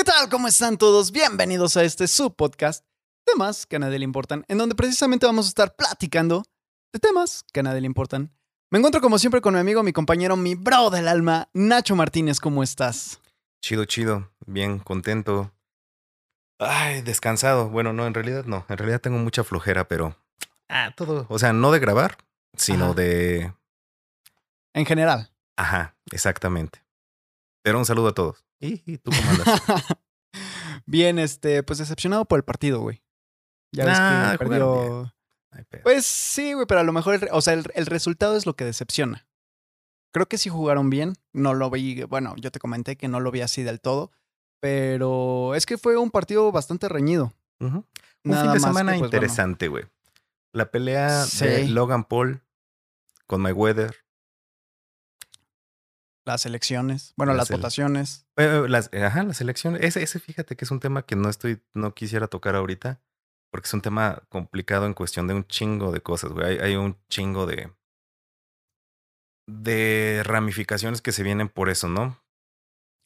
[0.00, 0.30] ¿Qué tal?
[0.30, 1.12] ¿Cómo están todos?
[1.12, 2.86] Bienvenidos a este subpodcast,
[3.26, 6.42] temas que a nadie le importan, en donde precisamente vamos a estar platicando
[6.90, 8.34] de temas que a nadie le importan.
[8.70, 12.40] Me encuentro como siempre con mi amigo, mi compañero, mi bro del alma, Nacho Martínez.
[12.40, 13.20] ¿Cómo estás?
[13.62, 14.32] Chido, chido.
[14.46, 15.52] Bien, contento.
[16.58, 17.68] Ay, descansado.
[17.68, 18.64] Bueno, no, en realidad no.
[18.70, 20.16] En realidad tengo mucha flojera, pero.
[20.70, 21.26] Ah, todo.
[21.28, 22.16] O sea, no de grabar,
[22.56, 22.94] sino Ajá.
[22.94, 23.52] de.
[24.72, 25.30] En general.
[25.58, 26.82] Ajá, exactamente.
[27.62, 28.42] Pero un saludo a todos.
[28.60, 29.62] ¿Y, tú cómo andas?
[30.86, 33.02] Bien, este, pues decepcionado por el partido, güey.
[33.72, 35.14] Ya ves que jugaron perdió.
[35.50, 35.64] Ay.
[35.82, 38.54] Pues sí, güey, pero a lo mejor, el, o sea, el, el resultado es lo
[38.54, 39.26] que decepciona.
[40.12, 41.14] Creo que sí jugaron bien.
[41.32, 44.10] No lo vi, bueno, yo te comenté que no lo vi así del todo,
[44.60, 47.32] pero es que fue un partido bastante reñido.
[47.60, 47.84] Un
[48.24, 49.84] Nada fin de semana que, pues, interesante, güey.
[50.52, 51.68] La pelea de.
[51.68, 52.42] Logan Paul
[53.26, 53.94] con Mayweather.
[56.26, 58.26] Las elecciones, bueno, Las votaciones.
[58.36, 59.82] Eh, las, ajá, las elecciones.
[59.82, 63.00] Ese, ese, fíjate que es un tema que no estoy, no quisiera tocar ahorita,
[63.50, 66.46] porque es un tema complicado en cuestión de un chingo de cosas, güey.
[66.46, 67.72] Hay, hay un chingo de,
[69.48, 72.22] de ramificaciones que se vienen por eso, ¿no?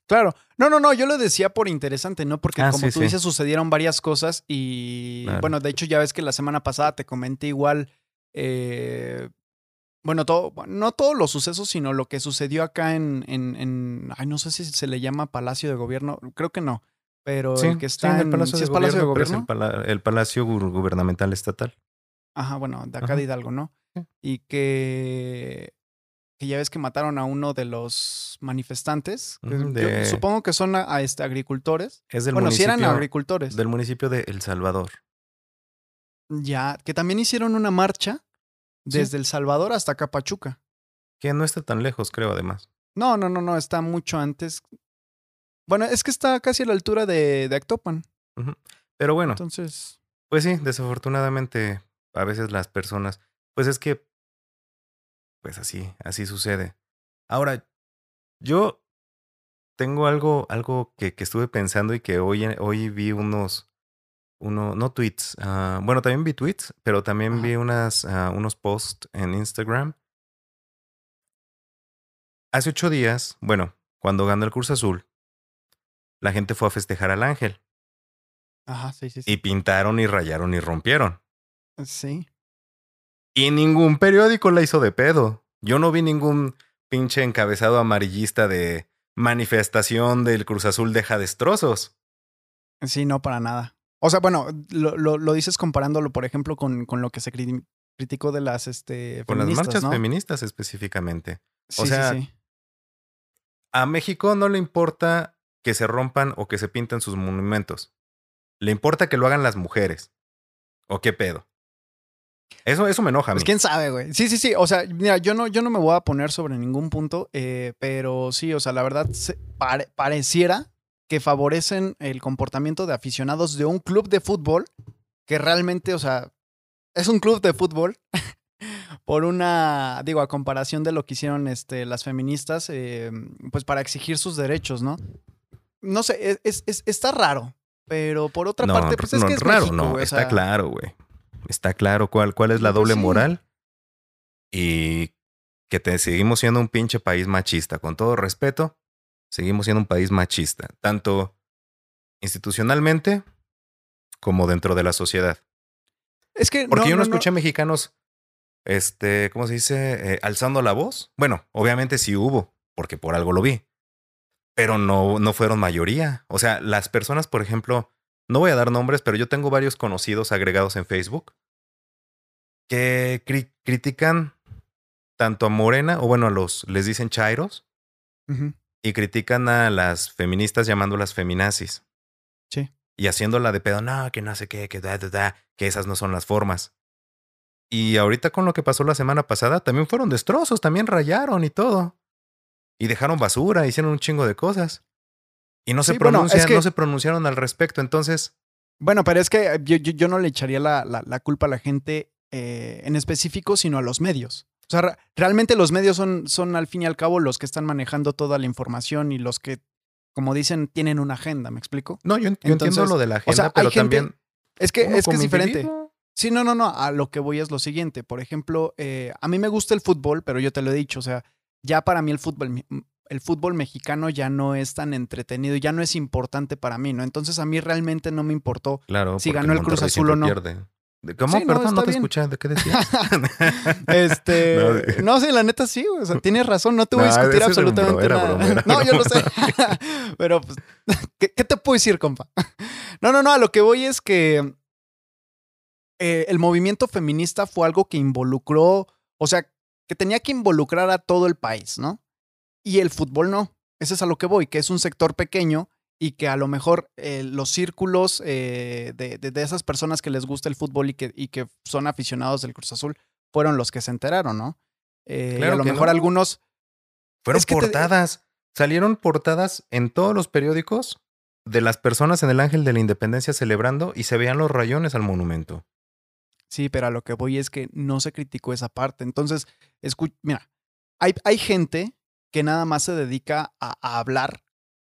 [0.07, 0.35] Claro.
[0.59, 2.41] No, no, no, yo lo decía por interesante, ¿no?
[2.41, 3.05] Porque Ah, como sí, tú sí.
[3.05, 5.41] dices, sucedieron varias cosas y, Claro.
[5.41, 7.91] bueno, de hecho ya ves que la semana pasada te comenté igual,
[8.35, 9.31] eh,
[10.05, 14.27] bueno, todo, no todos los sucesos, sino lo que sucedió acá en, en, en- ay,
[14.27, 16.83] no sé si se le llama Palacio de Gobierno, creo que no,
[17.25, 19.47] pero el que está en en, el Palacio ¿sí de es Palacio de Gobierno, el,
[19.47, 21.75] pala- el Palacio Gu- Gubernamental Estatal.
[22.37, 23.17] Ajá, bueno, de acá Ajá.
[23.17, 23.73] de Hidalgo, ¿no?
[24.21, 25.73] Y que,
[26.39, 30.75] que ya ves que mataron a uno de los manifestantes, que yo supongo que son
[30.75, 32.03] a, a, este, agricultores.
[32.09, 33.55] Es del Bueno, si eran agricultores.
[33.55, 34.91] del municipio de El Salvador.
[36.29, 38.24] Ya, que también hicieron una marcha
[38.87, 38.99] Sí.
[38.99, 40.61] desde El Salvador hasta acá Pachuca.
[41.21, 42.71] Que no está tan lejos, creo, además.
[42.97, 44.63] No, no, no, no, está mucho antes.
[45.69, 48.05] Bueno, es que está casi a la altura de, de Actopan.
[48.99, 51.83] Pero bueno, Entonces, Pues sí, desafortunadamente
[52.15, 53.21] a veces las personas,
[53.55, 54.07] pues es que,
[55.43, 56.77] pues así, así sucede.
[57.29, 57.67] Ahora,
[58.41, 58.83] yo
[59.77, 63.69] tengo algo, algo que, que estuve pensando y que hoy, hoy vi unos,
[64.45, 67.43] uno, no tweets, ah, bueno, también vi tweets, pero también Ajá.
[67.43, 69.95] vi unas, ah, unos posts en Instagram.
[72.53, 75.07] Hace ocho días, bueno, cuando ganó el Cruz Azul,
[76.21, 77.61] la gente fue a festejar al Ángel
[78.67, 79.33] ajá, sí, sí, sí.
[79.33, 81.21] y pintaron y rayaron y rompieron.
[81.85, 82.29] Sí.
[83.35, 85.45] Y ningún periódico la hizo de pedo.
[85.61, 86.57] Yo no vi ningún
[86.89, 91.97] pinche encabezado amarillista de manifestación del Cruz Azul deja destrozos.
[92.83, 93.74] Sí, no, para nada.
[94.05, 97.33] O sea, bueno, lo, lo, lo dices comparándolo, por ejemplo, con, con lo que se
[97.33, 97.65] cri-
[97.97, 99.91] criticó de las este, Con las marchas ¿no?
[99.91, 101.39] feministas específicamente.
[101.71, 102.33] Sí, o sea, sí, sí.
[103.73, 107.95] A México no le importa que se rompan o que se pinten sus monumentos.
[108.61, 110.13] Le importa que lo hagan las mujeres.
[110.89, 111.49] ¿O qué pedo?
[112.67, 113.39] Eso, eso me enoja a mí.
[113.39, 114.13] Pues quién sabe, güey.
[114.15, 114.53] Sí, sí, sí.
[114.57, 117.73] O sea, mira, yo no, yo no me voy a poner sobre ningún punto, eh,
[117.79, 119.09] pero sí, o sea, la verdad
[119.59, 120.71] pare- pareciera
[121.09, 124.65] que favorecen el comportamiento de aficionados de un club de fútbol
[125.27, 126.33] que realmente, o sea,
[126.95, 127.97] es un club de fútbol
[129.05, 133.11] por una, digo, a comparación de lo que hicieron este, las feministas, eh,
[133.53, 134.97] pues para exigir sus derechos, ¿no?
[135.83, 137.55] No sé, es, es- es- está raro,
[137.87, 139.91] pero por otra no, parte, pues es no, que es raro, México, no.
[139.91, 140.95] güey, o está sea, claro, güey.
[141.49, 143.01] Está claro cuál, cuál es la Pues doble sí.
[143.01, 143.43] moral.
[144.51, 145.11] Y
[145.69, 147.79] que te seguimos siendo un pinche país machista.
[147.79, 148.79] Con todo respeto,
[149.35, 150.69] seguimos siendo un país machista.
[150.81, 151.37] Tanto
[152.23, 153.25] institucionalmente
[154.21, 155.43] como dentro de la sociedad.
[156.35, 157.97] Es que Porque yo no, no, escuché mexicanos,
[158.65, 160.15] este, ¿cómo se dice?
[160.15, 161.13] Eh, alzando la voz.
[161.17, 163.63] Bueno, obviamente sí hubo, porque por algo lo vi.
[164.55, 166.25] Pero no, no fueron mayoría.
[166.29, 167.91] O sea, las personas, por ejemplo,
[168.29, 171.35] no voy a dar nombres, pero yo tengo varios conocidos agregados en Facebook
[172.69, 174.35] que cri- critican
[175.19, 177.67] tanto a Morena, o bueno, a los, les dicen chairos,
[178.29, 178.55] Ujú.
[178.85, 181.83] Y critican a las feministas llamándolas feminazis.
[182.51, 182.71] Sí.
[182.97, 185.87] Y haciéndola de pedo, no, que no sé qué, que da, da, da, que esas
[185.87, 186.75] no son las formas.
[187.71, 191.51] Y ahorita con lo que pasó la semana pasada, también fueron destrozos, también rayaron y
[191.51, 191.97] todo.
[192.79, 194.85] Y dejaron basura, hicieron un chingo de cosas.
[195.67, 197.81] Y no se Sí, bueno, es pronuncian, que- no se pronunciaron al respecto.
[197.81, 198.37] Entonces,
[198.81, 201.49] Bueno, pero es que yo, yo- yo no le echaría la, la- la culpa a
[201.49, 204.47] la gente eh, en específico, sino a los medios.
[204.65, 207.47] O sea, re- realmente los medios son, son al fin y al cabo los que
[207.47, 209.59] están manejando toda la información y los que,
[210.15, 211.99] como dicen, tienen una agenda, ¿me explico?
[212.05, 214.17] no, yo, en- yo entiendo lo de la o agenda, sea, pero gente- también.
[214.59, 215.61] Es que, es, que es diferente.
[215.61, 216.69] individuo, Sí, no, no, no.
[216.73, 218.05] A lo que voy es lo siguiente.
[218.05, 221.01] Por ejemplo, eh, a mí me gusta el fútbol, pero yo te lo he dicho.
[221.01, 221.25] O sea,
[221.65, 222.65] ya para mí el fútbol,
[223.09, 227.03] el fútbol mexicano ya no es tan entretenido, ya no es importante para mí, ¿no?
[227.03, 229.19] Entonces a mí realmente no me importó Claro.
[229.19, 230.27] si ganó el Cruz Azul o no.
[230.27, 230.57] pierde.
[231.05, 231.39] ¿De- ¿Cómo?
[231.39, 231.99] Sí, Perdón, no, te bien.
[232.03, 232.27] escuché.
[232.29, 232.89] ¿De qué decías?
[233.89, 234.57] Este,
[235.03, 237.43] No, no, sí, la neta sí, o sea, tienes razón, no te voy a discutir
[237.43, 238.63] absolutamente nada.
[238.67, 239.23] no, yo lo sé.
[240.19, 240.57] Pero, pues,
[241.19, 242.29] ¿qué, qué te puedo decir, compa?
[243.01, 244.55] No, no, no, a lo que voy es que
[246.01, 249.43] eh, el movimiento feminista fue algo que involucró, o sea,
[249.87, 252.03] que tenía que involucrar a todo el país, ¿no?
[252.65, 253.55] Y el fútbol no.
[253.81, 255.69] Ese es a lo que voy, que es un sector pequeño
[256.07, 260.11] y que a lo mejor eh, los círculos eh, de, de- de esas personas que
[260.11, 262.97] les gusta el fútbol y que, y que son aficionados del Cruz Azul
[263.33, 264.59] fueron los que se enteraron, ¿no?
[265.07, 265.91] Eh, y Claro a lo mejor no.
[265.93, 266.41] algunos...
[267.25, 268.25] Fueron Es que te- portadas.
[268.57, 271.01] Salieron portadas en todos los periódicos
[271.47, 274.95] de las personas en el Ángel de la Independencia celebrando y se veían los rayones
[274.95, 275.65] al monumento.
[276.51, 279.03] Sí, pero a lo que voy es que no se criticó esa parte.
[279.05, 279.47] Entonces,
[279.83, 280.51] escu- mira,
[281.01, 281.95] hay, hay gente
[282.31, 284.44] que nada más se dedica a, a hablar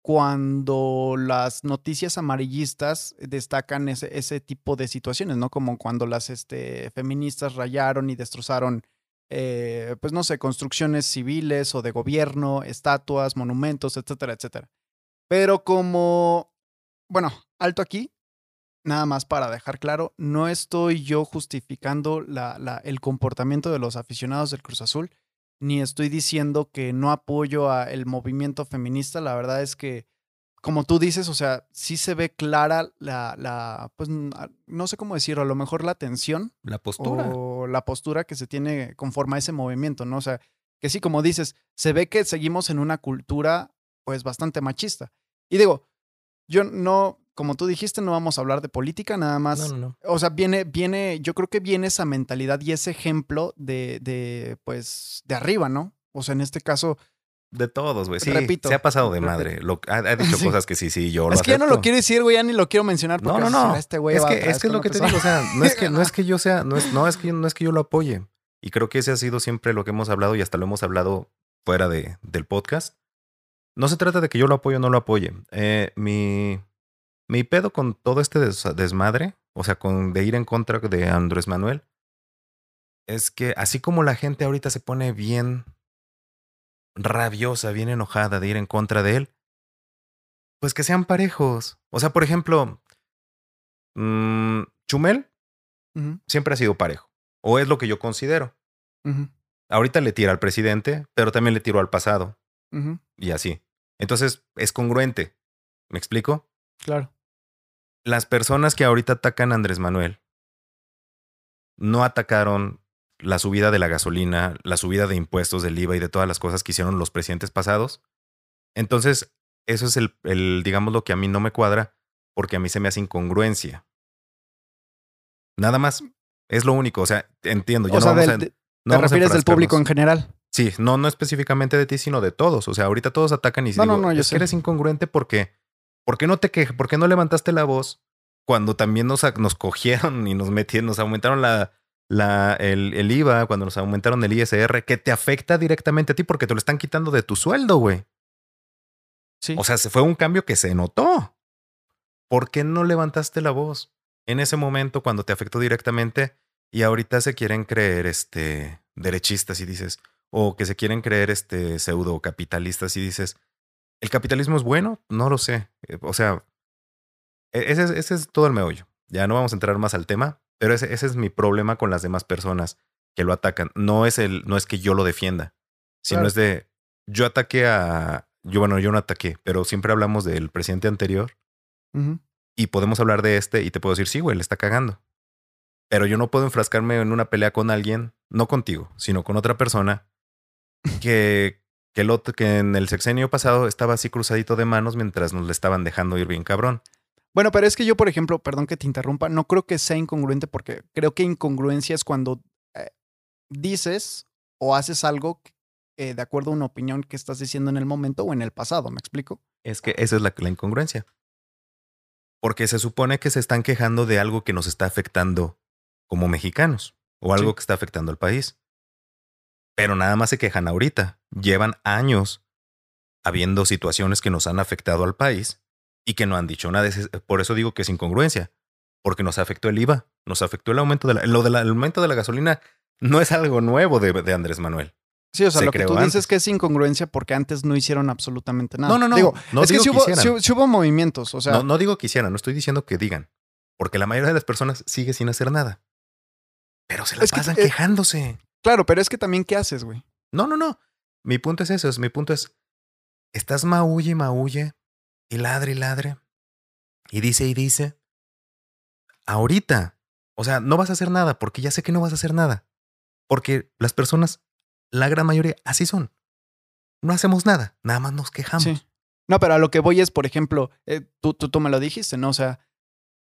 [0.04, 5.50] cuando las noticias amarillistas destacan ese, ese tipo de situaciones, ¿no?
[5.50, 8.84] Como cuando las este, feministas rayaron y destrozaron,
[9.30, 14.70] eh, pues no sé, construcciones civiles o de gobierno, estatuas, monumentos, etcétera, etcétera.
[15.30, 16.54] Pero como,
[17.10, 18.12] bueno, alto aquí,
[18.86, 23.96] nada más para dejar claro, no estoy yo justificando la- la- el comportamiento de los
[23.96, 25.12] aficionados del Cruz Azul,
[25.60, 29.22] ni estoy diciendo que no apoyo a el movimiento feminista.
[29.22, 30.08] La verdad es que,
[30.62, 35.16] como tú dices, o sea, sí se ve clara la, la pues no sé cómo
[35.16, 37.30] decirlo, a lo mejor la tensión La postura.
[37.34, 40.18] o la postura que se tiene conforme a ese movimiento, ¿no?
[40.18, 40.40] O sea,
[40.80, 43.74] que sí, como dices, se ve que seguimos en una cultura
[44.04, 45.14] pues bastante machista.
[45.50, 45.88] Y digo,
[46.48, 49.60] yo no, como tú dijiste, no vamos a hablar de política, nada más.
[49.60, 49.98] No, no, no.
[50.06, 54.58] O sea, viene, viene, yo creo que viene esa mentalidad y ese ejemplo de, de,
[54.64, 55.94] pues, de arriba, ¿no?
[56.12, 56.98] O sea, en este caso,
[57.52, 58.20] De todos, güey.
[58.20, 58.68] Sí, Repito.
[58.70, 59.60] se ha pasado de madre.
[59.62, 60.46] Lo- ha, ha dicho Sí.
[60.46, 62.44] cosas que sí, sí, yo lo es que ya no lo quiero decir, güey, ya
[62.44, 63.70] ni lo quiero mencionar No, porque no, no.
[63.72, 65.18] era este güey es que, es que es lo que te digo.
[65.18, 67.28] O sea, no es que, no es que yo sea, no es, no, es que,
[67.28, 68.26] yo- no es que yo lo apoye.
[68.62, 70.82] Y creo que ese ha sido siempre lo que hemos hablado y hasta lo hemos
[70.84, 71.30] hablado
[71.66, 72.96] fuera de, del podcast.
[73.76, 75.34] No se trata de que yo lo apoye o no lo apoye.
[75.52, 76.60] Eh, mi,
[77.34, 81.10] mi pedo con todo este des- desmadre, o sea, con de ir en contra de
[81.10, 81.84] Andrés Manuel,
[83.08, 85.66] es que así como la gente ahorita se pone bien
[86.96, 89.30] rabiosa, bien enojada de ir en contra de él,
[90.62, 91.80] pues que sean parejos.
[91.92, 92.82] O sea, por ejemplo,
[93.96, 95.30] mm, Chumel
[96.28, 97.10] siempre ha sido parejo,
[97.44, 98.56] o es lo que yo considero.
[99.70, 102.38] Ahorita le tira al presidente, pero también le tiró al pasado,
[103.18, 103.62] y así.
[104.00, 105.36] Entonces, es congruente.
[105.90, 106.50] ¿Me explico?
[106.80, 107.13] claro.
[108.06, 110.20] Las personas que ahorita atacan a Andrés Manuel
[111.78, 112.82] no atacaron
[113.20, 116.40] la subida de la gasolina, la subida de impuestos del IVA y de todas las
[116.40, 118.02] cosas que hicieron los presidentes pasados.
[118.76, 119.34] Entonces,
[119.68, 121.96] eso es el, el, digamos, lo que a mí no me cuadra,
[122.36, 123.86] porque a mí se me hace incongruencia.
[125.58, 126.04] Nada más.
[126.50, 127.02] Es lo único.
[127.02, 127.88] O sea, entiendo.
[127.88, 128.54] Ya o no sea, vamos del- a,
[128.86, 130.36] no te refieres del público en general.
[130.52, 132.68] Sí, no, no específicamente de ti, sino de todos.
[132.68, 135.08] O sea, ahorita todos atacan y No, no, digo, no, yo es que eres incongruente
[135.08, 135.54] porque,
[136.06, 136.76] ¿por qué no te quejas?
[136.76, 138.04] ¿Por qué no levantaste la voz
[138.46, 141.72] cuando también nos, nos cogieron y nos metieron, nos aumentaron la,
[142.10, 146.24] la, el, el IVA, cuando nos aumentaron el ISR, que te afecta directamente a ti
[146.24, 148.06] porque te lo están quitando de tu sueldo, güey?
[149.40, 149.56] Sí.
[149.58, 151.36] O sea, se fue un cambio que se notó.
[152.30, 153.94] ¿Por qué no levantaste la voz
[154.26, 156.36] en ese momento cuando te afectó directamente
[156.72, 160.00] y ahorita se quieren creer este derechistas y dices
[160.36, 163.38] o que se quieren creer este pseudo capitalistas y dices,
[164.04, 165.02] ¿el capitalismo es bueno?
[165.10, 165.70] No lo sé.
[165.88, 166.44] Eh, O sea,
[167.54, 168.88] e- ese es, ese es todo el meollo.
[169.08, 171.90] Ya no vamos a entrar más al tema, pero ese, ese es mi problema con
[171.90, 172.78] las demás personas
[173.16, 173.70] que lo atacan.
[173.76, 175.54] No es el, no es que yo lo defienda,
[176.04, 176.28] sino Claro.
[176.28, 176.70] es de
[177.08, 178.28] yo ataqué a.
[178.44, 181.38] Yo, bueno, yo no ataqué, pero siempre hablamos del presidente anterior
[182.58, 185.02] y podemos hablar de este y te puedo decir, sí, güey, le está cagando.
[185.90, 189.58] Pero yo no puedo enfrascarme en una pelea con alguien, no contigo, sino con otra
[189.58, 190.08] persona
[191.02, 191.63] que,
[191.94, 195.46] que, el otro, que en el sexenio pasado estaba así cruzadito de manos mientras nos
[195.46, 196.82] le estaban dejando ir bien cabrón.
[197.34, 199.98] Bueno, pero es que yo, por ejemplo, perdón que te interrumpa, no creo que sea
[199.98, 202.44] incongruente porque creo que incongruencia es cuando
[202.76, 202.92] eh,
[203.50, 204.28] dices
[204.60, 205.42] o haces algo
[205.98, 208.52] eh, de acuerdo a una opinión que estás diciendo en el momento o en el
[208.52, 209.42] pasado, ¿me explico?
[209.64, 211.06] Es que esa es la, la incongruencia.
[212.42, 215.58] Porque se supone que se están quejando de algo que nos está afectando
[216.08, 217.56] como mexicanos o algo Sí.
[217.56, 218.60] que está afectando al país.
[219.76, 221.20] Pero nada más se quejan ahorita.
[221.32, 222.44] Llevan años
[223.24, 225.62] habiendo situaciones que nos han afectado al país
[226.06, 226.88] y que no han dicho nada.
[226.88, 228.52] Es- Por eso digo que es incongruencia.
[229.04, 232.08] Porque nos afectó el IVA, nos afectó el aumento de la, lo del aumento de
[232.08, 232.62] la gasolina
[233.02, 234.94] no es algo nuevo de, de Andrés Manuel.
[235.34, 236.28] Sí, o sea, se lo que tú dices antes.
[236.28, 238.94] que es incongruencia porque antes no hicieron absolutamente nada.
[238.94, 239.16] No, no, no.
[239.18, 240.42] Digo, no es que digo hubo, hicieran.
[240.42, 243.30] sí hubo- movimientos, o sea, no, no digo que hicieran, no estoy diciendo que digan.
[243.78, 245.82] Porque la mayoría de las personas sigue sin hacer nada.
[246.88, 248.38] Pero se la Es que, pasan eh, quejándose.
[248.64, 250.04] Claro, pero es que también, ¿qué haces, güey?
[250.32, 250.80] No, no, no.
[251.24, 251.88] Mi punto es eso.
[251.88, 252.56] Es, mi punto es,
[253.34, 254.74] estás maulle y maulle
[255.30, 256.18] y ladre y ladre
[257.12, 258.00] y dice y dice.
[259.26, 259.98] Ahorita,
[260.36, 262.34] o sea, no vas a hacer nada porque ya sé que no vas a hacer
[262.34, 262.66] nada.
[263.28, 264.44] Porque las personas,
[264.92, 266.12] la gran mayoría, así son.
[267.02, 268.64] No hacemos nada, nada más nos quejamos.
[268.64, 268.82] Sí.
[269.28, 271.80] No, pero a lo que voy es, por ejemplo, eh, tú, tú, tú me lo
[271.80, 272.30] dijiste, ¿no?
[272.30, 272.60] O sea,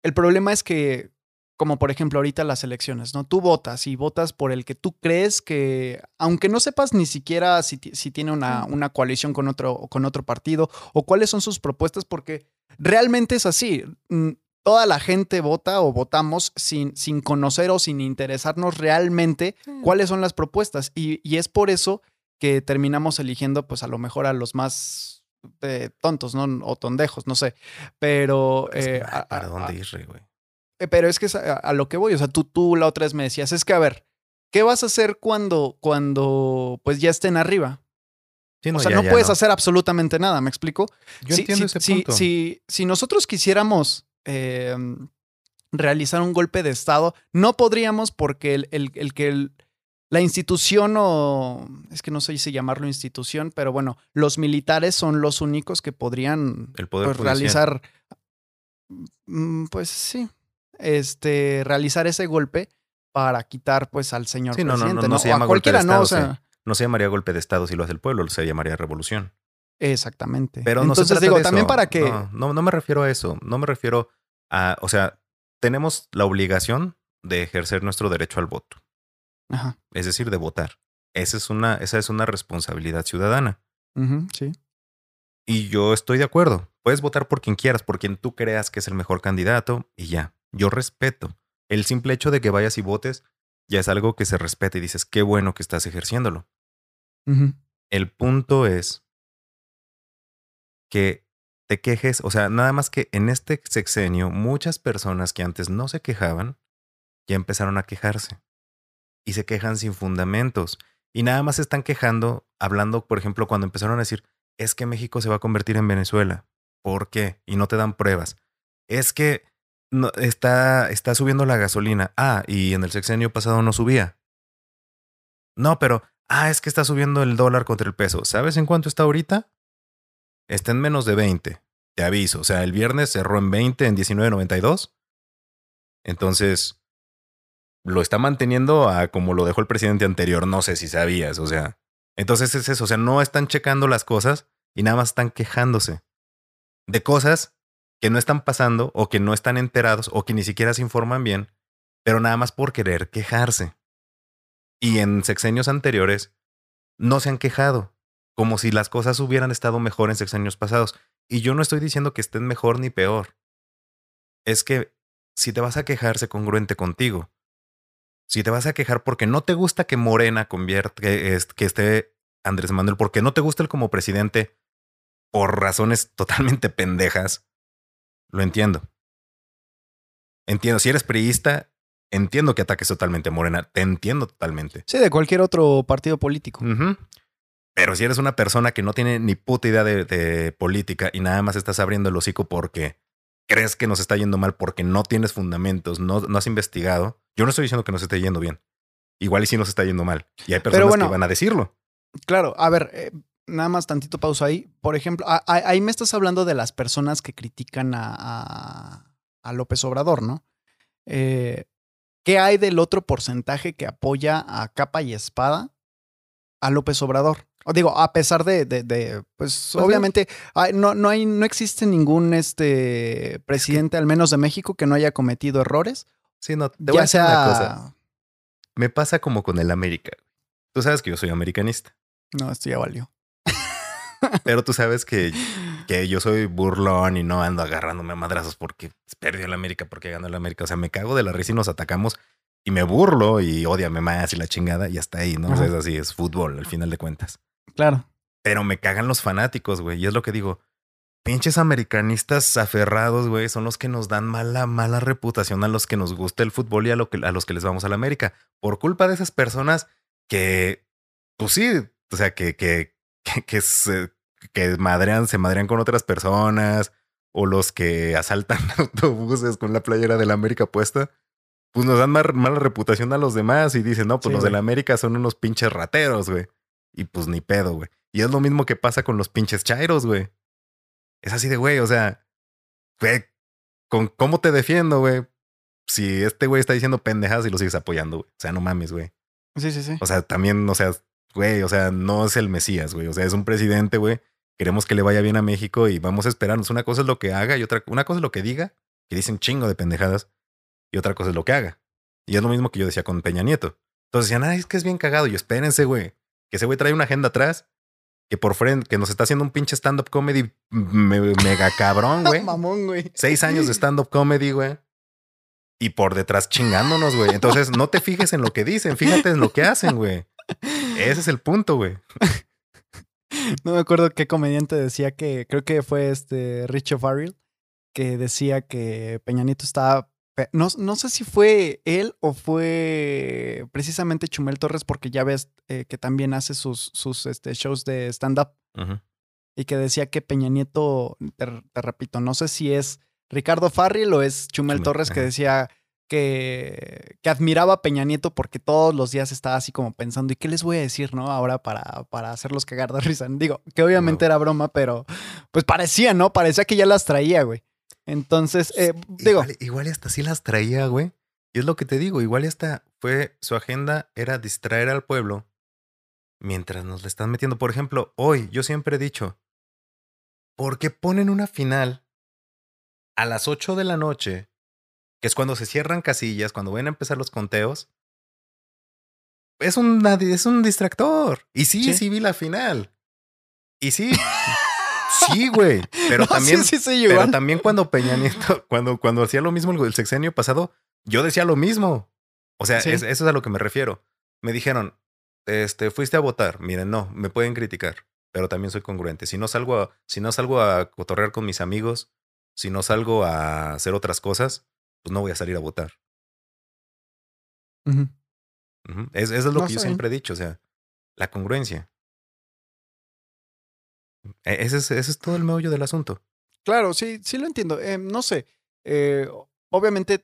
[0.03, 1.11] el problema es que,
[1.59, 3.25] como por ejemplo ahorita las elecciones, ¿no?
[3.25, 7.61] Tú votas y votas por el que tú crees que, aunque no sepas ni siquiera
[7.63, 11.59] si, si tiene una, una coalición con otro, con otro partido o cuáles son sus
[11.59, 12.45] propuestas, porque
[12.77, 13.83] realmente es así.
[14.07, 14.29] Mm,
[14.63, 20.21] Toda la gente vota o votamos sin, sin conocer o sin interesarnos realmente cuáles son
[20.21, 20.91] las propuestas.
[20.95, 22.01] Y, y es por eso
[22.39, 25.23] que terminamos eligiendo, pues a lo mejor a los más
[25.61, 26.45] eh, tontos, ¿no?
[26.65, 27.55] O tondejos, no sé.
[27.99, 28.69] Pero.
[28.73, 30.21] Es que, eh, ¿Para a- dónde ir, güey?
[30.79, 32.13] Eh, pero es que es a, a lo que voy.
[32.13, 34.05] O sea, tú, tú la otra vez me decías, es que a ver,
[34.51, 37.81] ¿qué vas a hacer cuando, cuando pues ya estén arriba?
[38.63, 40.85] Sí, o sea, ya, no ya puedes hacer absolutamente nada, ¿me explico?
[41.25, 42.11] Yo Si- entiendo si, ese si- punto.
[42.11, 44.75] Si, si nosotros quisiéramos eh,
[45.71, 49.53] realizar un golpe de Estado, no podríamos porque el, el- el que el-
[50.11, 51.67] la institución o...
[51.91, 55.91] Es que no sé si llamarlo institución, pero bueno, los militares son los únicos que
[55.93, 57.81] podrían El poder pues, realizar...
[59.27, 60.27] mm, Pues sí,
[60.79, 62.69] este, realizar ese golpe
[63.11, 65.13] para quitar pues al señor Sí, no, no, presidente, no, ¿no?
[65.15, 65.99] no se a llama golpe de ¿no?
[65.99, 68.45] O Estado, sea, No se llamaría golpe de Estado si lo hace el pueblo, se
[68.45, 69.33] llamaría revolución.
[69.79, 70.61] exactamente.
[70.63, 72.01] Pero no se Entonces trata digo, de también para que...
[72.01, 73.37] No, no, no me refiero a eso.
[73.41, 74.09] No me refiero
[74.51, 74.77] a.
[74.81, 75.19] O sea,
[75.61, 78.77] tenemos la obligación de ejercer nuestro derecho al voto,
[79.49, 79.77] Ajá.
[79.93, 80.79] es decir, de votar.
[81.13, 83.59] Esa es una, esa es una responsabilidad ciudadana.
[84.33, 84.51] sí.
[85.47, 86.71] Y yo estoy de acuerdo.
[86.83, 90.05] Puedes votar por quien quieras, por quien tú creas que es el mejor candidato y
[90.05, 90.35] ya.
[90.51, 91.37] Yo respeto.
[91.69, 93.23] El simple hecho de que vayas y votes
[93.67, 96.47] ya es algo que se respeta y dices, qué bueno que estás ejerciéndolo.
[97.91, 99.05] El punto es
[100.89, 101.27] que
[101.67, 105.87] te quejes, o sea, nada más que en este sexenio muchas personas que antes no
[105.87, 106.57] se quejaban
[107.27, 108.41] ya empezaron a quejarse
[109.27, 110.79] y se quejan sin fundamentos
[111.13, 114.23] y nada más se están quejando hablando, por ejemplo, cuando empezaron a decir,
[114.57, 116.45] es que México se va a convertir en Venezuela.
[116.83, 117.41] ¿Por qué?
[117.45, 118.37] Y no te dan pruebas.
[118.87, 119.43] Es que
[119.91, 122.13] no, está, está subiendo la gasolina.
[122.17, 124.17] Ah, y en el sexenio pasado no subía.
[125.55, 128.25] No, pero, ah, es que está subiendo el dólar contra el peso.
[128.25, 129.51] ¿Sabes en cuánto está ahorita?
[130.47, 131.61] Está en menos de 20.
[131.95, 132.41] Te aviso.
[132.41, 134.93] O sea, el viernes cerró en 20, en 19.92.
[136.05, 136.81] Entonces,
[137.83, 140.47] lo está manteniendo a como lo dejó el presidente anterior.
[140.47, 141.39] No sé si sabías.
[141.39, 141.79] O sea,
[142.17, 142.83] entonces es eso.
[142.83, 146.01] O sea, no están checando las cosas y nada más están quejándose
[146.87, 147.58] de cosas
[148.01, 151.23] que no están pasando o que no están enterados o que ni siquiera se informan
[151.23, 151.51] bien,
[152.03, 153.75] pero nada más por querer quejarse.
[154.81, 156.33] Y en sexenios anteriores
[156.97, 157.93] no se han quejado,
[158.35, 160.97] como si las cosas hubieran estado mejor en sexenios pasados.
[161.27, 163.35] Y yo no estoy diciendo que estén mejor ni peor.
[164.45, 164.93] Es que
[165.35, 167.29] si te vas a quejar, sé congruente contigo.
[168.27, 172.15] Si te vas a quejar porque no te gusta que Morena convierta, que, que esté
[172.43, 174.57] Andrés Manuel, porque no te gusta él como presidente
[175.31, 177.48] por razones totalmente pendejas,
[178.31, 178.81] lo entiendo.
[180.47, 181.69] Entiendo, si eres priista,
[182.11, 184.83] entiendo que ataques totalmente a Morena, te entiendo totalmente.
[184.87, 186.63] Sí, de cualquier otro partido político.
[187.75, 191.19] Pero si eres una persona que no tiene ni puta idea de, de política y
[191.19, 192.97] nada más estás abriendo el hocico porque
[193.47, 197.45] crees que nos está yendo mal, porque no tienes fundamentos, no, no has investigado, yo
[197.45, 198.59] no estoy diciendo que nos esté yendo bien.
[199.19, 200.27] Igual y sí nos está yendo mal.
[200.47, 201.75] Y hay personas bueno, que van a decirlo.
[202.25, 203.11] Claro, a ver, eh,
[203.49, 204.71] nada más tantito pausa ahí.
[204.81, 209.05] Por ejemplo, a- a- ahí me estás hablando de las personas que critican a,
[209.43, 210.43] a- López Obrador, ¿no?
[211.05, 211.65] Eh,
[212.23, 215.71] ¿Qué hay del otro porcentaje que apoya a capa y espada
[216.61, 217.47] a López Obrador?
[217.65, 221.45] O digo, a pesar de, de- de, pues, Pues, obviamente, hay- no, no, hay, no
[221.45, 226.05] existe ningún este, presidente, al menos de México, que no haya cometido errores.
[226.39, 227.45] Sí, no, te voy a Ya decir una sea...
[227.45, 227.95] cosa.
[228.75, 230.11] Me pasa como con el América.
[230.71, 231.95] Tú sabes que yo soy americanista,
[232.39, 233.09] No, esto ya valió.
[234.43, 235.31] Pero tú sabes que,
[235.87, 240.11] que yo soy burlón y no ando agarrándome a madrazos porque perdió el América, porque
[240.11, 240.63] ganó el América.
[240.63, 242.19] O sea, me cago de la risa y nos atacamos
[242.63, 245.49] y me burlo y odiame más y la chingada y hasta ahí, ¿no?
[245.49, 247.39] O sea, es así, es fútbol al final de cuentas.
[247.75, 248.05] Claro.
[248.43, 249.99] Pero me cagan los fanáticos, güey.
[249.99, 250.59] Y es lo que digo.
[251.23, 255.97] Pinches americanistas aferrados, güey, son los que nos dan mala, mala reputación a los que
[255.97, 257.95] nos gusta el fútbol y a, lo que, a los que les vamos a la
[257.95, 258.33] América.
[258.61, 259.87] Por culpa de esas personas
[260.29, 260.87] que,
[261.37, 261.69] pues sí,
[262.11, 264.11] o sea, que, que, que, que, se,
[264.53, 266.91] que madrean, se madrean con otras personas,
[267.31, 271.11] o los que asaltan autobuses con la playera de la América puesta,
[271.71, 274.57] pues nos dan mala reputación a los demás y dicen, no, pues los de la
[274.57, 276.47] América son unos pinches rateros, güey.
[276.93, 277.89] Y pues ni pedo, güey.
[278.11, 280.29] Y es lo mismo que pasa con los pinches chairos, güey.
[281.21, 282.25] Es así de, güey, o sea,
[282.99, 283.25] güey,
[283.87, 285.27] ¿con cómo te defiendo, güey?
[285.87, 288.29] Si este güey está diciendo pendejadas y lo sigues apoyando, güey.
[288.29, 289.11] O sea, no mames, güey.
[289.55, 289.97] Sí, sí, sí.
[290.01, 290.91] O sea, también, o sea,
[291.33, 293.07] güey, o sea, no es el Mesías, güey.
[293.07, 294.19] O sea, es un presidente, güey.
[294.57, 296.69] Queremos que le vaya bien a México y vamos a esperarnos.
[296.69, 298.73] Una cosa es lo que haga y otra, una cosa es lo que diga,
[299.09, 300.29] que dicen chingo de pendejadas,
[300.91, 301.79] y otra cosa es lo que haga.
[302.27, 303.77] Y es lo mismo que yo decía con Peña Nieto.
[304.07, 305.27] Entonces decían, ay, es que es bien cagado.
[305.27, 306.13] Y espérense, güey,
[306.49, 307.67] que ese güey trae una agenda atrás
[308.29, 312.41] que por frente, que nos está haciendo un pinche stand-up comedy mega cabrón, güey.
[312.43, 313.11] Mamón, güey.
[313.15, 314.77] Seis años de stand-up comedy, güey.
[315.79, 317.31] Y por detrás chingándonos, güey.
[317.33, 320.27] Entonces, no te fijes en lo que dicen, fíjate en lo que hacen, güey.
[320.99, 321.97] Ese es el punto, güey.
[323.63, 327.37] No me acuerdo qué comediante decía que, creo que fue este Richard Farrell,
[327.93, 330.09] que decía que Peña Nieto estaba
[330.53, 335.85] no, no, sé si fue él o fue precisamente Chumel Torres, porque ya ves eh,
[335.85, 338.49] que también hace sus, sus este, shows de stand-up.
[339.57, 344.21] Y que decía que Peña Nieto, te, repito, no sé si es Ricardo Farril o
[344.21, 345.69] es Chumel, Torres que decía
[346.09, 350.35] que, que, admiraba a Peña Nieto porque todos los días estaba así como pensando, ¿y
[350.35, 351.31] qué les voy a decir, no?
[351.31, 353.27] Ahora para, para hacerlos cagar de risa.
[353.29, 355.05] Digo, que obviamente era broma, pero
[355.51, 356.33] pues parecía, ¿no?
[356.33, 357.63] Parecía que ya las traía, güey.
[358.05, 359.45] Entonces, eh, digo.
[359.59, 361.13] Igual, hasta sí las traía, güey.
[361.53, 365.47] Y es lo que te digo, igual hasta fue, su agenda era distraer al pueblo
[366.39, 367.57] mientras nos le están metiendo.
[367.57, 369.39] Por ejemplo, hoy yo siempre he dicho,
[370.55, 372.03] ¿por qué ponen una final
[373.15, 374.49] a las 8 de la noche,
[375.21, 377.89] que es cuando se cierran casillas, cuando van a empezar los conteos?
[379.59, 381.47] Es un, es un distractor.
[381.53, 382.91] Y sí, sí, sí vi la final.
[383.81, 384.11] Y sí,
[385.09, 385.81] Sí, güey.
[386.07, 386.61] Pero también.
[387.07, 390.71] pero también cuando Peña Nieto, cuando, cuando hacía lo mismo el sexenio pasado,
[391.05, 392.09] yo decía lo mismo.
[392.57, 394.03] O sea, eso es a lo que me refiero.
[394.41, 394.95] Me dijeron,
[395.45, 396.59] este, fuiste a votar.
[396.59, 399.25] Miren, no, me pueden criticar, pero también soy congruente.
[399.25, 402.11] Si no salgo a, si no salgo a cotorrear con mis amigos,
[402.55, 404.67] si no salgo a hacer otras cosas,
[405.03, 405.91] pues no voy a salir a votar.
[409.13, 410.59] eso es lo que yo siempre he dicho, o sea,
[411.15, 411.89] la congruencia.
[414.43, 416.21] E-, ese es, ese es todo el meollo del asunto.
[416.63, 417.79] Claro, sí, sí lo entiendo.
[417.79, 418.45] Eh, no sé,
[418.83, 419.27] eh,
[419.69, 420.21] obviamente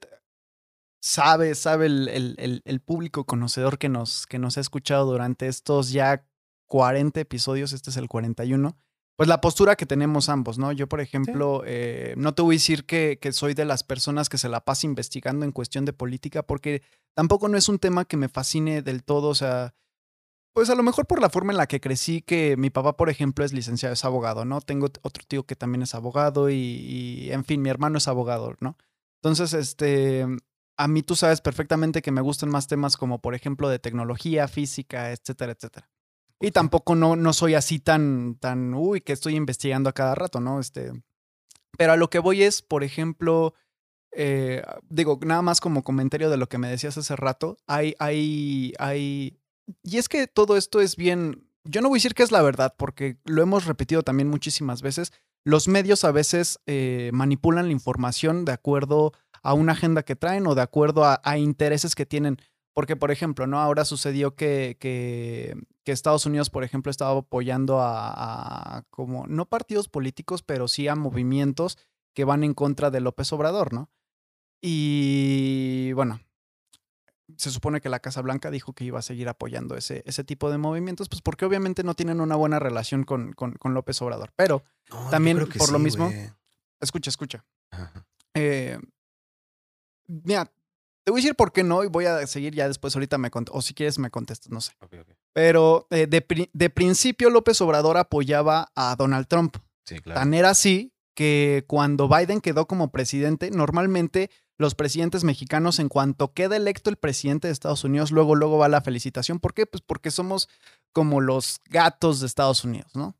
[1.01, 5.91] sabe, sabe el, el, el, público conocedor que nos, que nos ha escuchado durante estos
[5.91, 6.27] ya
[6.67, 8.77] 40 episodios, este es el 41,
[9.15, 10.71] pues la postura que tenemos ambos, ¿no?
[10.71, 14.27] Yo, por ejemplo, eh, no te voy a decir que, que, soy de las personas
[14.27, 16.81] que se la pasa investigando en cuestión de política, porque
[17.15, 19.73] tampoco no es un tema que me fascine del todo, o sea,
[20.55, 23.09] pues a lo mejor por la forma en la que crecí, que mi papá, por
[23.09, 24.61] ejemplo, es licenciado, es abogado, ¿no?
[24.61, 28.77] Tengo otro tío que también es abogado y, en fin, mi hermano es abogado, ¿no?
[29.21, 30.25] Entonces, este,
[30.77, 34.47] a mí tú sabes perfectamente que me gustan más temas como, por ejemplo, de tecnología,
[34.47, 35.89] física, etcétera, etcétera.
[36.39, 40.39] Y tampoco no, no soy así tan, tan, uy, que estoy investigando a cada rato,
[40.39, 40.59] ¿no?
[40.59, 40.91] Este,
[41.77, 43.53] pero a lo que voy es, por ejemplo,
[44.11, 48.73] eh, digo, nada más como comentario de lo que me decías hace rato, hay, hay,
[48.79, 49.39] hay
[49.83, 52.41] y es que todo esto es bien, yo no voy a decir que es la
[52.41, 55.11] verdad, porque lo hemos repetido también muchísimas veces.
[55.43, 60.47] Los medios a veces eh, manipulan la información de acuerdo a una agenda que traen
[60.47, 62.37] o de acuerdo a, intereses que tienen.
[62.73, 63.59] Porque, por ejemplo, ¿no?
[63.59, 65.55] Ahora sucedió que, que,
[65.91, 70.95] Estados Unidos, por ejemplo, estaba apoyando a, a, como, no partidos políticos, pero sí a
[70.95, 71.77] movimientos
[72.13, 73.89] que van en contra de López Obrador, ¿no?
[74.61, 76.19] Y bueno,
[77.37, 80.49] se supone que la Casa Blanca dijo que iba a seguir apoyando ese, ese tipo
[80.49, 84.31] de movimientos, pues porque obviamente no tienen una buena relación con, con, López Obrador.
[84.35, 84.63] Pero
[85.09, 86.11] también por lo mismo,
[86.79, 87.45] escucha, escucha.
[88.33, 88.79] Eh,
[90.07, 90.51] mira,
[91.03, 93.29] te voy a decir por qué no y voy a seguir ya después, ahorita me
[93.51, 94.73] o si quieres me contestas, no sé.
[95.35, 99.57] Pero eh, de, de, principio López Obrador apoyaba a Donald Trump.
[99.83, 100.21] Sí, claro.
[100.21, 106.33] Tan era así que cuando Biden quedó como presidente, normalmente los presidentes mexicanos, en cuanto
[106.33, 109.41] queda electo el presidente de Estados Unidos, luego, luego va la felicitación.
[109.41, 109.65] ¿Por qué?
[109.65, 110.47] Pues porque somos
[110.93, 113.17] como los gatos de Estados Unidos, ¿no?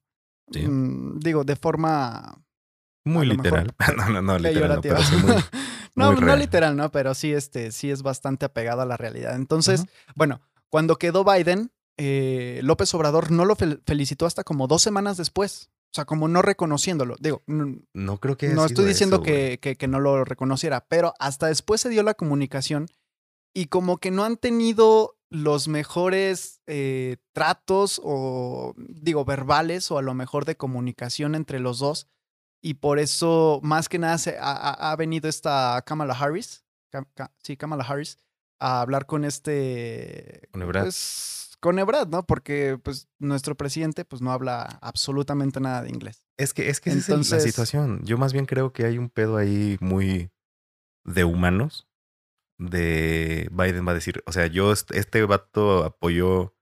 [0.47, 2.41] Mm, digo, de forma...
[3.03, 3.75] Muy literal.
[3.97, 4.79] no, no, no, literal.
[5.95, 6.91] No, no, literal, ¿no?
[6.91, 9.35] Pero sí, este, sí es bastante apegado a la realidad.
[9.35, 9.83] Entonces,
[10.15, 15.69] bueno, cuando quedó Biden, eh, López Obrador no lo felicitó hasta como dos semanas después.
[15.91, 17.15] O sea, como no reconociéndolo.
[17.19, 18.49] Digo, no, creo que.
[18.49, 22.87] No estoy diciendo que, que, no lo reconociera, pero hasta después se dio la comunicación
[23.53, 30.01] y como que no han tenido los mejores eh, tratos o, digo, verbales o a
[30.01, 32.07] lo mejor de comunicación entre los dos.
[32.61, 36.65] Y por eso, más que nada, se, ha, venido esta Kamala Harris,
[37.41, 38.17] sí, Kamala Harris,
[38.59, 40.49] a hablar con este...
[40.51, 40.69] Con.
[40.71, 41.34] Pues,
[41.65, 42.27] con Ebrad, ¿no?
[42.27, 46.23] Porque pues nuestro presidente pues no habla absolutamente nada de inglés.
[46.37, 48.01] Es que, es que Entonces, esa es la situación.
[48.03, 50.29] Yo más bien creo que hay un pedo ahí muy
[51.05, 51.87] de humanos
[52.59, 56.55] de Biden va a decir, o sea, yo, este vato apoyó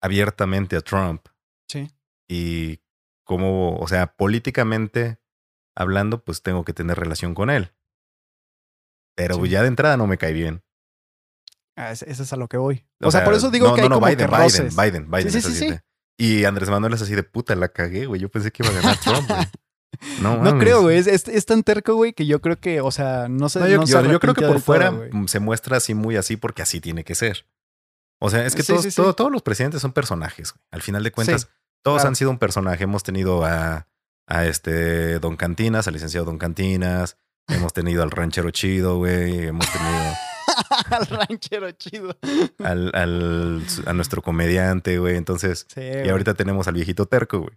[0.00, 1.26] abiertamente a Trump.
[1.68, 1.90] Sí.
[2.28, 2.82] Y
[3.24, 5.18] como, o sea, políticamente
[5.74, 7.74] hablando, pues tengo que tener relación con él.
[9.16, 10.62] Pero ya de entrada no me cae bien.
[11.76, 12.86] Ah, ese, es a lo que voy.
[13.00, 15.30] O, sea, por eso digo que no, hay no, como Biden, que Biden, Biden, Biden,
[15.32, 15.78] sí, sí, sí,
[16.16, 18.20] Y Andrés Manuel es así de puta, la cagué, güey.
[18.20, 19.46] Yo pensé que iba a ganar Trump, güey.
[20.20, 20.98] No, no creo, güey.
[20.98, 23.60] Es, tan terco, güey, que yo creo que, o sea, no sé.
[23.70, 24.92] yo, yo, creo que por fuera
[25.26, 27.46] se muestra así, muy así, porque así tiene que ser.
[28.20, 30.62] O sea, es que todos, todos los presidentes son personajes, güey.
[30.72, 31.48] Al final de cuentas,
[31.82, 32.84] todos han sido un personaje.
[32.84, 33.86] Hemos tenido a,
[34.26, 37.18] a este Don Cantinas, al licenciado Don Cantinas.
[37.48, 39.46] Hemos tenido al ranchero chido, güey.
[39.46, 40.14] Hemos tenido.
[40.90, 42.16] al ranchero chido.
[42.58, 45.16] Al, al, a nuestro comediante, güey.
[45.16, 47.56] Entonces, y ahorita tenemos al viejito terco, güey.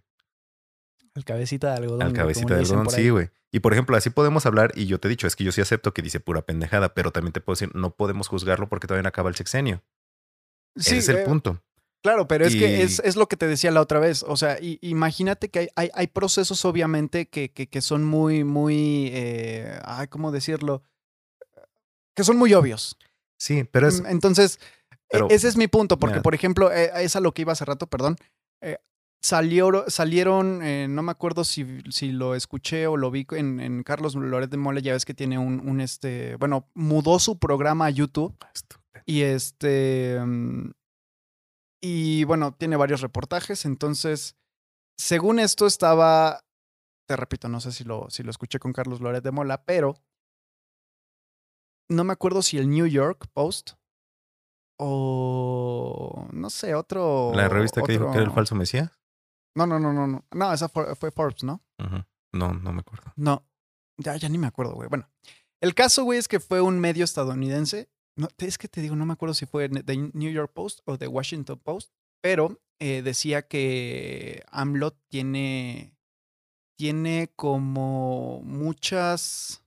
[1.14, 2.02] Al cabecita de algodón.
[2.02, 3.30] Al cabecita de algodón, sí, güey.
[3.50, 5.60] Y por ejemplo, así podemos hablar, y yo te he dicho, es que yo sí
[5.60, 9.04] acepto que dice pura pendejada, pero también te puedo decir, no podemos juzgarlo porque todavía
[9.04, 9.82] no acaba el sexenio.
[10.76, 11.62] Sí, Ese es el eh, punto.
[12.02, 14.22] Claro, pero es que es, es, lo que te decía la otra vez.
[14.22, 19.10] O sea, imagínate que hay, hay, hay, procesos, obviamente, que, que, que son muy, muy.
[19.12, 20.82] Eh, ay, ¿cómo decirlo?
[22.18, 22.98] Que son muy obvios.
[23.38, 24.02] Sí, pero es.
[24.02, 24.58] Mm, entonces,
[25.08, 27.64] e, ese es mi punto, porque, por ejemplo, eh, es a lo que iba hace
[27.64, 28.16] rato, perdón.
[28.60, 28.78] Eh,
[29.22, 33.84] salió, salieron, eh, no me acuerdo si, si, lo escuché o lo vi en, en,
[33.84, 37.86] Carlos Loret de Mole, ya ves que tiene un, un, este, bueno, mudó su programa
[37.86, 38.36] a YouTube.
[39.06, 40.72] Y este, mm,
[41.80, 44.34] y bueno, tiene varios reportajes, entonces,
[44.96, 46.40] según esto estaba,
[47.06, 49.94] te repito, no sé si lo, si lo escuché con Carlos Loret de Mola, pero
[51.88, 53.72] no me acuerdo si el New York Post
[54.78, 57.32] o no sé, otro.
[57.34, 58.90] ¿La revista que dijo que era el falso Mesías?
[59.54, 60.24] No, no, no, no, no.
[60.30, 61.62] No, esa fue, Forbes, ¿no?
[62.32, 63.12] No, no me acuerdo.
[63.16, 63.44] No,
[63.96, 64.88] ya, ya ni me acuerdo, güey.
[64.88, 65.10] Bueno,
[65.60, 67.90] el caso, güey, es que fue un medio estadounidense.
[68.16, 70.96] No, es que te digo, no me acuerdo si fue de New York Post o
[70.96, 75.96] de Washington Post, pero eh, decía que AMLO tiene,
[76.76, 79.64] tiene como muchas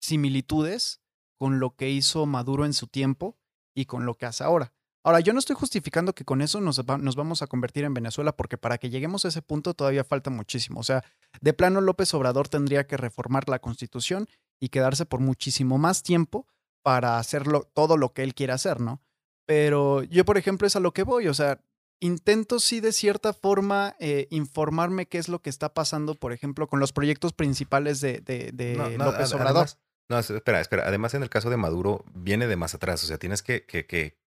[0.00, 1.00] similitudes
[1.38, 3.38] con lo que hizo Maduro en su tiempo
[3.74, 4.72] y con lo que hace ahora.
[5.02, 8.36] Ahora, yo no estoy justificando que con eso nos, nos, vamos a convertir en Venezuela,
[8.36, 10.80] porque para que lleguemos a ese punto todavía falta muchísimo.
[10.80, 11.02] O sea,
[11.40, 14.28] de plano López Obrador tendría que reformar la constitución
[14.60, 16.46] y quedarse por muchísimo más tiempo
[16.82, 19.00] para hacerlo todo lo que él quiere hacer, ¿no?
[19.46, 21.28] Pero yo, por ejemplo, es a lo que voy.
[21.28, 21.60] O sea,
[22.00, 26.68] intento sí de cierta forma eh, informarme qué es lo que está pasando, por ejemplo,
[26.68, 29.68] con los proyectos principales de, de, López Obrador.
[30.10, 30.86] No, espera, espera.
[30.86, 33.02] Además, en el caso de Maduro, viene de más atrás.
[33.02, 34.20] O sea, tienes que, que, que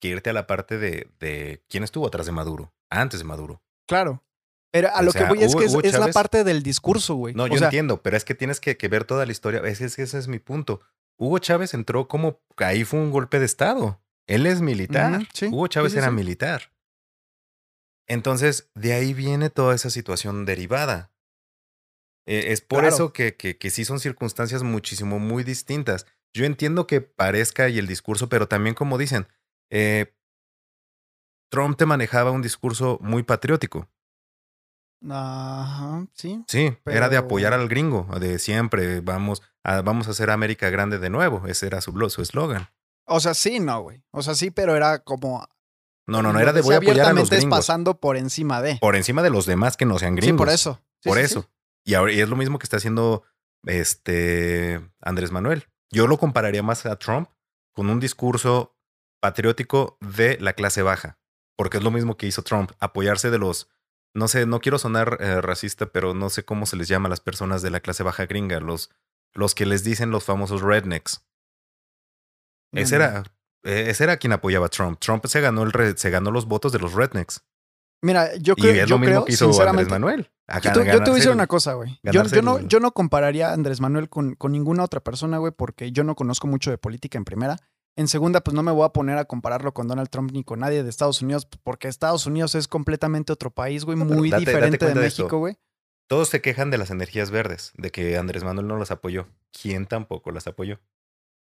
[0.00, 3.62] que irte a la parte de, de quién estuvo atrás de Maduro, antes de Maduro.
[3.86, 4.24] Claro.
[4.70, 7.34] Pero a lo que voy es que es, la parte del discurso, güey.
[7.34, 9.60] No, yo entiendo, pero es que tienes que, ver toda la historia.
[9.60, 10.82] Ese, ese, es mi punto.
[11.16, 14.00] Hugo Chávez entró como ahí fue un golpe de Estado.
[14.26, 15.26] Él es militar.
[15.50, 16.70] Hugo Chávez era militar.
[18.06, 21.10] Entonces, de ahí viene toda esa situación derivada.
[22.28, 26.06] E, es por eso que, que, que sí son circunstancias muchísimo, muy distintas.
[26.34, 29.26] Yo entiendo que parezca y el discurso, pero también como dicen,
[29.70, 30.14] eh,
[31.50, 33.88] Trump te manejaba un discurso muy patriótico.
[35.08, 36.44] Ajá, sí.
[36.48, 40.98] Sí, era de apoyar al gringo, de siempre vamos a, vamos a hacer América grande
[40.98, 41.46] de nuevo.
[41.46, 42.68] Ese era su eslogan.
[43.06, 44.02] O sea, sí, no, güey.
[44.10, 45.48] O sea, sí, pero era como.
[46.06, 47.58] No, no, no, era de voy a apoyar a los gringos.
[47.58, 48.76] pasando por encima de.
[48.76, 50.34] Por encima de los demás que no sean gringos.
[50.34, 50.82] Sí, por eso.
[51.04, 51.48] por eso.
[51.88, 53.24] Y, ahora, y es lo mismo que está haciendo
[53.64, 55.68] este Andrés Manuel.
[55.90, 57.30] Yo lo compararía más a Trump
[57.74, 58.76] con un discurso
[59.22, 61.18] patriótico de la clase baja,
[61.56, 63.70] porque es lo mismo que hizo Trump, apoyarse de los,
[64.14, 67.08] no sé, no quiero sonar eh, racista, pero no sé cómo se les llama a
[67.08, 68.90] las personas de la clase baja gringa, los,
[69.32, 71.26] los que les dicen los famosos rednecks.
[72.72, 73.22] Ese, era,
[73.62, 74.98] eh, ese era quien apoyaba a Trump.
[75.00, 77.46] Trump se ganó, el se ganó los votos de los rednecks.
[78.02, 80.30] Mira, yo creo, y es lo mismo que hizo Andrés Manuel.
[80.62, 81.98] yo, te, voy a decir una cosa, güey.
[82.04, 85.90] Yo, no, yo no compararía a Andrés Manuel con, con ninguna otra persona, güey, porque
[85.92, 87.56] yo no conozco mucho de política en primera.
[87.96, 90.60] En segunda, pues no me voy a poner a compararlo con Donald Trump ni con
[90.60, 94.94] nadie de Estados Unidos, porque Estados Unidos es completamente otro país, güey, muy diferente de
[94.94, 95.56] México, güey.
[96.08, 99.26] Todos se quejan de las energías verdes, de que Andrés Manuel no las apoyó.
[99.60, 100.78] ¿Quién tampoco las apoyó?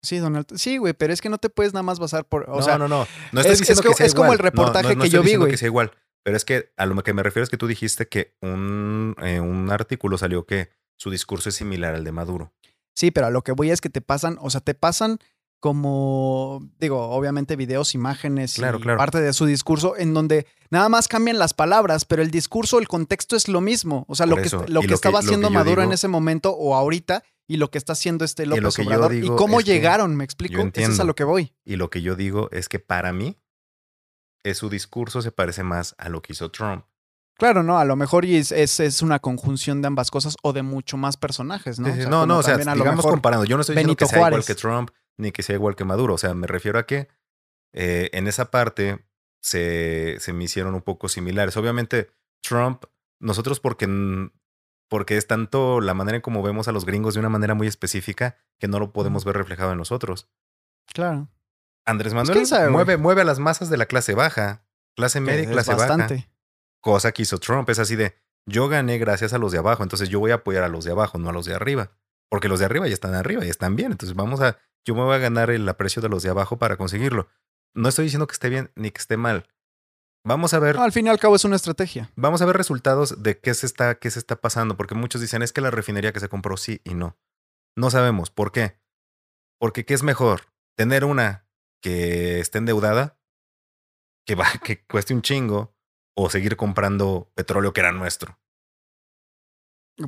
[0.02, 0.46] Sí, Donald.
[0.56, 2.50] Sí, güey, pero es que no te puedes nada más basar por.
[2.50, 3.06] O no, sea, no, no.
[3.34, 5.04] No estoy es- diciendo es que co- sea es como el reportaje No, no, no
[5.04, 5.52] que yo vi, güey.
[5.52, 5.92] que sea igual.
[6.28, 9.40] Pero es que a lo que me refiero es que tú dijiste que un, eh,
[9.40, 10.68] un artículo salió que
[11.00, 12.52] su discurso es similar al de Maduro.
[12.98, 15.20] Sí, pero a lo que voy es que te pasan, o sea, te pasan
[15.62, 18.98] como, digo, obviamente videos, imágenes Claro, y claro.
[18.98, 22.90] parte de su discurso en donde nada más cambian las palabras, pero el discurso, el
[22.90, 24.04] contexto es lo mismo.
[24.10, 25.94] O sea, lo que, lo y que lo que- estaba lo que haciendo Maduro en
[25.94, 29.14] ese momento o ahorita y lo que está haciendo este lo López que yo Obrador
[29.14, 30.62] y cómo que llegaron, ¿me explico?
[30.74, 31.54] Eso es a lo que voy.
[31.64, 33.38] Y lo que yo digo es que para mí,
[34.50, 36.86] es su discurso se parece más a lo que hizo Trump.
[37.38, 40.54] Claro, no, a lo mejor y es, es, es una conjunción de ambas cosas o
[40.54, 41.88] de mucho más personajes, ¿no?
[41.88, 43.46] Sí, sí, O sea, no, como no, o sea, digamos comparando.
[43.46, 45.86] Yo no estoy diciendo Benito que sea igual que Trump ni que sea igual que
[45.86, 46.16] Maduro.
[46.16, 47.10] O sea, me refiero a que
[47.74, 49.06] eh, en esa parte
[49.42, 51.58] se, se me hicieron un poco similares.
[51.58, 52.10] Obviamente,
[52.42, 52.86] Trump,
[53.20, 53.88] nosotros porque,
[54.90, 57.68] porque es tanto la manera en cómo vemos a los gringos de una manera muy
[57.68, 60.28] específica que no lo podemos ver reflejado en nosotros.
[60.94, 61.30] Claro.
[61.88, 64.64] Andrés Pues, Manuel quién sabe, mueve, mueve a las masas de la clase baja,
[64.96, 66.08] clase media y clase baja
[66.82, 67.70] cosa que hizo Trump.
[67.70, 70.64] Es así de, yo gané gracias a los de abajo, entonces yo voy a apoyar
[70.64, 71.92] a los de abajo, no a los de arriba.
[72.30, 73.92] Porque los de arriba ya están arriba y están bien.
[73.92, 76.78] Entonces vamos a, yo me voy a ganar el aprecio de los de abajo para
[76.78, 77.30] conseguirlo.
[77.74, 79.48] No estoy diciendo que esté bien ni que esté mal.
[80.26, 82.12] Vamos a ver, No, al fin y al cabo es una estrategia.
[82.18, 84.76] vamos a ver resultados de qué se está, qué se está pasando.
[84.76, 87.18] Porque muchos dicen, es que la refinería que se compró sí y no.
[87.78, 88.30] No sabemos.
[88.30, 88.78] ¿Por qué?
[89.58, 90.54] Porque ¿qué es mejor?
[90.76, 91.47] Tener una
[91.82, 93.20] que esté endeudada,
[94.26, 95.76] que, va, que cueste un chingo,
[96.16, 98.40] o seguir comprando petróleo que era nuestro.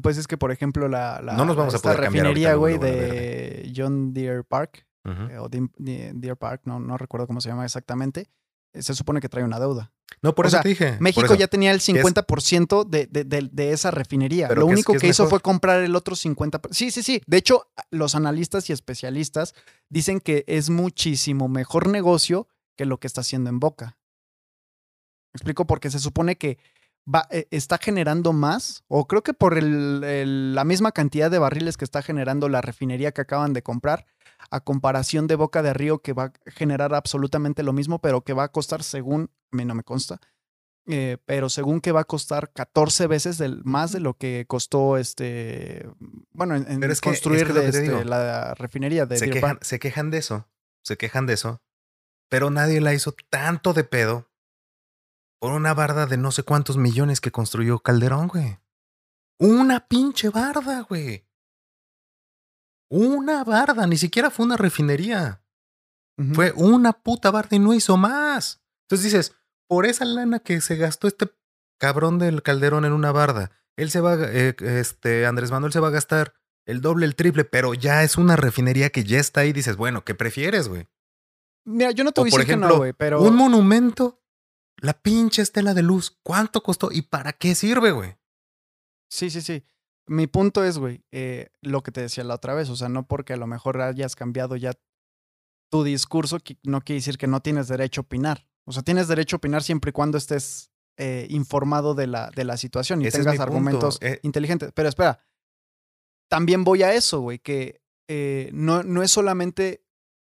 [0.04, 2.56] Pues es que, por ejemplo, la, la No nos vamos a esta poder cambiar refinería,
[2.56, 5.24] güey, de John Deere Park, Ujú.
[5.32, 8.30] eh, o Dim- Di- Deere Park, no, no recuerdo cómo se llama exactamente,
[8.74, 9.92] se supone que trae una deuda.
[10.22, 10.98] No, por O eso sea, te dije.
[11.00, 11.36] México eso.
[11.36, 14.48] ya tenía el 50% de, de, de- de esa refinería.
[14.50, 15.30] Lo ¿qué es- único es que hizo mejor?
[15.30, 16.68] fue comprar el otro 50%.
[16.72, 17.22] Sí, sí, sí.
[17.28, 19.54] De hecho, los analistas y especialistas
[19.90, 23.98] dicen que es muchísimo mejor negocio que lo que está haciendo en Boca.
[25.34, 25.66] ¿Me explico?
[25.68, 26.58] Porque se supone que
[27.14, 31.40] va, eh, está generando más, o creo que por el- el- la misma cantidad de
[31.40, 34.06] barriles que está generando la refinería que acaban de comprar,
[34.50, 38.34] a comparación de Boca de Río, que va a generar absolutamente lo mismo, pero que
[38.34, 40.20] va a costar, según, a mí no me consta,
[40.88, 44.98] eh, pero según que va a costar 14 veces del, más de lo que costó
[44.98, 45.88] este,
[46.32, 50.10] bueno, en, en es construir que que este, la refinería de se quejan, se quejan
[50.10, 50.48] de eso.
[50.84, 51.62] Se quejan de eso.
[52.30, 54.32] Pero nadie la hizo tanto de pedo
[55.40, 58.58] por una barda de no sé cuántos millones que construyó Calderón, güey.
[59.38, 61.29] Una pinche barda, güey.
[62.90, 65.44] Una barda, ni siquiera fue una refinería.
[66.34, 68.62] Fue una puta barda y no hizo más.
[68.84, 69.36] Entonces dices,
[69.68, 71.30] por esa lana que se gastó este
[71.78, 75.88] cabrón del Calderón en una barda, él se va, eh, este, Andrés Manuel se va
[75.88, 76.34] a gastar
[76.66, 79.54] el doble, el triple, pero ya es una refinería que ya está ahí.
[79.54, 80.88] Dices, bueno, ¿qué prefieres, güey?
[81.66, 84.22] Mira, yo no te voy a decir que no, güey, pero un monumento,
[84.78, 88.18] la pinche estela de luz, ¿cuánto costó y para qué sirve, güey?
[89.10, 89.64] sí, sí, sí.
[90.10, 93.08] Mi punto es, güey, eh, lo que te decía la otra vez, o sea, no
[93.08, 94.74] porque a lo mejor hayas cambiado ya
[95.72, 98.48] tu discurso, no quiere decir que no tienes derecho a opinar.
[98.66, 102.44] O sea, tienes derecho a opinar siempre y cuando estés eh, informado de la, de
[102.44, 104.20] la situación y Ese tengas argumentos eh.
[104.24, 104.72] inteligentes.
[104.74, 105.20] Pero espera,
[106.30, 109.86] también voy a eso, güey, que eh, no, no es solamente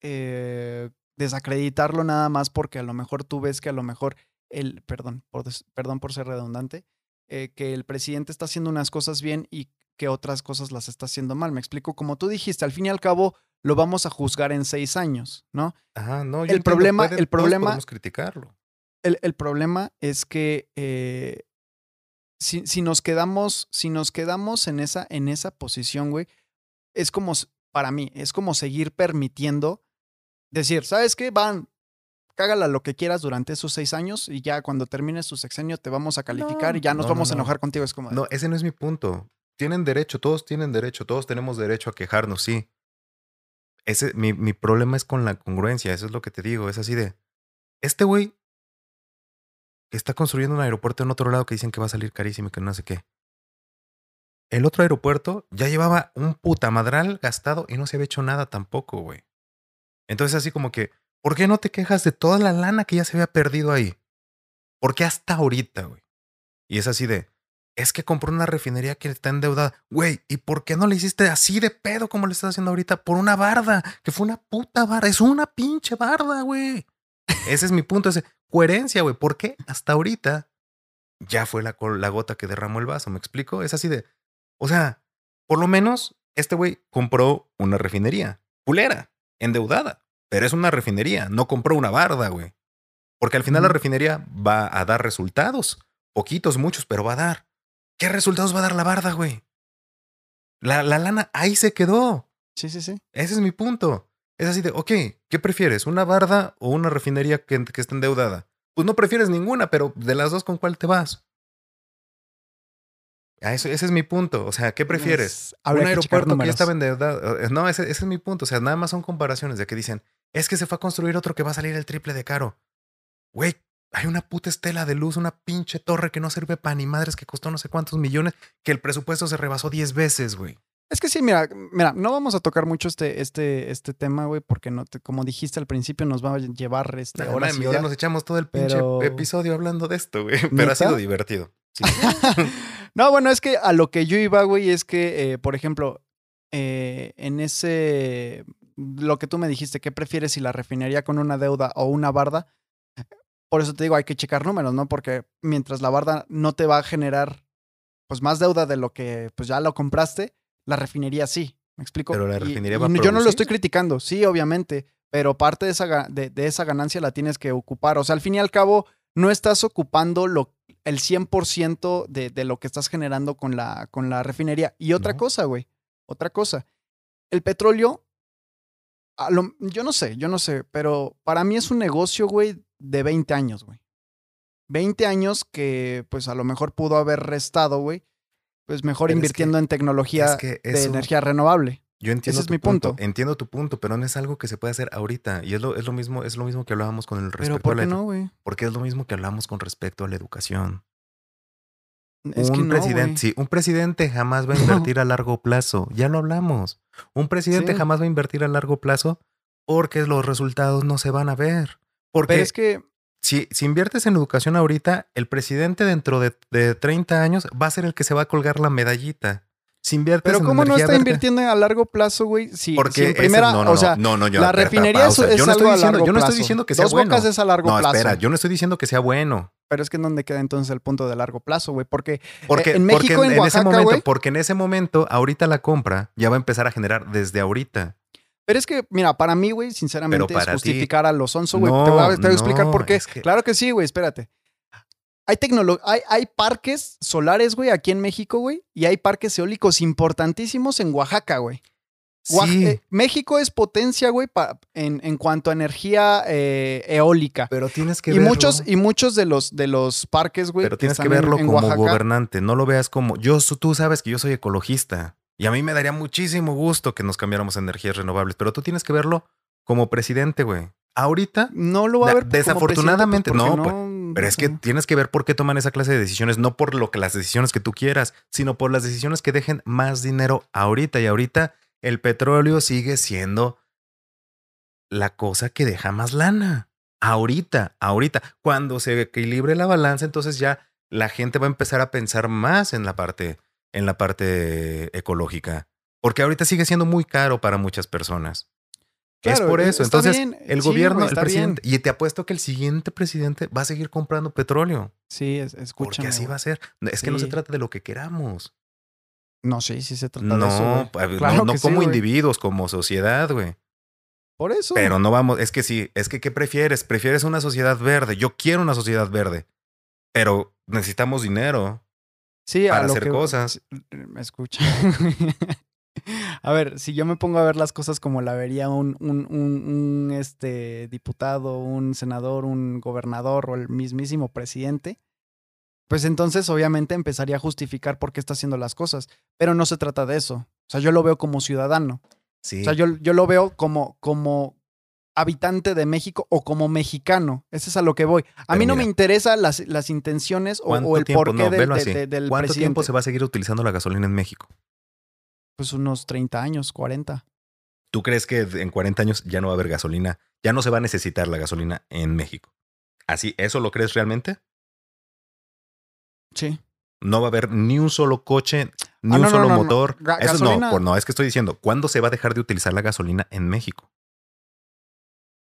[0.02, 4.16] eh, desacreditarlo nada más porque a lo mejor tú ves que a lo mejor
[4.50, 6.84] el, perdón, por, des- perdón por ser redundante,
[7.32, 11.06] eh, que el presidente está haciendo unas cosas bien y que otras cosas las está
[11.06, 11.52] haciendo mal.
[11.52, 14.66] Me explico, como tú dijiste, al fin y al cabo lo vamos a juzgar en
[14.66, 15.74] seis años, ¿no?
[15.96, 18.56] Ajá, no, yo El problema- puede- el problema- podemos criticarlo.
[19.04, 21.42] El, el problema es que eh,
[22.40, 26.28] si, si nos quedamos, si nos quedamos en esa, en esa posición, güey,
[26.96, 27.34] es como,
[27.72, 29.84] para mí, es como seguir permitiendo
[30.52, 31.32] decir, ¿sabes qué?
[31.32, 31.70] Van,
[32.36, 35.90] cágala lo que quieras durante esos seis años y ya cuando termine su sexenio te
[35.90, 37.42] vamos a calificar No, y ya nos no, no, vamos a no.
[37.42, 37.86] enojar contigo.
[37.86, 39.30] Es como, de, No, ese no es mi punto.
[39.58, 42.70] Tienen derecho, todos tienen derecho, todos tenemos derecho a quejarnos, sí.
[43.86, 46.78] Ese, mi, mi problema es con la congruencia, eso es lo que te digo, es
[46.78, 47.16] así de,
[47.82, 48.36] este güey
[49.90, 52.48] que está construyendo un aeropuerto en otro lado que dicen que va a salir carísimo
[52.48, 53.04] y que no sé qué.
[54.50, 59.00] El otro aeropuerto ya llevaba un putamadral gastado y no se había hecho nada tampoco,
[59.02, 59.24] güey.
[60.08, 63.06] Entonces así como que, ¿por qué no te quejas de toda la lana que ya
[63.06, 63.96] se había perdido ahí?
[64.80, 66.04] ¿Por qué hasta ahorita, güey?
[66.68, 67.30] Y es así de,
[67.76, 69.74] es que compró una refinería que está endeudada.
[69.90, 73.04] Güey, ¿y por qué no le hiciste así de pedo como le estás haciendo ahorita?
[73.04, 75.08] Por una barda, que fue una puta barda.
[75.08, 76.86] Es una pinche barda, güey.
[77.48, 79.16] Ese es mi punto, ese coherencia, güey.
[79.16, 80.50] ¿Por qué hasta ahorita
[81.20, 83.10] ya fue la, la gota que derramó el vaso?
[83.10, 83.64] ¿Me explico?
[83.64, 84.06] Es así de,
[84.60, 85.04] o sea,
[85.48, 88.42] por lo menos este güey compró una refinería.
[88.66, 89.12] Culera.
[89.40, 92.54] endeudada, pero es una refinería, no compró una barda, güey.
[93.20, 95.78] Porque al final la refinería va a dar resultados,
[96.16, 97.48] poquitos, muchos, pero va a dar.
[98.00, 99.44] ¿Qué resultados va a dar la barda, güey?
[100.62, 102.32] La, la lana ahí se quedó.
[102.56, 102.98] Sí, sí, sí.
[103.14, 104.10] Ese es mi punto.
[104.40, 104.92] Es así de, ok,
[105.30, 105.86] ¿qué prefieres?
[105.86, 108.48] ¿Una barda o una refinería que, que esté endeudada?
[108.74, 111.26] Pues no prefieres ninguna, pero de las dos, ¿con cuál te vas?
[113.42, 114.46] A eso, ese es mi punto.
[114.46, 115.26] O sea, ¿qué prefieres?
[115.32, 117.40] Es- Un que aeropuerto que estaba endeudado.
[117.40, 118.46] Eh, No, ese, ese es mi punto.
[118.46, 121.18] O sea, nada más son comparaciones de que dicen, es que se fue a construir
[121.18, 122.58] otro que va a salir el triple de caro.
[123.34, 123.56] Güey,
[123.92, 127.16] hay una puta estela de luz, una pinche torre que no sirve para ni madres
[127.16, 130.58] que costó no sé cuántos millones, que el presupuesto se rebasó 10 veces, güey.
[130.90, 134.42] Es que sí, mira, mira, no vamos a tocar mucho este, este, este tema, güey,
[134.42, 137.82] porque no te- como dijiste al principio, nos va a llevar este, mami, y ya
[137.82, 140.38] nos echamos todo el pinche pero- episodio hablando de esto, güey.
[140.42, 140.72] Pero ¿Neta?
[140.74, 141.52] ha sido divertido.
[141.74, 141.84] Sí.
[142.96, 146.02] no, bueno, es que a lo que yo iba, güey, es que, eh, por ejemplo,
[146.52, 148.44] eh, en ese,
[148.98, 152.12] lo que tú me dijiste, ¿qué prefieres si la refinería con una deuda o una
[152.12, 152.48] barda?
[153.50, 154.88] Por eso te digo, hay que checar números, ¿no?
[154.88, 157.44] Porque mientras la barda no te va a generar,
[158.08, 160.34] pues, más deuda de lo que, pues, ya lo compraste,
[160.66, 161.58] la refinería sí.
[161.78, 162.14] ¿Me explico?
[162.14, 165.66] Pero la refinería y va a Yo no lo estoy criticando, sí, obviamente, pero parte
[165.66, 167.98] de esa, de, de esa ganancia la tienes que ocupar.
[167.98, 170.54] O sea, al fin y al cabo, no estás ocupando lo,
[170.86, 174.76] el 100% de, de lo que estás generando con la, con la refinería.
[174.78, 175.18] Y otra No.
[175.20, 175.68] cosa, güey,
[176.08, 176.66] otra cosa.
[177.32, 178.06] El petróleo,
[179.30, 183.04] lo- yo no sé, yo no sé, pero para mí es un negocio, güey, de
[183.04, 183.80] 20 años, güey.
[184.70, 188.04] 20 años que, pues, a lo mejor pudo haber restado, güey,
[188.66, 191.84] pues mejor Pero es que- invirtiendo en tecnología es que de energía renovable.
[192.00, 192.96] Yo entiendo Ese es mi punto.
[192.98, 195.42] Entiendo tu punto, pero no es algo que se puede hacer ahorita.
[195.44, 197.62] Y es lo, es lo mismo, es lo mismo que hablábamos con el Pero respecto
[197.62, 198.32] ¿por a la qué no, güey?
[198.42, 200.84] Porque es lo mismo que hablamos con respecto a la educación.
[202.36, 205.88] Es un que no, presidente, sí, un presidente jamás va a invertir a largo plazo.
[205.94, 206.80] Ya lo hablamos.
[207.14, 207.78] Un presidente Sí.
[207.78, 209.20] jamás va a invertir a largo plazo
[209.66, 211.80] porque los resultados no se van a ver.
[212.12, 212.84] Porque Pero es que,
[213.22, 217.72] si, si inviertes en educación ahorita, el presidente dentro de, de 30 años va a
[217.72, 219.48] ser el que se va a colgar la medallita.
[219.84, 222.50] Si inviertes pero en ¿cómo no está verde- invirtiendo a largo plazo, güey?
[222.50, 225.08] Si, Porque si en ese- primera, no, no, o sea, no, no, yo, la refinería
[225.08, 226.92] es, es yo no algo estoy a largo yo no estoy diciendo que sea Dos
[226.94, 227.10] bueno.
[227.10, 227.96] bocas es a largo no, plazo.
[227.96, 229.52] espera, yo no estoy diciendo que sea bueno.
[229.68, 231.88] Pero es que ¿dónde queda entonces el punto de largo plazo, güey?
[231.90, 234.02] Porque Porque, en porque México, en ese Oaxaca, momento, güey.
[234.02, 237.96] porque en ese momento, ahorita la compra ya va a empezar a generar desde ahorita.
[238.46, 241.72] Pero es que, mira, para mí, güey, sinceramente, es ti- justificar a los onzo, güey.
[241.72, 242.96] Te, voy a, te voy a explicar por qué.
[242.96, 244.30] es que- Claro que sí, güey, espérate.
[245.28, 245.38] Hay,
[245.84, 250.94] hay, hay parques solares, güey, aquí en México, güey, y hay parques eólicos importantísimos en
[250.94, 251.62] Oaxaca, güey.
[252.24, 254.28] Sí, eh, México es potencia, güey,
[254.76, 257.48] en, en cuanto a energía eh, eólica.
[257.50, 258.30] pero tienes que Y verlo.
[258.30, 261.58] muchos, y muchos de los, de los parques, güey, pero tienes que verlo en como
[261.58, 263.40] Oaxaca, gobernante, no lo veas como yo.
[263.60, 267.18] Tú sabes que yo soy ecologista y a mí me daría muchísimo gusto que nos
[267.18, 269.26] cambiáramos a energías renovables, pero tú tienes que verlo
[269.64, 270.70] como presidente, güey.
[270.96, 273.76] Ahorita, No lo va a ver desafortunadamente, no, pues,
[274.14, 276.76] pero es que tienes que ver por qué toman esa clase de decisiones, no por
[276.76, 280.44] lo que las decisiones que tú quieras, sino por las decisiones que dejen más dinero
[280.52, 283.58] ahorita y ahorita el petróleo sigue siendo
[284.90, 286.70] la cosa que deja más lana.
[287.00, 291.90] Ahorita, ahorita, cuando se equilibre la balanza, entonces ya la gente va a empezar a
[291.90, 293.40] pensar más en la parte
[293.74, 295.70] en la parte ecológica,
[296.02, 298.51] porque ahorita sigue siendo muy caro para muchas personas.
[299.24, 299.84] Es por e- eso.
[299.84, 300.38] Entonces, bien.
[300.48, 301.56] el Sí, gobierno, el está bien.
[301.56, 305.52] presidente, y te apuesto que el siguiente presidente va a seguir comprando petróleo, Sí, es-
[305.52, 306.08] porque escúchame.
[306.10, 306.30] así güey.
[306.30, 306.60] va a ser.
[306.92, 308.56] Es que no se trata de lo que queramos.
[309.44, 311.20] No, sí, sí se trata de eso, güey.
[311.36, 311.88] no- no sí, como güey.
[311.88, 313.56] individuos, como sociedad, güey.
[314.38, 314.74] Por eso.
[314.74, 316.84] Pero no vamos, es que sí, es que ¿qué prefieres?
[316.84, 318.18] Prefieres una sociedad verde.
[318.18, 319.46] Yo quiero una sociedad verde,
[320.14, 321.84] pero necesitamos dinero.
[322.48, 323.62] sí, a para lo hacer que- cosas.
[323.92, 324.60] Me escucha.
[326.42, 329.28] a ver, si yo me pongo a ver las cosas como la vería un, un,
[329.30, 335.00] un- un, este, diputado, un senador, un gobernador o el mismísimo presidente,
[335.88, 339.10] pues entonces obviamente empezaría a justificar por qué está haciendo las cosas.
[339.38, 340.36] Pero no se trata de eso.
[340.36, 342.02] O sea, yo lo veo como ciudadano.
[342.42, 342.62] Sí.
[342.62, 344.56] O sea, yo, yo lo veo como, como
[345.14, 347.46] habitante de México o como mexicano.
[347.52, 348.24] Ese es a lo que voy.
[348.38, 351.26] A Pero mí no me interesan las, las intenciones o, ¿Cuánto o el tiempo?
[351.26, 352.60] porqué No, de- del ¿Cuánto presidente.
[352.60, 354.48] tiempo se va a seguir utilizando la gasolina en México?
[355.58, 357.26] Pues unos 30 años, 40.
[357.92, 360.20] ¿Tú crees que en 40 años ya no va a haber gasolina?
[360.44, 362.54] Ya no se va a necesitar la gasolina en México.
[363.08, 363.36] ¿Así?
[363.38, 364.40] ¿Eso lo crees realmente?
[366.34, 366.60] Sí.
[367.04, 368.72] No va a haber ni un solo coche,
[369.02, 369.64] ni Ah, un no, solo no, no.
[369.64, 369.98] motor.
[370.20, 372.42] Eso gasolina- no, por- no, es que estoy diciendo, ¿cuándo se va a dejar de
[372.42, 373.92] utilizar la gasolina en México?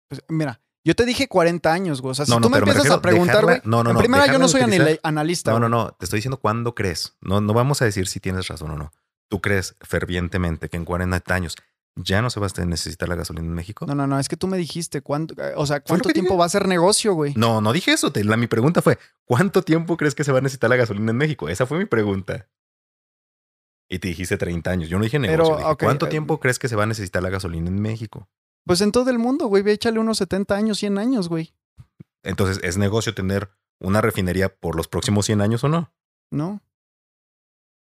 [0.09, 2.11] Pues, mira, yo te dije 40 años, güey.
[2.11, 3.61] O sea, si No, tú no, me empiezas a preguntar, güey.
[3.63, 5.51] no, no, en primera, yo no soy utilizar- analista.
[5.51, 7.15] No, no, no, te estoy diciendo cuándo crees.
[7.21, 8.91] No, no vamos a decir si tienes razón o no.
[9.29, 11.55] Tú crees fervientemente que en 40 años
[11.95, 13.85] ya no se va a necesitar la gasolina en México.
[13.85, 16.39] No, no, no, es que tú me dijiste cuánto, eh, o sea, cuánto tiempo dije.
[16.39, 17.33] va a ser negocio, güey.
[17.37, 18.11] No, no dije eso.
[18.11, 21.11] te- la, mi pregunta fue, ¿cuánto tiempo crees que se va a necesitar la gasolina
[21.11, 21.47] en México?
[21.47, 22.49] Esa fue mi pregunta.
[23.89, 24.89] Y te dijiste 30 años.
[24.89, 25.43] Yo no dije negocio.
[25.45, 27.81] Pero, dije, ok, ¿Cuánto eh, tiempo crees que se va a necesitar la gasolina en
[27.81, 28.27] México?
[28.65, 31.53] Pues en todo el mundo, güey, échale unos 70 años, 100 años, güey.
[32.23, 35.93] Entonces, ¿es negocio tener una refinería por los próximos 100 años o no?
[36.31, 36.61] ¿No?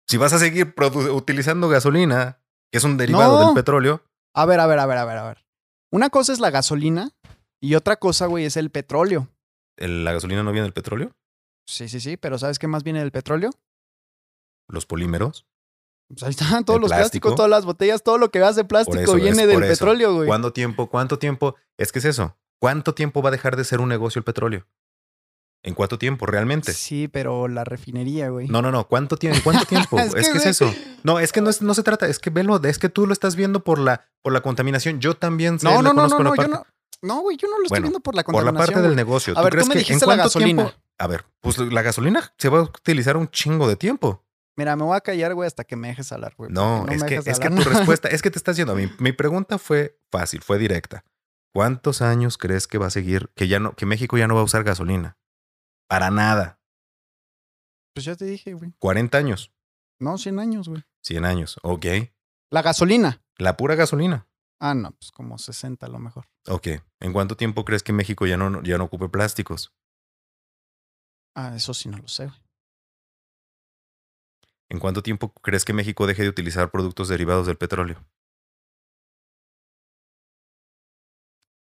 [0.09, 0.75] Si vas a seguir
[1.13, 2.41] utilizando gasolina,
[2.73, 3.47] que es un derivado No.
[3.47, 4.03] del petróleo,
[4.35, 5.45] A ver, a ver, a ver, a ver, a ver.
[5.91, 7.11] Una cosa es la gasolina
[7.61, 9.29] y otra cosa, güey, es el petróleo.
[9.77, 11.13] ¿el- ¿la gasolina no viene del petróleo?
[11.67, 13.51] Sí, sí, sí, pero ¿sabes qué más viene del petróleo?
[14.69, 15.47] Los polímeros.
[16.09, 17.35] Pues ahí están todos El los plásticos, plástico.
[17.35, 19.73] todas las botellas, todo lo que veas de plástico eso, viene del eso.
[19.73, 20.27] petróleo, güey.
[20.27, 20.89] ¿Cuánto tiempo?
[20.89, 21.55] ¿Cuánto tiempo?
[21.77, 22.37] Es que es eso.
[22.61, 24.67] ¿Cuánto tiempo va a dejar de ser un negocio el petróleo?
[25.63, 26.73] ¿En cuánto tiempo realmente?
[26.73, 28.47] Sí, pero la refinería, güey.
[28.49, 28.87] No, no, no.
[28.87, 29.41] ¿Cuánto tiempo?
[29.45, 29.99] ¿Cuánto tiempo?
[29.99, 30.73] Es es, que que, es eso.
[31.03, 32.07] No, es que no, es- no se trata.
[32.07, 32.61] Es que velo.
[32.63, 35.01] Es que tú lo estás viendo por la, por la contaminación.
[35.01, 36.67] Yo también sé, no, no, no, conozco no, no, yo no.
[37.03, 38.75] No, güey, yo no lo estoy Bueno, viendo por la Por la contaminación.
[38.75, 39.33] parte del negocio.
[39.35, 40.63] A ¿Tú ver, tú crees me que dijiste en la cuánto gasolina.
[40.65, 40.83] tiempo?
[40.99, 44.25] A ver, pues la gasolina se va a utilizar un chingo de tiempo.
[44.57, 46.51] Mira, me voy a callar, güey, hasta que me dejes hablar, güey.
[46.53, 48.75] No, porque es, que, es que tu respuesta, es que te estás yendo.
[48.75, 51.05] Mi, mi pregunta fue fácil, fue directa.
[51.55, 54.41] ¿Cuántos años crees que va a seguir, que ya no, que México ya no va
[54.41, 55.17] a usar gasolina?
[55.89, 56.61] Para nada.
[57.95, 58.73] Pues ya te dije, güey.
[58.79, 59.53] 40 años,
[59.99, 60.83] No, 100 años, güey.
[61.03, 61.59] 100 años.
[61.63, 61.87] Ok.
[62.51, 63.25] La gasolina.
[63.37, 64.29] La pura gasolina.
[64.61, 66.29] Ah, no, pues como 60 a lo mejor.
[66.49, 66.69] Ok.
[67.01, 69.73] ¿En cuánto tiempo crees que México ya no, ya no ocupe plásticos?
[71.35, 72.39] Ah, eso sí no lo sé, güey.
[74.71, 78.05] ¿En cuánto tiempo crees que México deje de utilizar productos derivados del petróleo?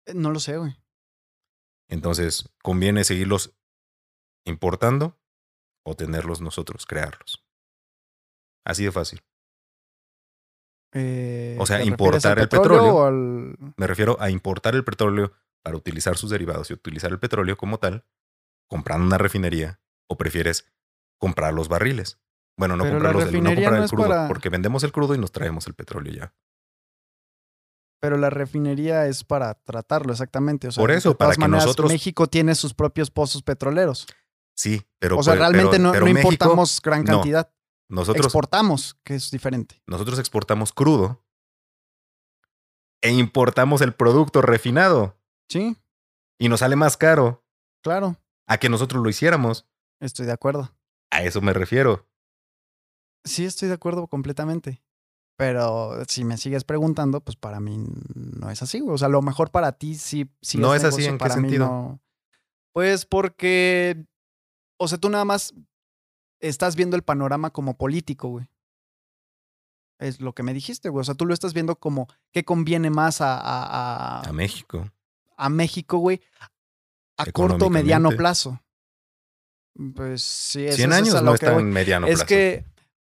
[0.05, 0.76] Eh, No lo sé, güey.
[1.89, 3.53] Entonces, ¿conviene seguirlos
[4.46, 5.18] importando
[5.86, 7.44] o tenerlos nosotros, crearlos?
[8.66, 9.24] Así de fácil.
[10.94, 13.06] Eh, O sea, ¿te refieres al importar el petróleo.
[13.06, 15.32] al- Me refiero a importar el petróleo
[15.64, 18.06] para utilizar sus derivados y utilizar el petróleo como tal,
[18.68, 19.80] comprando una refinería,
[20.10, 20.72] o prefieres
[21.20, 22.20] comprar los barriles.
[22.58, 24.92] Bueno, no Pero comprar los no refinería comprar no el crudo, para- porque vendemos el
[24.92, 26.34] crudo y nos traemos el petróleo ya.
[28.02, 30.68] Pero la refinería es para tratarlo, exactamente.
[30.68, 34.08] O sea, Por de eso, para que maneras, nosotros- México tiene sus propios pozos petroleros.
[34.56, 37.14] Sí, pero o sea, realmente pero- no, pero no México- importamos gran no.
[37.18, 37.52] cantidad.
[37.89, 39.82] nosotros Exportamos, que es diferente.
[39.88, 41.24] nosotros exportamos crudo
[43.02, 45.18] e importamos el producto refinado
[45.49, 45.76] Sí,
[46.39, 47.43] y nos sale más caro
[47.84, 48.18] claro.
[48.47, 49.68] a que nosotros lo hiciéramos.
[49.99, 50.74] Estoy de acuerdo.
[51.12, 52.08] A eso me refiero.
[53.26, 54.82] Sí, estoy de acuerdo completamente.
[55.38, 57.84] Pero si me sigues preguntando, pues para mí
[58.16, 58.82] no es así.
[58.88, 61.66] O sea, a lo mejor para ti sí, sí No es así, ¿en qué sentido?
[61.66, 62.02] no.
[62.74, 64.06] Pues porque,
[64.82, 65.53] o sea, tú nada más
[66.39, 68.47] estás viendo el panorama como político, güey.
[69.99, 71.01] Es lo que me dijiste, güey.
[71.01, 74.89] O sea, tú lo estás viendo como qué conviene más a, a, a- A México.
[75.38, 76.21] a México, güey,
[77.17, 78.61] a corto, mediano plazo.
[79.95, 82.25] Pues sí, eso 100 es años a lo no que está en mediano Es plazo.
[82.27, 82.65] que,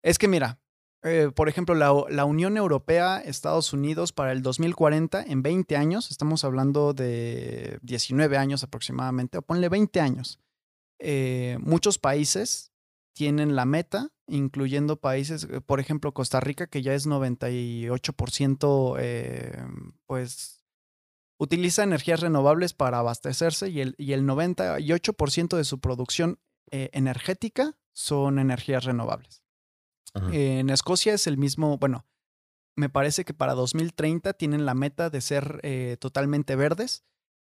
[0.03, 0.59] es que mira,
[1.03, 6.09] eh, por ejemplo, la, la Unión Europea, Estados Unidos, para el 2040, en 20 años,
[6.12, 10.39] estamos hablando de 19 años aproximadamente, o ponle 20 años.
[11.02, 12.72] Eh, muchos países
[13.14, 19.66] tienen la meta, incluyendo países, eh, por ejemplo, Costa Rica, que ya es 98%, eh,
[20.06, 20.64] pues
[21.38, 26.39] utiliza energías renovables para abastecerse y el, y el 98% de su producción
[26.70, 29.43] eh, energética son energías renovables.
[30.14, 32.06] En Escocia es el mismo, bueno,
[32.76, 35.62] me parece que para 2030 tienen la meta de ser
[35.99, 37.06] totalmente verdes.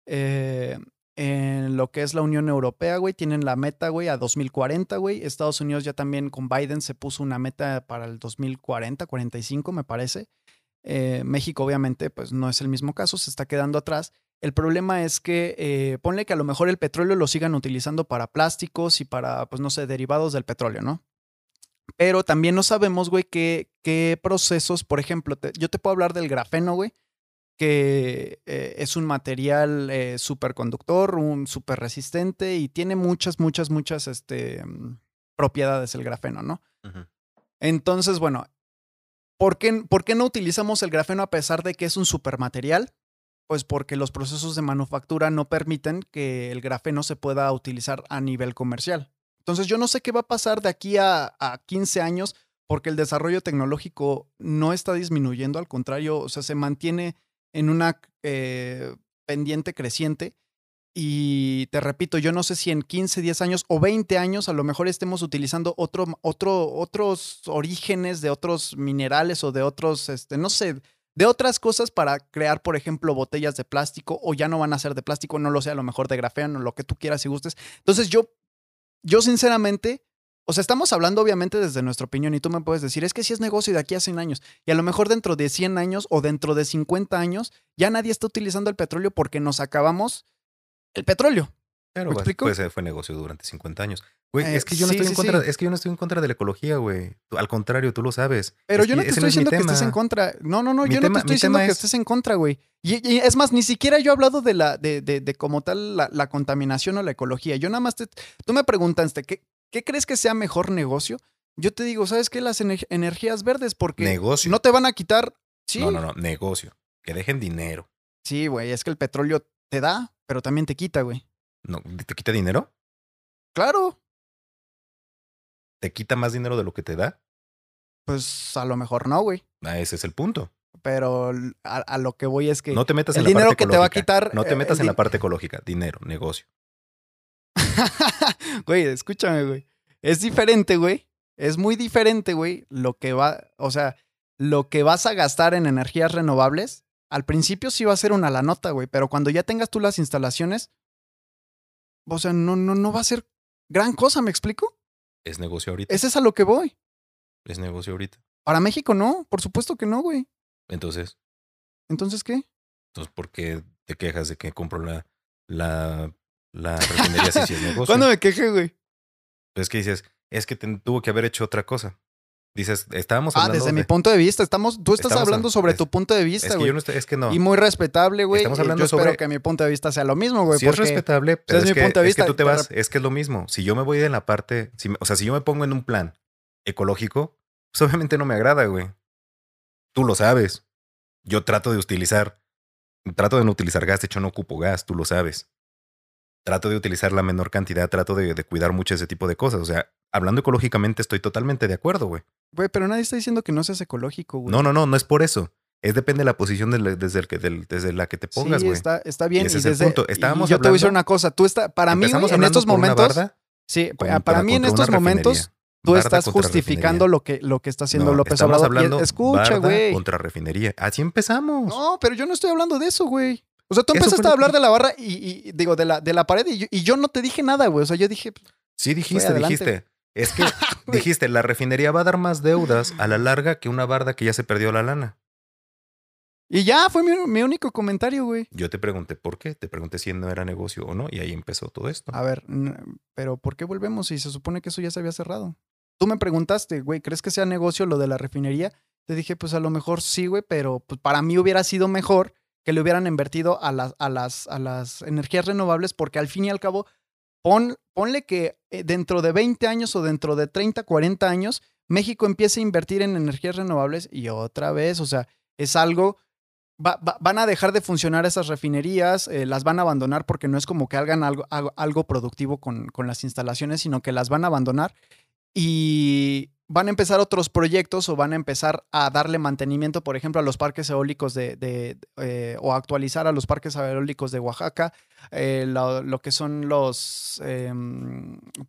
[0.06, 0.80] Eh,
[1.16, 5.24] en lo que es la Unión Europea, güey, tienen la meta, güey, a 2040, güey.
[5.24, 9.84] Estados Unidos ya también con Biden se puso una meta para el 2040, 45, me
[9.84, 10.28] parece.
[10.84, 14.12] Eh, México, obviamente, pues no es el mismo caso, se está quedando atrás.
[14.42, 18.04] El problema es que eh, ponle que a lo mejor el petróleo lo sigan utilizando
[18.04, 21.02] para plásticos y para, pues no sé, derivados del petróleo, ¿no?
[21.98, 26.28] Pero también no sabemos, güey, qué, qué procesos, por ejemplo, yo te puedo hablar del
[26.28, 26.94] grafeno, güey,
[27.58, 34.08] que eh, es un material eh, superconductor, un super resistente y tiene muchas, muchas, muchas
[34.08, 35.00] este, mm,
[35.36, 36.62] propiedades el grafeno, ¿no?
[37.60, 38.46] Entonces, bueno,
[39.38, 42.94] ¿por qué, ¿por qué no utilizamos el grafeno a pesar de que es un supermaterial?
[43.48, 48.22] Pues porque los procesos de manufactura no permiten que el grafeno se pueda utilizar a
[48.22, 49.12] nivel comercial.
[49.40, 52.36] Entonces yo no sé qué va a pasar de aquí a, a 15 años
[52.68, 57.16] porque el desarrollo tecnológico no está disminuyendo, al contrario, o sea, se mantiene
[57.56, 58.96] en una eh,
[59.26, 60.36] pendiente creciente.
[60.94, 64.54] Y te repito, yo no sé si en 15, 10 años o 20 años a
[64.54, 70.38] lo mejor estemos utilizando otro, otro, otros orígenes de otros minerales o de otros, este,
[70.38, 70.82] no sé,
[71.16, 74.80] de otras cosas para crear, por ejemplo, botellas de plástico o ya no van a
[74.80, 77.26] ser de plástico, no lo sé, a lo mejor de grafeno, lo que tú quieras
[77.26, 77.58] y gustes.
[77.78, 78.30] Entonces yo,
[79.02, 80.06] yo sinceramente,
[80.46, 83.24] o sea, estamos hablando obviamente desde nuestra opinión y tú me puedes decir, es que
[83.24, 85.78] si es negocio de aquí a 100 años y a lo mejor dentro de 100
[85.78, 90.26] años o dentro de 50 años ya nadie está utilizando el petróleo porque nos acabamos
[90.94, 91.52] el petróleo.
[91.94, 92.46] Pero ¿Me explico?
[92.46, 94.04] pues, fue negocio durante 50 años.
[94.34, 95.50] Güey, Eh, es que yo no sí, estoy sí, en contra, sí.
[95.50, 97.16] es que yo no estoy en contra de la ecología, güey.
[97.32, 98.54] Al contrario, tú lo sabes.
[98.66, 100.36] Pero Es yo no te estoy diciendo que estés en contra.
[100.42, 102.36] No, no, no, Mi yo tema- no te estoy diciendo que es- estés en contra,
[102.36, 102.60] güey.
[102.82, 105.62] Y, y es más, ni siquiera yo he hablado de la, de, de, de como
[105.62, 107.56] tal la, la contaminación o la ecología.
[107.56, 108.08] Yo nada más te.
[108.46, 109.42] Tú me preguntaste, ¿qué,
[109.76, 111.18] ¿qué crees que sea mejor negocio?
[111.58, 112.40] Yo te digo, ¿sabes qué?
[112.40, 114.50] Las ener- energías verdes, porque Negocio.
[114.50, 115.34] no te van a quitar.
[115.68, 116.78] Sí, No, no, no, negocio.
[117.04, 117.90] Que dejen dinero.
[118.26, 118.72] sí, güey.
[118.72, 121.28] Es que el petróleo te da, pero también te quita, güey.
[121.68, 122.72] No, ¿Te quita dinero?
[123.54, 124.00] Claro,
[125.82, 127.20] ¿Te quita más dinero de lo que te da?
[128.08, 129.44] pues a lo mejor no, güey.
[129.64, 130.54] Ah, ese es el punto.
[130.84, 131.32] Pero
[131.66, 132.72] a, a lo que voy es que.
[132.74, 134.02] No te metas el en la dinero parte que te va a ecológica.
[134.02, 135.62] quitar, No te eh, metas en la parte ecológica.
[135.66, 136.46] Dinero, negocio.
[138.66, 139.68] güey, escúchame, güey.
[140.02, 141.08] Es diferente, güey.
[141.38, 143.98] Es muy diferente, güey, lo que va, o sea,
[144.38, 148.30] lo que vas a gastar en energías renovables, al principio sí va a ser una
[148.30, 150.72] la nota, güey, pero cuando ya tengas tú las instalaciones,
[152.08, 153.28] o sea, no, no, no va a ser
[153.70, 154.78] gran cosa, ¿me explico?
[155.26, 155.94] Es negocio ahorita.
[155.94, 156.78] Ese es a lo que voy.
[157.46, 158.18] Es negocio ahorita.
[158.44, 160.28] Para México no, por supuesto que no, güey.
[160.70, 161.18] Entonces,
[161.90, 162.44] Entonces, ¿qué?
[162.94, 165.06] entonces, ¿por qué te quejas de que compro la,
[165.48, 166.14] la,
[166.56, 167.86] la refinería si sí es negocio?
[167.86, 168.76] ¿Cuándo me queje, güey?
[169.56, 171.98] Es que dices, es que tuvo que haber hecho otra cosa.
[172.58, 175.52] Dices, estábamos Ah, hablando desde mi punto de vista, estamos, tú estás Estamos hablando a-
[175.52, 176.68] sobre es- tu punto de Es vista, que güey.
[176.68, 177.34] yo no estoy, es que no.
[177.34, 178.44] Y muy respetable, güey.
[178.44, 180.58] Estamos hablando yo espero sobre- que mi punto de vista sea lo mismo, güey.
[180.60, 182.44] Sí es respetable, pero es es, mi que, punto de es que vista, tú te
[182.44, 183.46] vas, es que es lo mismo.
[183.50, 185.74] Si yo me voy de la parte, si o sea, si yo me pongo en
[185.74, 186.18] un plan
[186.66, 187.38] ecológico,
[187.74, 188.90] pues obviamente no me agrada, güey.
[189.94, 190.66] Tú lo sabes.
[191.26, 192.42] Yo trato de utilizar,
[193.16, 195.50] trato de no utilizar gas, de hecho no ocupo gas, tú lo sabes.
[196.46, 199.60] Trato de utilizar la menor cantidad, trato de, de cuidar mucho ese tipo de cosas.
[199.62, 202.22] O sea, hablando ecológicamente estoy totalmente de acuerdo, güey.
[202.54, 204.52] Güey, pero nadie está diciendo que no seas ecológico, güey.
[204.52, 205.52] No, no, no, no es por eso.
[205.82, 208.28] Es depende de la posición de la- desde, el que, del- desde la que te
[208.28, 208.78] pongas, sí, güey.
[208.78, 209.44] está, está bien.
[209.44, 210.06] Y ese y es el desde- punto.
[210.08, 211.32] y Estábamos yo te voy a decir una cosa.
[211.32, 213.38] Tú está, para mí, güey, en estos momentos, barda
[213.68, 213.92] sí,
[214.24, 215.52] para mí en estos momentos,
[215.84, 218.66] tú estás justificando lo que, lo que está haciendo No, López Obrador.
[218.66, 219.94] Y hablando escucha, güey.
[219.94, 220.74] contra refinería.
[220.78, 221.68] Así empezamos.
[221.70, 223.44] No, pero yo no estoy hablando de eso, güey.
[223.70, 225.86] O sea, tú Eso empezaste a hablar que- de la barra y, y- digo, de
[225.86, 227.84] la, de la pared y yo, y yo no te dije nada, güey.
[227.84, 228.32] O sea, yo dije,
[228.78, 229.86] Sí, dijiste, dijiste.
[230.14, 230.44] Es que
[230.88, 234.26] dijiste, la refinería va a dar más deudas a la larga que una barda que
[234.26, 235.18] ya se perdió la lana.
[236.48, 238.48] y ya fue mi, mi único comentario, güey.
[238.52, 241.34] Yo te pregunté por qué, te pregunté si no era negocio o no, y ahí
[241.34, 242.14] empezó todo esto.
[242.16, 242.44] A ver,
[243.16, 245.56] pero ¿por qué volvemos si se supone que eso ya se había cerrado?
[245.98, 248.72] Tú me preguntaste, güey, ¿crees que sea negocio lo de la refinería?
[249.08, 252.34] Te dije, pues a lo mejor sí, güey, pero pues, para mí hubiera sido mejor
[252.66, 256.46] que le hubieran invertido a las, a las, a las energías renovables, porque al fin
[256.46, 256.88] y al cabo,
[257.44, 262.26] pon, ponle que eh, dentro de 20 años o dentro de 30, 40 años, México
[262.26, 266.18] empiece a invertir en energías renovables y otra vez, o sea, es algo
[266.84, 270.48] va- va- van a dejar de funcionar esas refinerías, eh, las van a abandonar porque
[270.48, 274.12] no es como que hagan algo, algo, algo productivo con, con las instalaciones, sino que
[274.12, 274.94] las van a abandonar
[275.58, 280.42] y van a empezar otros proyectos o van a empezar a darle mantenimiento, por ejemplo,
[280.42, 284.92] a los parques eólicos de, de, eh, o actualizar a los parques eólicos de Oaxaca,
[285.32, 287.72] eh, lo, que son los eh,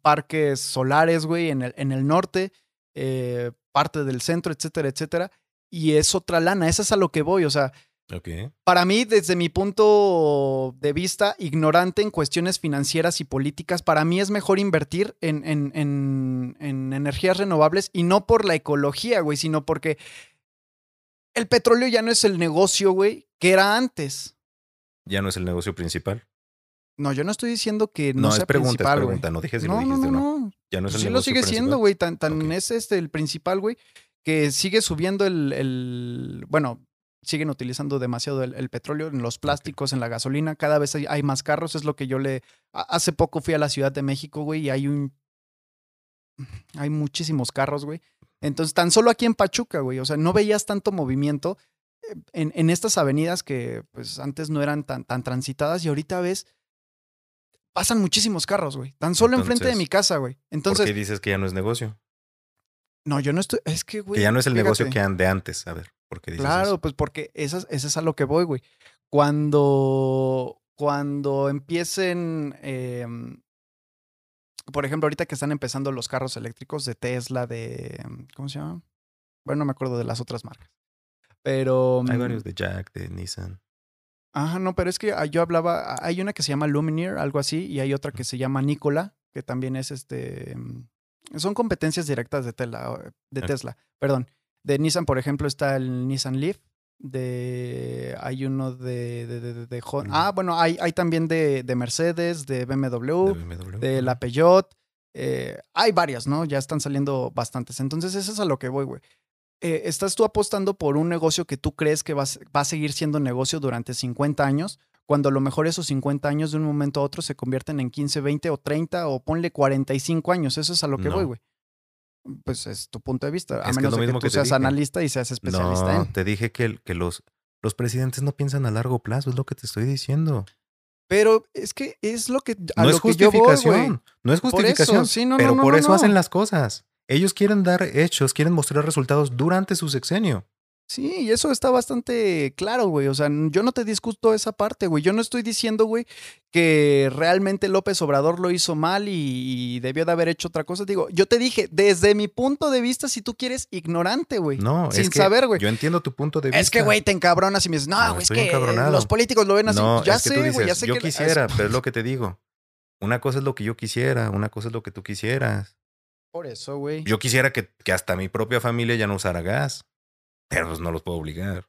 [0.00, 2.52] parques solares, güey, en el, en el norte,
[2.94, 5.30] eh, parte del centro, etcétera, etcétera.
[5.68, 7.72] Y es otra lana, esa es a lo que voy, o sea,
[8.14, 8.28] Ok.
[8.62, 14.20] para mí, desde mi punto de vista, ignorante en cuestiones financieras y políticas, para mí
[14.20, 19.36] es mejor invertir en, en- en- en energías renovables y no por la ecología, güey,
[19.36, 19.98] sino porque
[21.34, 24.36] el petróleo ya no es el negocio, güey, que era antes.
[25.04, 26.26] Ya no es el negocio principal.
[26.98, 29.06] No, yo no estoy diciendo que no, No, sea es pregunta, es principal, güey.
[29.08, 29.30] pregunta.
[29.30, 30.38] No dije si no, lo no, dijiste no, no.
[30.38, 30.52] no.
[30.70, 31.94] Ya no es el sí lo sigue siendo, güey.
[31.94, 32.52] Tan, tan Ok.
[32.52, 33.76] es este el principal, güey,
[34.24, 36.80] que sigue subiendo el, el- bueno,
[37.26, 40.54] siguen utilizando demasiado el, el petróleo en los plásticos, en la gasolina.
[40.54, 41.74] Cada vez hay, hay más carros.
[41.74, 42.42] Es lo que yo le.
[42.72, 45.12] Hace poco fui a la Ciudad de México, güey, y hay un.
[46.78, 48.02] Hay muchísimos carros, güey.
[48.42, 49.98] Entonces, tan solo aquí en Pachuca, güey.
[49.98, 51.56] O sea, no veías tanto movimiento
[52.02, 56.20] eh, en, en estas avenidas que, pues, antes no eran tan, tan transitadas y ahorita
[56.20, 56.46] ves.
[57.72, 58.92] Pasan muchísimos carros, güey.
[58.98, 60.34] Tan solo enfrente de Entonces, mi casa, güey.
[60.34, 61.98] ¿Por Entonces, qué dices que ya no es negocio?
[63.06, 63.60] no, yo no estoy.
[63.64, 64.18] Es que, güey.
[64.18, 65.66] que ya no es el negocio que de antes.
[65.66, 66.80] A ver, ¿por qué dices Claro, eso?
[66.80, 68.62] pues porque esa, es- esa es a lo que voy, güey.
[69.10, 73.40] Cuando, cuando empiecen, em,
[74.72, 78.58] por ejemplo, ahorita que están empezando los carros eléctricos de Tesla, de, em, ¿cómo se
[78.58, 78.82] llama?
[79.44, 80.68] Bueno, no me acuerdo de las otras marcas.
[81.42, 82.02] Pero.
[82.08, 83.60] Hay mm, varios de Jack, de Nissan.
[84.34, 85.94] Ajá, no, pero es que ah, yo hablaba.
[85.94, 88.60] ah, Hay una que se llama Lumineer, algo así, y hay otra que se llama
[88.62, 90.54] Nikola, que también es este.
[90.56, 90.88] mm,
[91.38, 93.42] Son competencias directas de, Tela- de.
[93.42, 93.76] Tesla.
[93.98, 94.28] Perdón.
[94.66, 96.58] De Nissan, por ejemplo, está el Nissan Leaf.
[96.98, 98.16] De.
[98.20, 99.26] Hay uno de.
[99.26, 100.12] de, de- de- de Hon- Mm.
[100.12, 103.78] Ah, bueno, hay, hay también de, de Mercedes, de BMW, de BMW.
[103.78, 104.68] de la Peugeot.
[105.18, 106.44] eh, hay varias, ¿no?
[106.44, 107.80] Ya están saliendo bastantes.
[107.80, 109.00] Entonces, eso es a lo que voy, güey.
[109.62, 112.92] Eh, estás tú apostando por un negocio que tú crees que va, va a seguir
[112.92, 117.00] siendo negocio durante 50 años, cuando a lo mejor esos 50 años de un momento
[117.00, 120.58] a otro se convierten en 15, 20 o 30 o ponle 45 años.
[120.58, 121.14] Eso es a lo que No.
[121.14, 121.40] voy, güey.
[122.44, 123.62] Pues es tu punto de vista.
[123.64, 124.54] A Es que es menos de que tú que seas dije.
[124.56, 126.12] analista y seas especialista No, en.
[126.12, 127.22] te dije que, que los,
[127.62, 130.44] los presidentes no piensan a largo plazo, es lo que te estoy diciendo.
[131.08, 132.56] Pero es que es lo que.
[132.76, 134.00] A no lo es que yo voy, justificación, güey.
[134.24, 135.94] no es justificación, sí, no, pero no, no, por no, eso no.
[135.94, 136.84] hacen las cosas.
[137.08, 140.44] Ellos quieren dar hechos, quieren mostrar resultados durante su sexenio.
[140.88, 143.08] Sí, y eso está bastante claro, güey.
[143.08, 145.02] O sea, yo no te discuto esa parte, güey.
[145.02, 146.06] Yo no estoy diciendo, güey,
[146.52, 149.12] que realmente López Obrador lo hizo mal y,
[149.76, 150.84] y debió de haber hecho otra cosa.
[150.84, 154.58] Digo, yo te dije, desde mi punto de vista, si tú quieres, ignorante, güey.
[154.58, 155.60] No, Sin es que saber, güey.
[155.60, 156.60] Yo entiendo tu punto de vista.
[156.60, 158.92] Es que, güey, te encabronas y me dices, no, No, güey, es que encabronado.
[158.92, 159.80] los políticos lo ven así.
[159.80, 162.38] No, ya sé, güey, ya sé yo que quisiera, pero es lo que te digo.
[163.00, 165.76] Una cosa es lo que yo quisiera, una cosa es lo que tú quisieras.
[166.30, 167.02] Por eso, güey.
[167.04, 169.84] Yo quisiera que, que hasta mi propia familia ya no usara gas,
[170.48, 171.66] pero pues no los puedo obligar.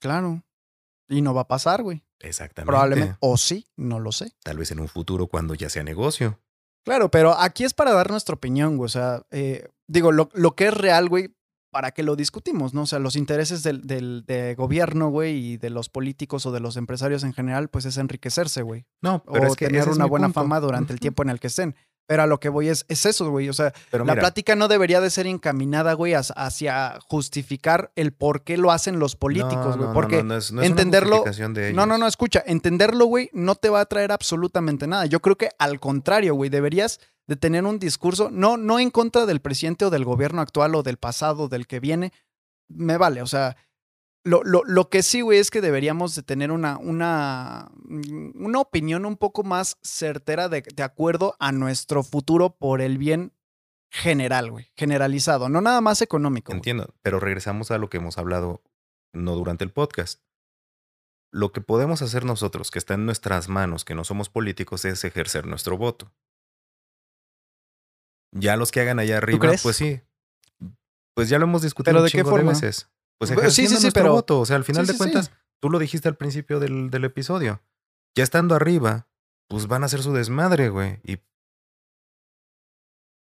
[0.00, 0.42] Claro.
[1.08, 2.02] Y no va a pasar, güey.
[2.20, 2.70] Exactamente.
[2.70, 3.16] Probablemente.
[3.20, 4.32] O sí, no lo sé.
[4.42, 6.40] Tal vez en un futuro cuando ya sea negocio.
[6.84, 8.86] Claro, pero aquí es para dar nuestra opinión, güey.
[8.86, 11.34] O sea, eh, digo, lo, lo que es real, güey,
[11.70, 12.82] ¿para qué lo discutimos, no?
[12.82, 16.60] O sea, los intereses del, del de gobierno, güey, y de los políticos o de
[16.60, 18.86] los empresarios en general, pues es enriquecerse, güey.
[19.02, 20.40] No, O es que tener una buena punto.
[20.40, 21.74] fama durante el tiempo en el que estén.
[22.06, 23.48] Pero a lo que voy es, es eso, güey.
[23.48, 28.12] O sea, Pero la mira, plática no debería de ser encaminada, güey, hacia- justificar el
[28.12, 29.88] por qué lo hacen los políticos, no, güey.
[29.88, 33.80] no, porque no, es, entenderlo- de no, no, no, escucha, entenderlo, güey, no te va
[33.80, 35.06] a traer absolutamente nada.
[35.06, 39.24] Yo creo que al contrario, güey, deberías de tener un discurso, no, no en contra
[39.24, 42.12] del presidente o del gobierno actual o del pasado, del que viene,
[42.68, 43.56] me vale, o sea,
[44.24, 48.60] lo, lo, lo que sí, güey, es que deberíamos de tener una, una, mm, una
[48.60, 53.32] opinión un poco más certera de, de acuerdo a nuestro futuro por el bien
[53.90, 56.50] general, güey, generalizado, no nada más económico.
[56.50, 56.58] güey.
[56.58, 58.62] Entiendo, pero regresamos a lo que hemos hablado
[59.12, 60.20] no durante el podcast.
[61.30, 65.04] Lo que podemos hacer nosotros, que está en nuestras manos, que no somos políticos, es
[65.04, 66.12] ejercer nuestro voto.
[68.32, 70.00] Ya los que hagan allá arriba, pues sí.
[71.14, 72.52] Pues ya lo hemos discutido ¿Pero un de qué forma?
[72.52, 72.88] veces.
[73.18, 74.40] Pues sí, sí, sí, nuestro pero- voto.
[74.40, 74.98] O sea, al final Sí, de sí, sí.
[74.98, 77.62] cuentas, tú lo dijiste al principio del, del episodio.
[78.16, 79.06] Ya estando arriba,
[79.48, 81.00] pues van a hacer su desmadre, güey.
[81.04, 81.18] Y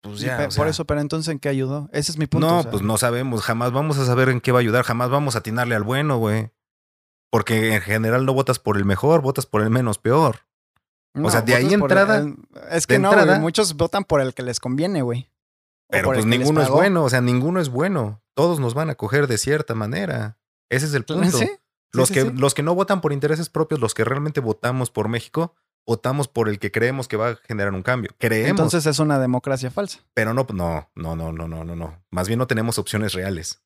[0.02, 0.46] pues ya.
[0.46, 1.88] o sea, por eso, pero entonces, ¿en qué ayudó?
[1.92, 2.46] Ese es mi punto.
[2.46, 2.70] no, o sea.
[2.70, 3.42] pues no sabemos.
[3.42, 4.84] Jamás vamos a saber en qué va a ayudar.
[4.84, 6.50] Jamás vamos a atinarle al bueno, güey.
[7.30, 10.40] Porque en general no votas por el mejor, votas por el menos peor.
[11.12, 12.36] No, sea, de ahí entrada- el-
[12.70, 15.30] es que no, güey, muchos votan por el que les conviene, güey.
[15.88, 17.04] O Pero pues ninguno es bueno.
[17.04, 18.22] O sea, ninguno es bueno.
[18.36, 20.38] Todos nos van a coger de cierta manera.
[20.70, 21.22] Ese es el punto.
[21.92, 22.30] Los, sí, que, sí.
[22.34, 25.54] los que no votan por intereses propios, los que realmente votamos por México,
[25.86, 28.10] votamos por el que creemos que va a generar un cambio.
[28.18, 30.00] Creemos, Entonces es una democracia falsa.
[30.12, 32.04] pero no, no, no, no, no, no, no, no.
[32.10, 33.62] Más bien no tenemos opciones reales.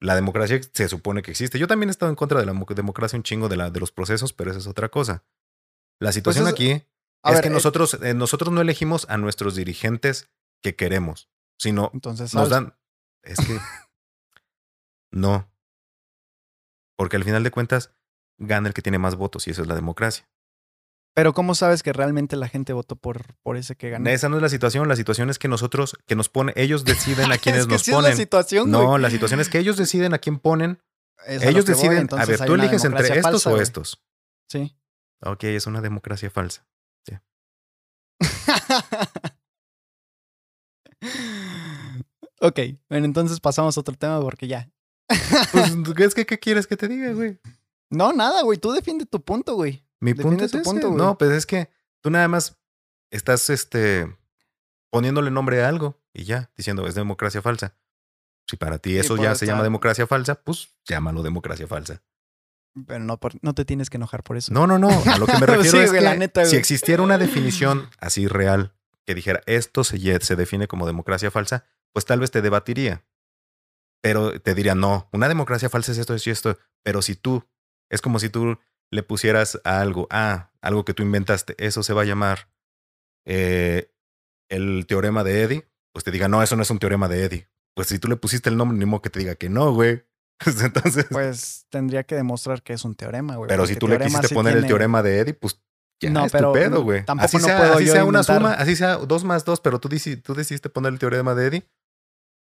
[0.00, 1.58] La democracia se supone que existe.
[1.58, 3.78] Yo también he estado en contra de la mo- democracia un chingo de, la, de
[3.80, 5.24] los procesos, pero esa es otra cosa.
[6.00, 6.84] La situación es- aquí es
[7.24, 10.30] ver, que eh, nosotros, eh, nosotros no elegimos a nuestros dirigentes
[10.62, 12.74] que queremos, sino entonces nos dan.
[13.22, 13.58] Es que.
[15.10, 15.50] No.
[16.96, 17.92] Porque al final de cuentas,
[18.38, 20.28] gana el que tiene más votos y eso es la democracia.
[21.14, 24.08] Pero ¿cómo sabes que realmente la gente votó por, por ese que ganó?
[24.08, 24.86] Esa no es la situación.
[24.88, 27.82] La situación es que nosotros, que nos pone, ellos deciden a quienes es que nos
[27.82, 28.10] sí es ponen.
[28.12, 28.86] la situación, güey.
[28.86, 30.80] no, la situación es que ellos deciden a quién ponen.
[31.26, 33.62] Es a ellos voy, deciden, a ver, tú eliges entre estos o güey.
[33.62, 34.00] estos.
[34.48, 34.76] Sí.
[35.20, 36.68] Ok, es una democracia falsa.
[42.40, 44.70] ok, bueno, entonces pasamos a otro tema porque ya.
[45.08, 47.38] Pues, es que, ¿qué quieres que te diga, güey?
[47.90, 48.58] No, nada, güey.
[48.58, 49.84] Tú defiende tu punto, güey.
[50.00, 50.64] Mi Defiende punto es tu ese.
[50.64, 50.98] punto, güey.
[50.98, 52.56] No, pues es que tú nada más
[53.10, 54.14] estás este
[54.90, 57.74] poniéndole nombre a algo y ya, diciendo es democracia falsa.
[58.46, 62.02] Si para ti eso ya se llama democracia falsa, pues llámalo democracia falsa.
[62.86, 64.52] Pero no, por- no te tienes que enojar por eso.
[64.52, 64.88] No, no, no.
[64.88, 68.26] A lo que me refiero Sí, es que la neta, si existiera una definición así
[68.28, 73.04] real que dijera esto se, se define como democracia falsa, pues tal vez te debatiría.
[74.02, 76.58] Pero te diría, no, una democracia falsa es esto, y esto.
[76.84, 77.44] Pero si tú,
[77.90, 78.58] es como si tú
[78.90, 82.48] le pusieras a algo, ah, algo que tú inventaste, eso se va a llamar
[83.26, 83.92] eh,
[84.48, 87.46] el teorema de Eddy, pues te diga, no, eso no es un teorema de Eddy.
[87.74, 90.04] Pues si tú le pusiste el nombre, ni modo que te diga que no, güey.
[90.44, 91.06] Pues entonces.
[91.10, 93.48] Pues tendría que demostrar que es un teorema, güey.
[93.48, 95.60] pero si tú le quisiste sí poner el teorema de Eddy, pues
[96.00, 97.04] ya No, es pero tu pedo, güey.
[97.04, 99.44] tampoco así no sea, puedo así yo sea una inventar- suma, así sea dos más
[99.44, 99.88] dos, pero tú,
[100.22, 101.64] tú decidiste poner el teorema de Eddy.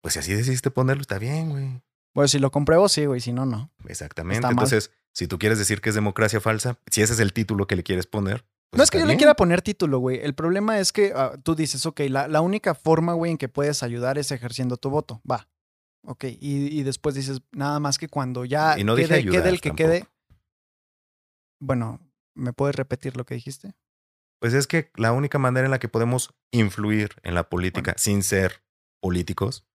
[0.02, 1.82] Pues si así decidiste ponerlo, está bien, güey.
[2.14, 3.20] Pues si lo compruebo, sí, güey.
[3.20, 3.70] Si no, no.
[3.86, 4.36] Exactamente.
[4.38, 4.52] Está mal.
[4.52, 7.76] Entonces, si tú quieres decir que es democracia falsa, si ese es el título que
[7.76, 8.44] le quieres poner.
[8.70, 9.18] pues no es que yo le bien.
[9.18, 10.20] quiera poner título, güey.
[10.22, 13.48] El problema es que ah, tú dices, ok, la, la única forma, güey, en que
[13.48, 15.20] puedes ayudar es ejerciendo tu voto.
[15.30, 15.48] Va.
[16.04, 16.24] Ok.
[16.24, 19.60] Y, y después dices, nada más que cuando ya Y no quede, ayudar quede el
[19.60, 19.88] que tampoco.
[19.90, 20.06] quede.
[21.60, 22.00] Bueno,
[22.34, 23.74] ¿me puedes repetir lo que dijiste?
[24.40, 28.22] Pues es que la única manera en la que podemos influir en la política sin
[28.22, 28.62] ser
[29.02, 29.66] políticos,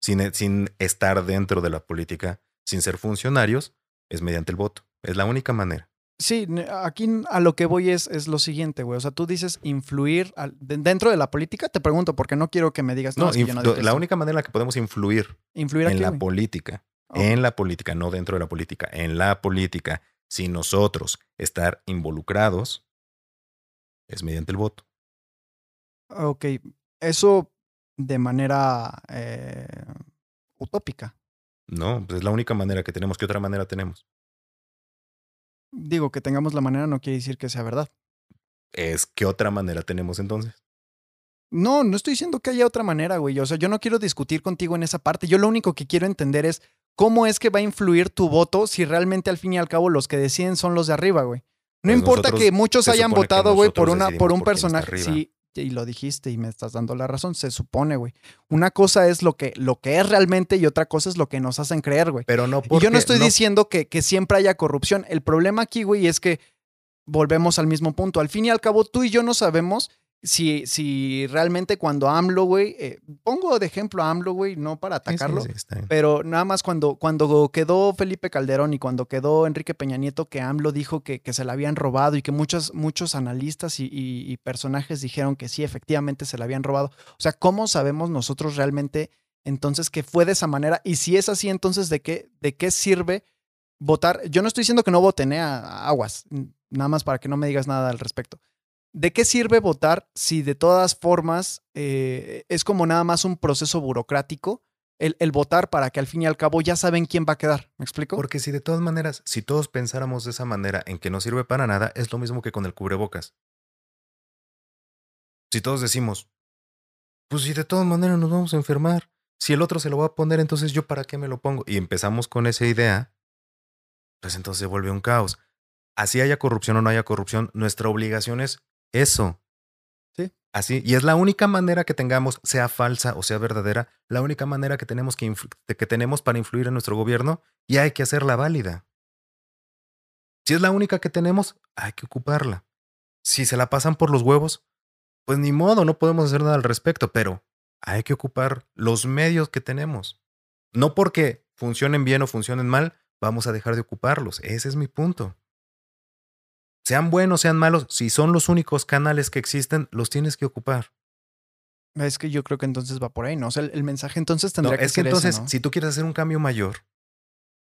[0.00, 3.74] sin, sin estar dentro de la política, sin ser funcionarios,
[4.10, 4.82] es mediante el voto.
[5.02, 5.90] Es la única manera.
[6.20, 6.48] Sí,
[6.82, 8.96] aquí a lo que voy es, es lo siguiente, güey.
[8.96, 11.68] O sea, tú dices influir al- dentro de la política.
[11.68, 13.16] Te pregunto porque no quiero que me digas.
[13.16, 13.94] No, No, es que yo no la eso".
[13.96, 16.18] única manera en la que podemos influir influir en aquí, la güey.
[16.18, 16.84] política,
[17.14, 22.84] en la política, no dentro de la política, en la política, sin nosotros estar involucrados,
[24.08, 24.84] es mediante el voto.
[26.10, 26.46] Ok,
[27.00, 27.52] eso
[27.98, 29.66] de manera eh,
[30.56, 31.16] utópica.
[31.66, 33.18] No, pues es la única manera que tenemos.
[33.18, 34.06] ¿Qué otra manera tenemos?
[35.70, 37.90] Digo, que tengamos la manera no quiere decir que sea verdad.
[38.72, 40.54] Es ¿qué otra manera tenemos entonces?
[41.50, 43.38] No, no estoy diciendo que haya otra manera, güey.
[43.40, 45.26] O sea, yo no quiero discutir contigo en esa parte.
[45.26, 46.62] Yo lo único que quiero entender es
[46.94, 49.88] cómo es que va a influir tu voto si realmente al fin y al cabo
[49.90, 51.40] los que deciden son los de arriba, güey.
[51.82, 54.98] No Pues importa que muchos hayan que votado, güey, por una por un personaje.
[54.98, 55.32] Sí,
[55.62, 57.34] y lo dijiste y me estás dando la razón.
[57.34, 58.12] Se supone, güey.
[58.48, 61.40] Una cosa es lo que, lo que es realmente y otra cosa es lo que
[61.40, 62.24] nos hacen creer, güey.
[62.26, 65.04] Pero no Y porque yo no estoy diciendo que, que siempre haya corrupción.
[65.08, 66.40] El problema aquí, güey, es que
[67.06, 68.20] volvemos al mismo punto.
[68.20, 69.90] Al fin y al cabo, tú y yo no sabemos
[70.22, 74.96] si, si realmente cuando AMLO, güey, eh, pongo de ejemplo a AMLO, güey, no para
[74.96, 75.50] Sí, sí, atacarlo, sí,
[75.88, 80.40] pero nada más cuando, cuando quedó Felipe Calderón y cuando quedó Enrique Peña Nieto, que
[80.40, 84.30] AMLO dijo que, que se la habían robado y que muchos, muchos analistas y, y-
[84.32, 86.90] y personajes dijeron que sí, efectivamente se la habían robado.
[87.10, 89.10] O sea, ¿cómo sabemos nosotros realmente
[89.44, 90.80] entonces que fue de esa manera?
[90.84, 93.22] Y si es así, entonces, ¿de qué, de qué sirve
[93.78, 94.20] votar?
[94.28, 95.38] Yo no estoy diciendo que no voten, ¿eh?
[95.40, 96.24] a- a aguas,
[96.70, 98.40] nada más para que no me digas nada al respecto.
[98.92, 103.80] ¿De qué sirve votar si de todas formas eh, es como nada más un proceso
[103.80, 104.64] burocrático
[104.98, 107.38] el, el votar para que al fin y al cabo ya saben quién va a
[107.38, 107.70] quedar?
[107.76, 108.16] ¿Me explico?
[108.16, 111.44] Porque si de todas maneras, si todos pensáramos de esa manera en que no sirve
[111.44, 113.34] para nada, es lo mismo que con el cubrebocas.
[115.52, 116.28] Si todos decimos,
[117.28, 120.06] pues si de todas maneras nos vamos a enfermar, si el otro se lo va
[120.06, 121.64] a poner, entonces yo para qué me lo pongo.
[121.66, 123.14] Y empezamos con esa idea,
[124.20, 125.38] pues entonces se vuelve un caos.
[125.96, 128.60] Así haya corrupción o no haya corrupción, nuestra obligación es
[128.92, 129.40] eso.
[130.16, 130.32] Sí.
[130.52, 134.46] Así, y es la única manera que tengamos, sea falsa o sea verdadera, la única
[134.46, 135.34] manera que tenemos, que,
[135.66, 138.86] que tenemos para influir en nuestro gobierno y hay que hacerla válida.
[140.46, 142.64] Si es la única que tenemos, hay que ocuparla.
[143.22, 144.66] Si se la pasan por los huevos,
[145.26, 147.44] pues ni modo, no podemos hacer nada al respecto, pero
[147.82, 150.22] hay que ocupar los medios que tenemos.
[150.72, 154.40] No porque funcionen bien o funcionen mal, vamos a dejar de ocuparlos.
[154.40, 155.36] Ese es mi punto.
[156.88, 160.90] Sean buenos, sean malos, si son los únicos canales que existen, los tienes que ocupar.
[161.96, 163.48] Es que yo creo que entonces va por ahí, ¿no?
[163.48, 165.48] O sea, el, el mensaje entonces No, tendría que es que entonces, ese, ¿no?
[165.50, 166.86] si tú quieres hacer un cambio mayor,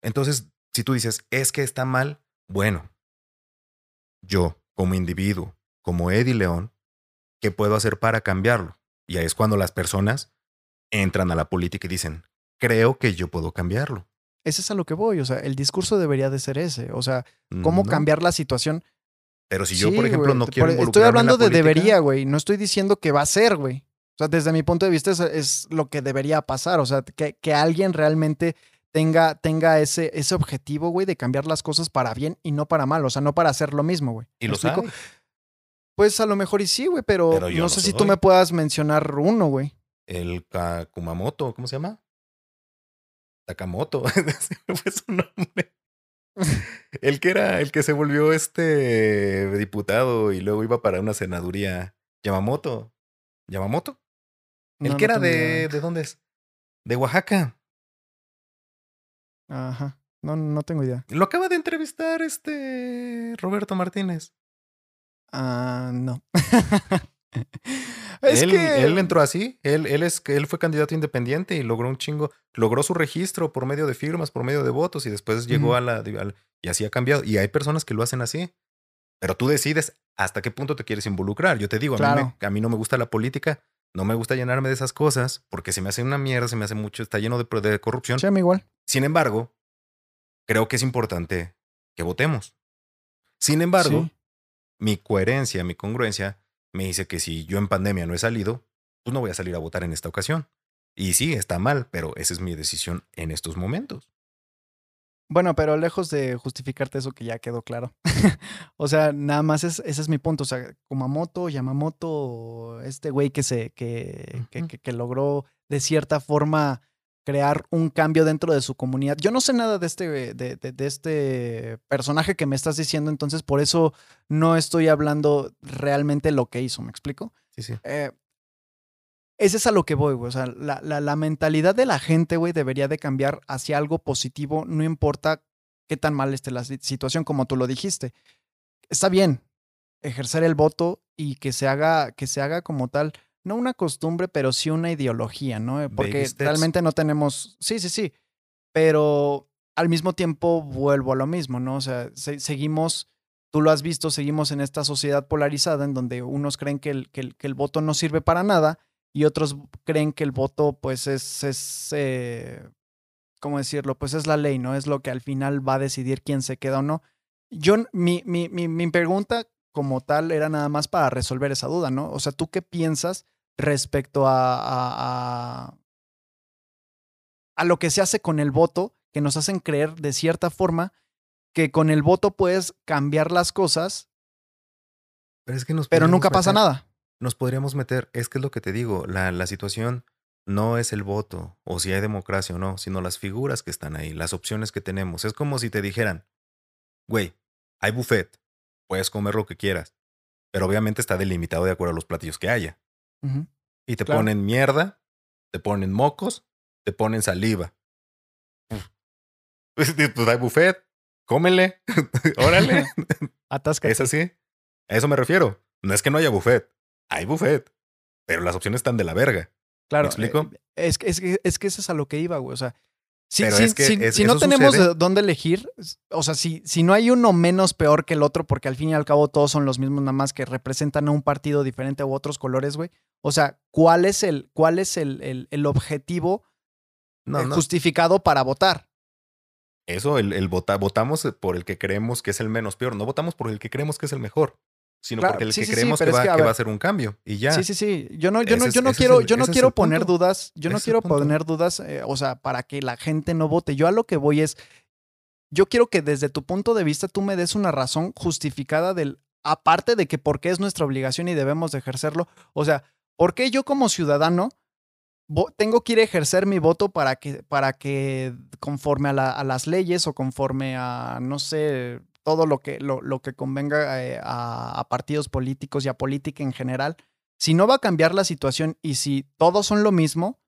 [0.04, 2.92] entonces, si tú dices, es que está mal, bueno,
[4.22, 6.72] yo, como individuo, como Eddie León,
[7.42, 8.78] ¿qué puedo hacer para cambiarlo?
[9.08, 10.36] Y ahí es cuando las personas
[10.92, 12.26] entran a la política y dicen,
[12.60, 14.08] creo que yo puedo cambiarlo.
[14.44, 17.02] Ese es a lo que voy, o sea, el discurso debería de ser ese, o
[17.02, 17.26] sea,
[17.64, 17.90] cómo No.
[17.90, 18.84] cambiar la situación.
[19.48, 21.58] Pero si yo, Sí, por ejemplo, no quiero involucrarme Estoy en la hablando de política,
[21.58, 23.86] debería, güey, no estoy diciendo que va a ser, güey.
[24.14, 27.02] O sea, desde mi punto de vista es, es lo que debería pasar, o sea,
[27.04, 28.56] que, que alguien realmente
[28.92, 32.86] tenga, tenga ese, ese objetivo, güey, de cambiar las cosas para bien y no para
[32.86, 34.28] mal, o sea, no para hacer lo mismo, güey.
[34.40, 34.88] Y ¿Me los explico?
[34.88, 34.94] hay.
[35.96, 39.18] Pues a lo mejor y sí, güey, pero, no sé si tú me puedas mencionar
[39.18, 39.76] uno, güey.
[40.08, 40.46] El
[40.92, 42.02] Kumamoto, ¿cómo se llama?
[43.46, 44.04] Takamoto,
[44.76, 45.74] fue su nombre.
[47.02, 51.96] El que era, el que se volvió este diputado y luego iba para una senaduría.
[52.24, 52.94] Yamamoto.
[53.48, 54.00] ¿Yamamoto?
[54.80, 55.68] El No, que no era de.
[55.68, 56.20] ¿De dónde es?
[56.86, 57.58] De Oaxaca.
[59.48, 61.06] Ajá, no, no tengo idea.
[61.10, 64.34] Lo acaba de entrevistar este Roberto Martínez.
[65.32, 66.24] Ah, no.
[68.22, 68.84] es él, que...
[68.84, 69.60] él entró así.
[69.64, 72.32] Él, él, es, él fue candidato independiente y logró un chingo.
[72.54, 75.82] Logró su registro por medio de firmas, por medio de votos y después llegó a
[75.82, 75.98] la.
[75.98, 77.24] al- y así ha cambiado.
[77.24, 78.54] Y hay personas que lo hacen así.
[79.20, 81.58] Pero tú decides hasta qué punto te quieres involucrar.
[81.58, 82.36] Yo te digo, a, mí, Claro.
[82.40, 83.62] me- a mí no me gusta la política.
[83.94, 86.66] No me gusta llenarme de esas cosas porque se me hace una mierda, se me
[86.66, 88.20] hace mucho, está lleno de, de corrupción.
[88.20, 88.68] Sí, igual.
[88.86, 89.56] Sin embargo,
[90.48, 91.56] creo que es importante
[91.96, 92.56] que votemos.
[93.40, 94.12] Sin embargo, Sí.
[94.80, 96.42] mi coherencia, mi congruencia
[96.76, 98.64] me dice que si yo en pandemia no he salido,
[99.04, 100.48] pues no voy a salir a votar en esta ocasión.
[100.96, 104.10] Y sí, está mal, pero esa es mi decisión en estos momentos.
[105.30, 107.94] Bueno, pero lejos de justificarte eso que ya quedó claro.
[108.78, 110.44] o sea, nada más es, ese es mi punto.
[110.44, 114.68] O sea, Kumamoto, Yamamoto, este güey que se, que, que, Ujú.
[114.68, 116.82] que- que logró de cierta forma
[117.26, 119.18] crear un cambio dentro de su comunidad.
[119.20, 123.10] Yo no sé nada de este, de, de- de este personaje que me estás diciendo,
[123.12, 123.94] entonces por eso
[124.30, 127.34] no estoy hablando realmente lo que hizo, ¿me explico?
[127.50, 127.74] Sí, sí.
[127.84, 128.12] Eh,
[129.38, 130.30] ese es a lo que voy, güey.
[130.30, 134.00] O sea, la, la- la mentalidad de la gente, güey, debería de cambiar hacia algo
[134.00, 135.44] positivo, no importa
[135.90, 138.14] qué tan mal esté la si- situación, como tú lo dijiste.
[138.90, 139.42] Está bien
[140.02, 143.14] ejercer el voto y que se haga, que se haga como tal,
[143.46, 145.82] no una costumbre, pero sí una ideología, ¿no?
[145.82, 147.56] Eh, Porque realmente no tenemos.
[147.60, 148.12] Sí, sí, sí.
[148.74, 151.76] Pero al mismo tiempo vuelvo a lo mismo, ¿no?
[151.78, 153.10] O sea, se- seguimos.
[153.52, 157.10] Tú lo has visto, seguimos en esta sociedad polarizada en donde unos creen que el,
[157.10, 158.80] que el, que el voto no sirve para nada
[159.14, 162.68] y otros creen que el voto, pues, es, es eh,
[163.40, 163.98] ¿cómo decirlo?
[163.98, 164.76] Pues es la ley, ¿no?
[164.76, 167.02] Es lo que al final va a decidir quién se queda o no.
[167.50, 171.90] Yo, mi, mi, mi, mi pregunta como tal era nada más para resolver esa duda,
[171.92, 172.10] ¿no?
[172.12, 173.26] O sea, ¿tú qué piensas
[173.58, 175.78] respecto a, a, a,
[177.56, 180.94] a lo que se hace con el voto, que nos hacen creer de cierta forma
[181.54, 184.10] que con el voto puedes cambiar las cosas,
[185.46, 186.86] Pero es que nos pero nunca pasa nada?
[187.22, 190.04] Nos podríamos meter, es que es lo que te digo, la, la situación
[190.46, 193.96] no es el voto o si hay democracia o no, sino las figuras que están
[193.96, 195.24] ahí, las opciones que tenemos.
[195.24, 196.26] Es como si te dijeran,
[197.08, 197.34] güey,
[197.80, 198.38] hay buffet,
[198.88, 199.96] puedes comer lo que quieras,
[200.52, 202.80] pero obviamente está delimitado de acuerdo a los platillos que haya.
[203.88, 204.20] Y te Claro.
[204.20, 205.02] ponen mierda,
[205.52, 206.46] te ponen mocos,
[206.86, 207.74] te ponen saliva.
[209.78, 210.86] Pues, pues hay buffet,
[211.28, 211.82] cómele,
[212.38, 212.86] órale.
[213.50, 213.92] Atáscate.
[213.92, 214.32] Es así.
[214.90, 215.62] A eso me refiero.
[215.84, 216.72] No es que no haya buffet.
[217.10, 217.74] Hay buffet.
[218.26, 219.52] Pero las opciones están de la verga.
[219.90, 220.08] Claro.
[220.08, 220.50] explico?
[220.54, 222.54] eh, Es que, es, que, es que eso es a lo que iba, güey.
[222.54, 222.74] O sea,
[223.30, 224.94] si, Pero si- es que si- es- si no tenemos sucede.
[224.96, 225.70] dónde elegir,
[226.10, 228.90] o sea, si, si no hay uno menos peor que el otro, porque al fin
[228.90, 232.04] y al cabo todos son los mismos, nada más que representan a un partido diferente
[232.04, 232.92] u otros colores, güey.
[233.22, 236.44] O sea, ¿cuál es el, cuál es el, el- el objetivo
[237.26, 237.56] No, eh, no.
[237.56, 238.88] justificado para votar?
[239.88, 242.96] Eso, el, el vota, votamos por el que creemos que es el menos peor.
[242.96, 244.58] No votamos por el que creemos que es el mejor.
[245.02, 246.48] Sino Claro, porque el sí, que sí, creemos que, es va, que, a que ver.
[246.48, 247.16] va a ser un cambio.
[247.24, 247.52] Y ya.
[247.52, 248.08] Sí, sí, sí.
[248.18, 250.14] Yo no, yo no, Ese yo no quiero, el- yo no quiero poner punto.
[250.14, 253.48] dudas, yo no Ese quiero poner dudas, eh, o sea, para que la gente no
[253.48, 253.76] vote.
[253.76, 254.58] Yo a lo que voy es,
[255.54, 259.20] yo quiero que desde tu punto de vista tú me des una razón justificada del,
[259.44, 262.28] aparte de que por qué es nuestra obligación y debemos de ejercerlo.
[262.54, 262.84] O sea,
[263.16, 264.50] ¿por qué yo como ciudadano
[265.58, 269.44] tengo que ir a ejercer mi voto para que, para que conforme a, la- a
[269.44, 274.20] las leyes o conforme a, no sé, todo lo que, lo, lo que convenga eh,
[274.22, 276.98] a, a partidos políticos y a política en general,
[277.38, 280.40] si no va a cambiar la situación y si todos son lo mismo,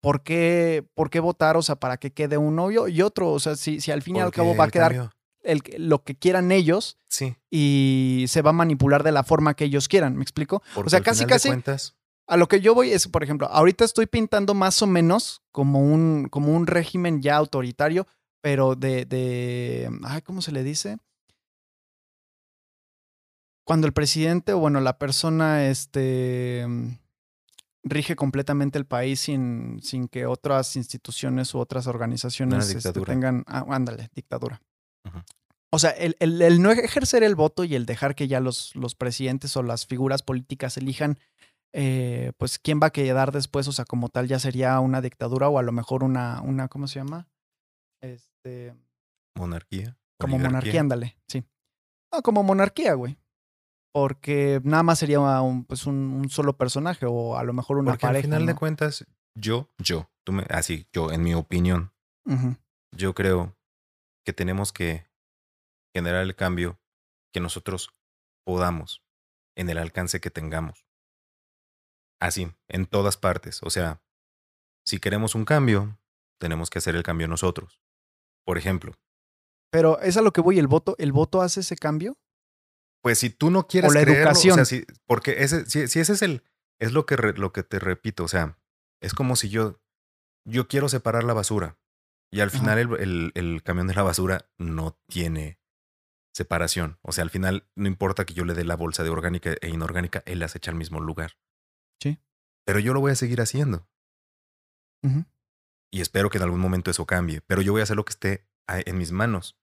[0.00, 1.56] ¿por qué, por qué votar?
[1.56, 3.30] O sea, para que quede uno y, y otro.
[3.32, 5.10] O sea, si, si al fin y al cabo va a quedar
[5.42, 7.36] el, lo que quieran ellos Sí.
[7.50, 10.62] y se va a manipular de la forma que ellos quieran, ¿me explico?
[10.74, 11.94] Porque sea, casi, casi- cuentas,
[12.28, 15.80] A lo que yo voy es, por ejemplo, ahorita estoy pintando más o menos como
[15.80, 18.06] un, como un régimen ya autoritario,
[18.42, 20.98] pero de, de, ay, ¿cómo se le dice?
[23.64, 26.88] Cuando el presidente o bueno, la persona este, mm,
[27.84, 32.78] rige completamente el país sin, sin que otras instituciones u otras organizaciones este,
[33.14, 34.60] tengan, ah, ándale, dictadura.
[35.74, 38.74] O sea, el, el- el no ejercer el voto y el dejar que ya los,
[38.76, 41.18] los presidentes o las figuras políticas elijan
[41.74, 45.48] eh, pues quién va a quedar después, o sea, como tal ya sería una dictadura
[45.48, 47.26] o a lo mejor una, una ¿cómo se llama?
[48.44, 48.74] Este,
[49.36, 49.96] monarquía.
[50.18, 50.50] como oligarquía.
[50.58, 51.44] monarquía, ándale, sí.
[52.12, 53.18] No, como monarquía, güey.
[53.94, 57.92] Porque nada más sería un, pues un, un solo personaje o a lo mejor una
[57.92, 58.18] Porque pareja.
[58.18, 61.92] al final de cuentas, yo, yo, tú me, así, yo, en mi opinión,
[62.96, 63.56] yo creo
[64.24, 65.06] que tenemos que
[65.94, 66.80] generar el cambio
[67.34, 67.90] que nosotros
[68.46, 69.02] podamos
[69.56, 70.86] en el alcance que tengamos.
[72.20, 73.62] Así, en todas partes.
[73.62, 74.00] O sea,
[74.86, 75.98] si queremos un cambio,
[76.40, 77.80] tenemos que hacer el cambio nosotros.
[78.44, 78.92] Por ejemplo,
[79.70, 82.16] Pero es a lo que voy, el voto, el voto hace ese cambio.
[83.02, 84.52] pues si tú no quieres la creerlo, educación.
[84.52, 86.42] o sea, si, porque ese, si, si ese es el,
[86.80, 88.58] es lo que, re- lo que te repito, o sea,
[89.00, 89.80] es como si yo,
[90.46, 91.78] yo quiero separar la basura
[92.32, 95.58] y al final el, el- el camión de la basura no tiene
[96.34, 96.98] separación.
[97.02, 99.68] O sea, al final no importa que yo le dé la bolsa de orgánica e
[99.68, 101.36] inorgánica, él las echa al mismo lugar.
[102.00, 102.18] Sí.
[102.64, 103.86] Pero yo lo voy a seguir haciendo.
[105.92, 107.42] Y espero que en algún momento eso cambie.
[107.42, 109.58] Pero yo voy a hacer lo que esté en mis manos.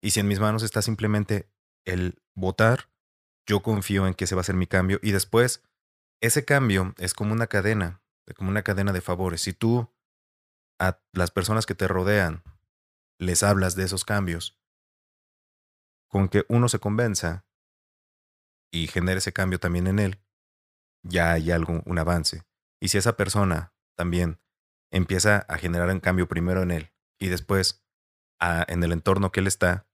[0.00, 1.50] Y si en mis manos está simplemente
[1.84, 2.88] el votar,
[3.46, 5.00] yo confío en que ese va a ser mi cambio.
[5.02, 5.64] Y después,
[6.20, 8.00] ese cambio es como una cadena,
[8.36, 9.42] como una cadena de favores.
[9.42, 9.92] Si tú
[10.78, 12.44] a las personas que te rodean
[13.18, 14.58] les hablas de esos cambios,
[16.08, 17.44] con que uno se convenza
[18.70, 20.20] y genere ese cambio también en él,
[21.02, 22.44] ya hay algo, un avance.
[22.80, 24.40] Y si esa persona también
[24.92, 27.82] empieza a generar un cambio primero en él y después
[28.40, 29.86] en el entorno que él está,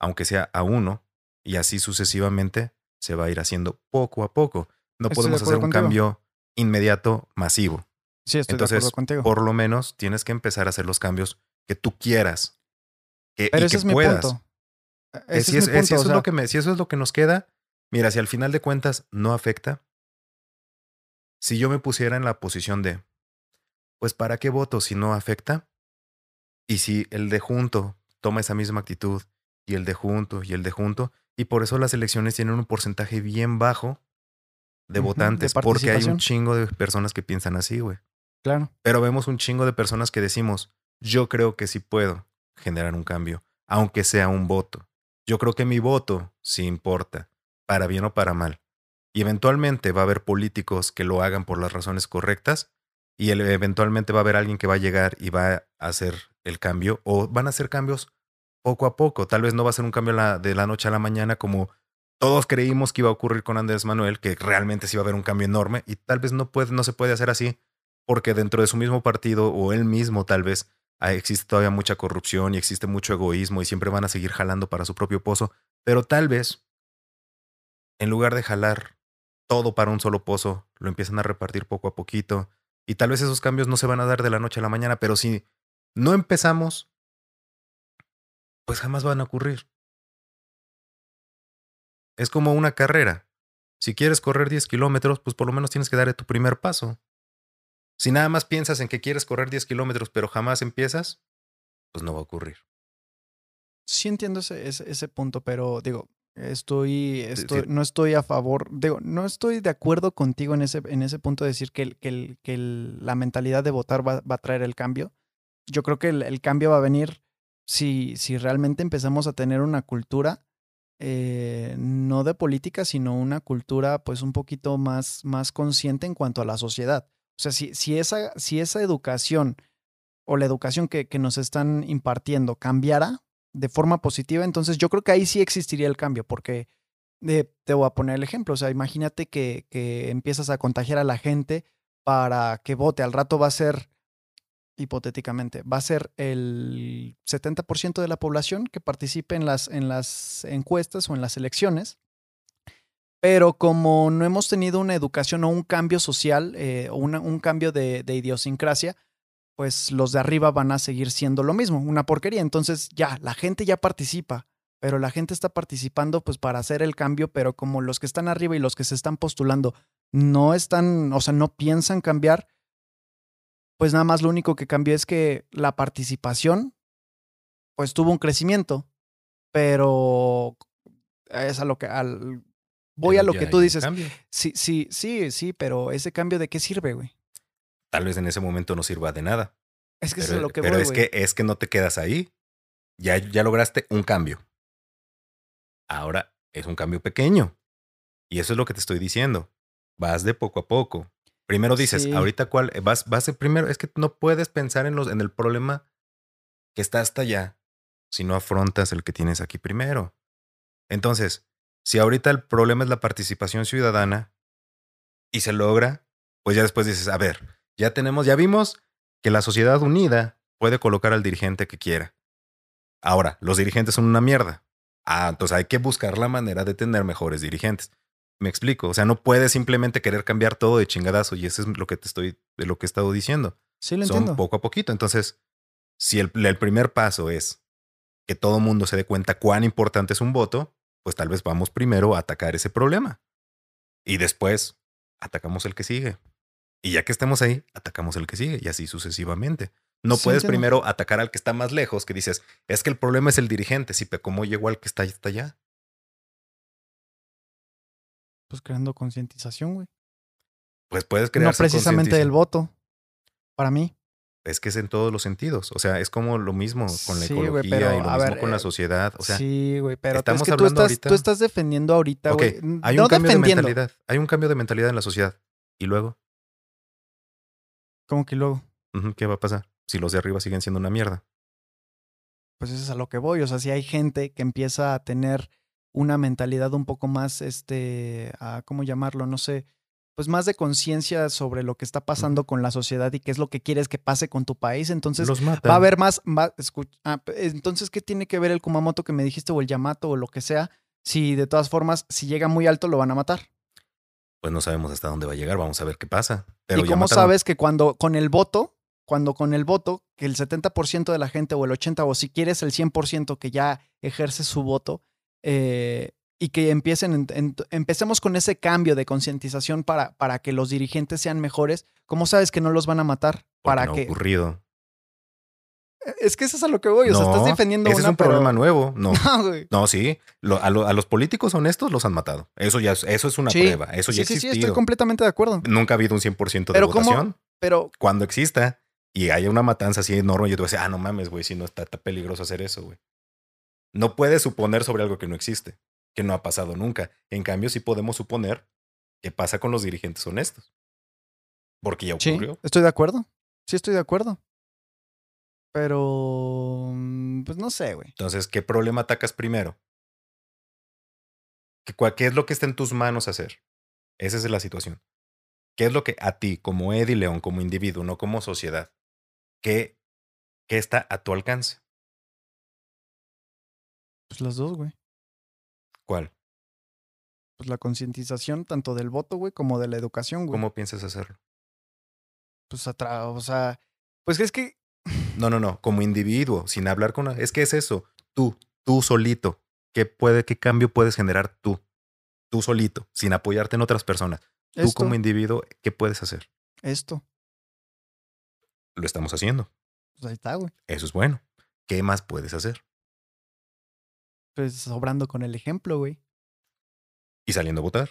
[0.00, 1.04] aunque sea a uno,
[1.44, 4.68] y así sucesivamente, se va a ir haciendo poco a poco.
[4.98, 6.20] No podemos hacer un cambio
[6.56, 7.86] inmediato, masivo.
[8.26, 9.22] Sí, estoy Entonces, de contigo.
[9.22, 12.60] por lo menos tienes que empezar a hacer los cambios que tú quieras.
[13.36, 14.24] Que, Pero ese es puedas.
[14.24, 14.44] mi punto.
[15.28, 17.46] E, si, es, eso es lo que si eso es lo que nos queda,
[17.92, 19.82] mira, si al final de cuentas no afecta,
[21.40, 23.04] si yo me pusiera en la posición de,
[23.98, 25.68] pues ¿para qué voto si no afecta?
[26.68, 29.22] Y si el de junto toma esa misma actitud
[29.66, 32.64] y el de junto y el de junto, y por eso las elecciones tienen un
[32.64, 34.00] porcentaje bien bajo
[34.88, 37.98] de votantes, porque hay un chingo de personas que piensan así, güey.
[38.42, 38.70] Claro.
[38.82, 42.26] Pero vemos un chingo de personas que decimos, yo creo que sí puedo
[42.56, 44.88] generar un cambio, aunque sea un voto.
[45.26, 47.28] Yo creo que mi voto sí importa,
[47.66, 48.60] para bien o para mal.
[49.12, 52.70] Y eventualmente va a haber políticos que lo hagan por las razones correctas
[53.18, 56.14] y eventualmente va a haber alguien que va a llegar y va a hacer
[56.44, 58.12] el cambio o van a hacer cambios
[58.62, 59.26] poco a poco.
[59.26, 61.70] Tal vez no va a ser un cambio de la noche a la mañana como
[62.18, 65.14] todos creímos que iba a ocurrir con Andrés Manuel, que realmente sí iba a haber
[65.14, 67.58] un cambio enorme y tal vez no, puede, no se puede hacer así
[68.06, 72.54] porque dentro de su mismo partido o él mismo tal vez existe todavía mucha corrupción
[72.54, 75.52] y existe mucho egoísmo y siempre van a seguir jalando para su propio pozo,
[75.84, 76.64] pero tal vez
[77.98, 78.96] en lugar de jalar
[79.48, 82.48] todo para un solo pozo, lo empiezan a repartir poco a poquito
[82.86, 84.68] y tal vez esos cambios no se van a dar de la noche a la
[84.68, 85.46] mañana, pero si
[85.94, 86.90] no empezamos,
[88.64, 89.68] pues jamás van a ocurrir.
[92.16, 93.28] Es como una carrera.
[93.80, 96.98] Si quieres correr 10 kilómetros, pues por lo menos tienes que dar tu primer paso.
[97.98, 101.22] Si nada más piensas en que quieres correr 10 kilómetros, pero jamás empiezas,
[101.92, 102.58] pues no va a ocurrir.
[103.86, 109.24] Sí entiendo ese, ese, punto, pero digo, estoy, estoy no estoy a favor, digo, no
[109.24, 113.14] estoy de acuerdo contigo en ese, en ese punto de decir que, que, que la
[113.14, 115.12] mentalidad de votar va, a traer el cambio.
[115.66, 117.22] Yo creo que el, cambio va a venir
[117.66, 120.44] si, si realmente empezamos a tener una cultura
[120.98, 126.42] eh, no de política, sino una cultura pues un poquito más, más consciente en cuanto
[126.42, 127.08] a la sociedad.
[127.38, 129.56] O sea, si, si, esa, si esa educación
[130.24, 133.25] o la educación que, que nos están impartiendo cambiara
[133.56, 136.68] de forma positiva, entonces yo creo que ahí sí existiría el cambio, porque
[137.26, 140.98] eh, te voy a poner el ejemplo, o sea, imagínate que, que empiezas a contagiar
[140.98, 141.64] a la gente
[142.04, 143.88] para que vote, al rato va a ser
[144.76, 150.44] hipotéticamente, va a ser el 70% de la población que participe en las, en las
[150.44, 151.98] encuestas o en las elecciones.
[153.20, 157.72] Pero como no hemos tenido una educación o un cambio social eh, o un cambio
[157.72, 158.94] de, de, idiosincrasia,
[159.56, 162.42] pues los de arriba van a seguir siendo lo mismo, una porquería.
[162.42, 164.46] Entonces ya, la gente ya participa,
[164.80, 168.28] pero la gente está participando pues para hacer el cambio, pero como los que están
[168.28, 169.74] arriba y los que se están postulando
[170.12, 172.46] no están, o sea, no piensan cambiar,
[173.78, 176.74] pues nada más lo único que cambió es que la participación,
[177.76, 178.86] pues tuvo un crecimiento,
[179.52, 180.56] pero
[181.30, 182.44] es a lo que, al,
[182.94, 183.84] voy a lo que tú dices.
[184.30, 187.15] Sí, sí, sí, sí, pero ese cambio de qué sirve, güey.
[187.90, 189.54] Tal vez en ese momento no sirva de nada.
[190.00, 192.32] Es que eso es lo que Pero es que es que no te quedas ahí.
[192.98, 194.44] Ya, ya lograste un cambio.
[195.88, 197.56] Ahora es un cambio pequeño.
[198.30, 199.50] Y eso es lo que te estoy diciendo.
[199.98, 201.10] Vas de poco a poco.
[201.46, 205.08] Primero dices, ahorita cuál, eh, vas, vas primero, es que no puedes pensar en, los,
[205.08, 205.86] en el problema
[206.74, 207.56] que está hasta allá
[208.10, 210.14] si no afrontas el que tienes aquí primero.
[210.90, 211.46] Entonces,
[211.84, 214.34] si ahorita el problema es la participación ciudadana
[215.32, 216.04] y se logra,
[216.44, 218.82] pues ya después dices, a ver, ya tenemos, ya vimos
[219.22, 222.14] que la sociedad unida puede colocar al dirigente que quiera.
[223.02, 224.64] Ahora, los dirigentes son una mierda.
[225.04, 227.92] Ah, entonces hay que buscar la manera de tener mejores dirigentes.
[228.40, 228.88] Me explico.
[228.88, 231.36] O sea, no puedes simplemente querer cambiar todo de chingadazo.
[231.36, 233.58] Y eso es lo que te estoy, de lo que he estado diciendo.
[233.80, 234.92] Sí, lo Son poco a poquito.
[234.92, 235.40] Entonces,
[235.98, 237.62] si el, el primer paso es
[238.26, 240.74] que todo mundo se dé cuenta cuán importante es un voto,
[241.04, 243.20] pues tal vez vamos primero a atacar ese problema.
[244.04, 244.80] Y después
[245.20, 246.18] atacamos el que sigue.
[246.86, 249.72] Y ya que estemos ahí, atacamos el que sigue y así sucesivamente.
[250.04, 253.30] No puedes primero atacar al que está más lejos, que dices, es que el problema
[253.30, 255.58] es el dirigente, sí, pero ¿cómo llegó al que está, está allá?
[258.48, 259.86] Pues creando concientización, güey.
[260.88, 261.50] Pues puedes crear.
[261.50, 262.70] No precisamente el voto.
[263.56, 263.96] Para mí.
[264.44, 265.72] Es que es en todos los sentidos.
[265.72, 268.38] O sea, es como lo mismo con la Sí, ecología pero, y lo mismo ver,
[268.38, 269.12] con la eh, sociedad.
[269.18, 271.94] O sea, sí, güey, pero tú- estamos es que tú estás, ahorita- tú estás defendiendo
[271.94, 272.60] ahorita, güey.
[272.82, 273.90] hay no un cambio de mentalidad.
[274.06, 275.36] Hay un cambio de mentalidad en la sociedad.
[275.80, 276.16] Y luego,
[278.06, 278.62] Como que luego,
[279.16, 279.68] ¿qué va a pasar?
[279.88, 281.24] Si los de arriba siguen siendo una mierda.
[282.58, 283.42] pues eso es a lo que voy.
[283.42, 285.50] O sea, si hay gente que empieza a tener
[285.94, 289.26] una mentalidad un poco más, este, a, ¿cómo llamarlo?
[289.26, 289.66] No sé,
[290.16, 293.36] pues más de conciencia sobre lo que está pasando con la sociedad y qué es
[293.38, 294.88] lo que quieres que pase con tu país.
[294.90, 295.40] Entonces, los
[295.70, 299.12] va a haber más, va- escu- ah, entonces, ¿qué tiene que ver el Kumamoto que
[299.12, 300.70] me dijiste o el Yamato o lo que sea?
[301.04, 303.40] Si de todas formas, si llega muy alto, lo van a matar.
[304.46, 305.56] Pues no sabemos hasta dónde va a llegar.
[305.56, 306.46] Vamos a ver qué pasa.
[306.66, 310.36] Pero ¿Y cómo sabes que cuando con el voto, cuando con el voto, que el
[310.36, 314.44] 70% de la gente o el 80% o si quieres el 100% que ya ejerce
[314.44, 315.02] su voto,
[315.42, 320.52] eh, y que empiecen, en- en- empecemos con ese cambio de concientización para, para que
[320.52, 323.46] los dirigentes sean mejores, ¿cómo sabes que no los van a matar?
[323.62, 324.02] porque Para no ha que...
[324.04, 324.62] ocurrido.
[326.20, 328.10] Es que eso es a lo que voy, o sea, estás defendiendo ese una, es
[328.10, 328.92] un pero- problema nuevo.
[328.96, 329.66] No, No, güey.
[329.70, 330.18] no, sí.
[330.40, 332.48] Lo- a, lo- a los políticos honestos los han matado.
[332.56, 333.60] Eso ya es, eso es una Sí.
[333.62, 333.86] prueba.
[333.86, 334.66] Eso ya sí, ha sí, sí, existido.
[334.68, 335.62] estoy completamente de acuerdo.
[335.66, 337.36] Nunca ha habido un 100% de Pero ¿cómo- votación.
[337.60, 338.80] Pero, Cuando exista
[339.14, 341.42] y haya una matanza así enorme, yo te voy a decir, ah, no mames, güey,
[341.42, 342.98] si no está, está peligroso hacer eso, güey.
[343.94, 345.78] No puedes suponer sobre algo que no existe,
[346.14, 347.10] que no ha pasado nunca.
[347.30, 348.68] En cambio, sí podemos suponer
[349.22, 350.74] qué pasa con los dirigentes honestos.
[351.82, 352.58] Porque ya sí, ocurrió.
[352.62, 353.24] estoy de acuerdo.
[353.66, 354.38] Sí, estoy de acuerdo.
[355.76, 358.08] Pero, mm, pues no sé, güey.
[358.08, 359.78] Entonces, ¿qué problema atacas primero?
[361.84, 363.62] ¿Qué, qué es lo que está en tus manos hacer?
[364.18, 365.02] Esa es la situación.
[365.76, 368.90] ¿Qué es lo que a ti, como Eddie León, como individuo, no como sociedad,
[369.62, 370.00] qué,
[370.66, 371.82] qué está a tu alcance?
[374.30, 374.92] Pues las dos, güey.
[376.06, 376.32] ¿Cuál?
[377.58, 380.52] Pues la concientización tanto del voto, güey, como de la educación, güey.
[380.58, 381.38] ¿Cómo piensas hacerlo?
[382.70, 383.78] Pues atra o sea,
[384.24, 384.78] pues es que
[385.36, 387.28] No, no, no, como individuo, sin hablar con...
[387.38, 389.60] Es que es eso, tú, tú solito.
[389.92, 391.80] ¿Qué, puede, ¿Qué cambio puedes generar tú?
[392.50, 394.40] Tú solito, sin apoyarte en otras personas.
[394.72, 396.50] Tú esto, como individuo, ¿qué puedes hacer?
[396.82, 397.26] esto,
[398.94, 399.70] Lo estamos haciendo.
[400.14, 400.70] pues ahí está, güey.
[400.86, 401.40] Eso es bueno.
[401.86, 402.84] ¿Qué más puedes hacer?
[404.54, 406.20] Pues sobrando con el ejemplo, güey.
[407.46, 408.10] Y saliendo a votar.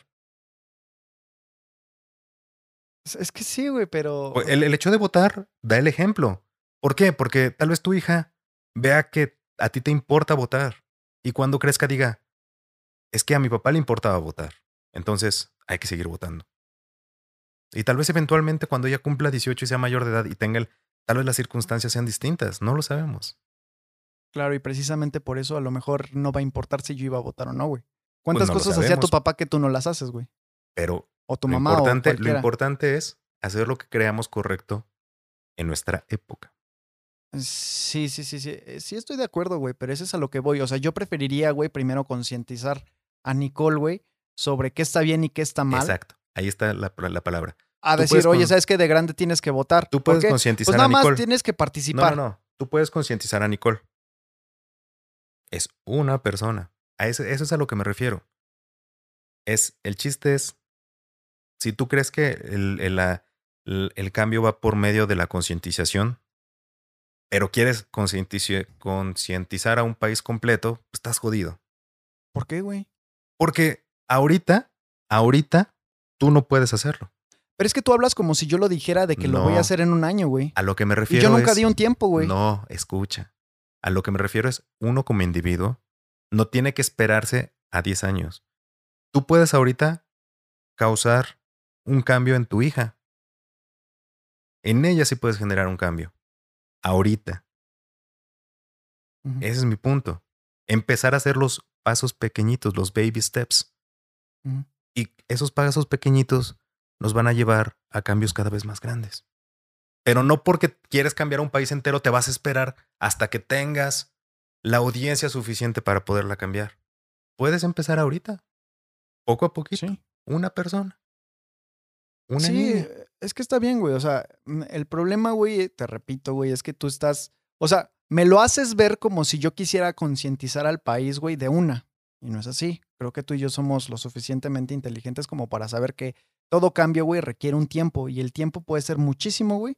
[3.03, 6.44] Es, que sí, güey, pero El, el hecho de votar da el ejemplo.
[6.85, 7.13] ¿Por qué?
[7.13, 8.31] Porque tal vez tu hija
[8.75, 10.85] vea que a ti te importa votar
[11.23, 12.21] y cuando crezca diga,
[13.11, 14.53] es que a mi papá le importaba votar.
[14.93, 16.45] Entonces hay que seguir votando.
[17.73, 20.59] Y tal vez eventualmente cuando ella cumpla 18 y sea mayor de edad y tenga
[20.59, 20.69] el,
[21.07, 23.39] tal vez las circunstancias sean distintas, no lo sabemos.
[24.31, 27.17] claro, y precisamente por eso a lo mejor no va a importar si yo iba
[27.17, 27.83] a votar o no, güey.
[28.23, 30.27] ¿Cuántas Pues no lo cosas hacía tu papá que tú no las haces, güey?
[30.75, 34.87] Pero O tu lo, mamá importante, o lo importante es hacer lo que creamos correcto
[35.57, 36.54] en nuestra época.
[37.39, 38.51] Sí, sí, sí, sí.
[38.65, 40.61] Eh, Sí estoy de acuerdo, güey, pero eso es a lo que voy.
[40.61, 42.85] O sea, yo preferiría, güey, primero concientizar
[43.23, 44.03] a Nicole, güey,
[44.37, 45.81] sobre qué está bien y qué está mal.
[45.81, 46.15] Exacto.
[46.35, 47.55] Ahí está la, la palabra.
[47.81, 48.77] A Tú decir, oye, ¿sabes qué?
[48.77, 49.87] De grande tienes que votar.
[49.89, 51.15] Tú ¿Por puedes concientizar Pues nada a más Nicole.
[51.17, 52.15] tienes que No, participar.
[52.15, 52.41] no, no.
[52.57, 53.79] Tú puedes concientizar a Nicole.
[55.51, 56.71] Es una persona.
[56.97, 58.25] A eso es a lo que me refiero.
[59.45, 60.57] Es, el chiste es,
[61.59, 63.23] si tú crees que el, el- la-
[63.65, 66.19] el- el cambio va por medio de la concientización,
[67.29, 71.59] pero quieres concientizar a un país completo, pues estás jodido.
[72.33, 72.87] ¿Por qué, güey?
[73.37, 74.71] Porque ahorita,
[75.09, 75.73] ahorita,
[76.19, 77.11] tú no puedes hacerlo.
[77.57, 79.61] Pero es que tú hablas como si yo lo dijera de que lo voy a
[79.61, 80.51] hacer en un año, güey.
[80.55, 82.27] A lo que me Y refiero yo nunca es- di un tiempo, güey.
[82.27, 83.33] No, escucha.
[83.81, 85.79] A lo que me refiero es uno como individuo
[86.31, 88.43] no tiene que esperarse a 10 años.
[89.13, 90.05] Tú puedes ahorita
[90.75, 91.39] causar
[91.85, 92.97] un cambio en tu hija.
[94.63, 96.13] En ella sí puedes generar un cambio.
[96.85, 97.43] Ahorita.
[99.41, 100.23] Ese es mi punto.
[100.67, 103.75] Empezar a hacer los pasos pequeñitos, los baby steps.
[104.95, 106.59] Y esos pasos pequeñitos
[107.01, 109.25] nos van a llevar a cambios cada vez más grandes.
[110.03, 114.15] Pero no porque quieres cambiar un país entero, te vas a esperar hasta que tengas
[114.63, 116.77] la audiencia suficiente para poderla cambiar.
[117.35, 118.45] Puedes empezar ahorita,
[119.25, 120.03] poco a poquito, Sí.
[120.27, 121.01] una persona.
[122.27, 122.87] Una Sí, niña.
[123.21, 123.93] es que está bien, güey.
[123.93, 127.31] O sea, mm, el problema, güey, te repito, güey, es que tú estás.
[127.59, 131.49] O sea, me lo haces ver como si yo quisiera concientizar al país, güey, de
[131.49, 131.87] una.
[132.21, 132.81] Y no es así.
[132.97, 136.15] Creo que tú y yo somos lo suficientemente inteligentes como para saber que
[136.49, 138.09] todo cambio, güey, requiere un tiempo.
[138.09, 139.75] Y el tiempo puede ser muchísimo, güey,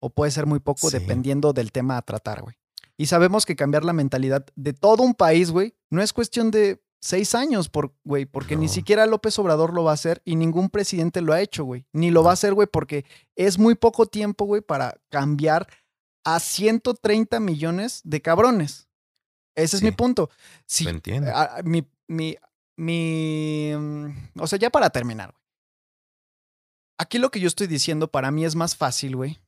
[0.00, 0.98] o puede ser muy poco, Sí.
[0.98, 2.54] dependiendo del tema a tratar, güey.
[2.96, 6.82] Y sabemos que cambiar la mentalidad de todo un país, güey, no es cuestión de
[7.00, 10.68] seis años, por, güey, porque ni siquiera López Obrador lo va a hacer y ningún
[10.70, 11.86] presidente lo ha hecho, güey.
[11.92, 13.04] Ni lo va a hacer, güey, porque
[13.36, 15.66] es muy poco tiempo, güey, para cambiar
[16.24, 18.88] a 130 millones de cabrones.
[19.56, 19.96] Ese es mi Sí.
[19.96, 20.30] punto.
[20.66, 21.30] Si, Lo entiendo.
[21.34, 22.36] a- mi, mi,
[22.76, 25.40] mi, mm, o sea, ya para terminar, güey.
[26.98, 29.38] Aquí lo que yo estoy diciendo para mí es más fácil, güey,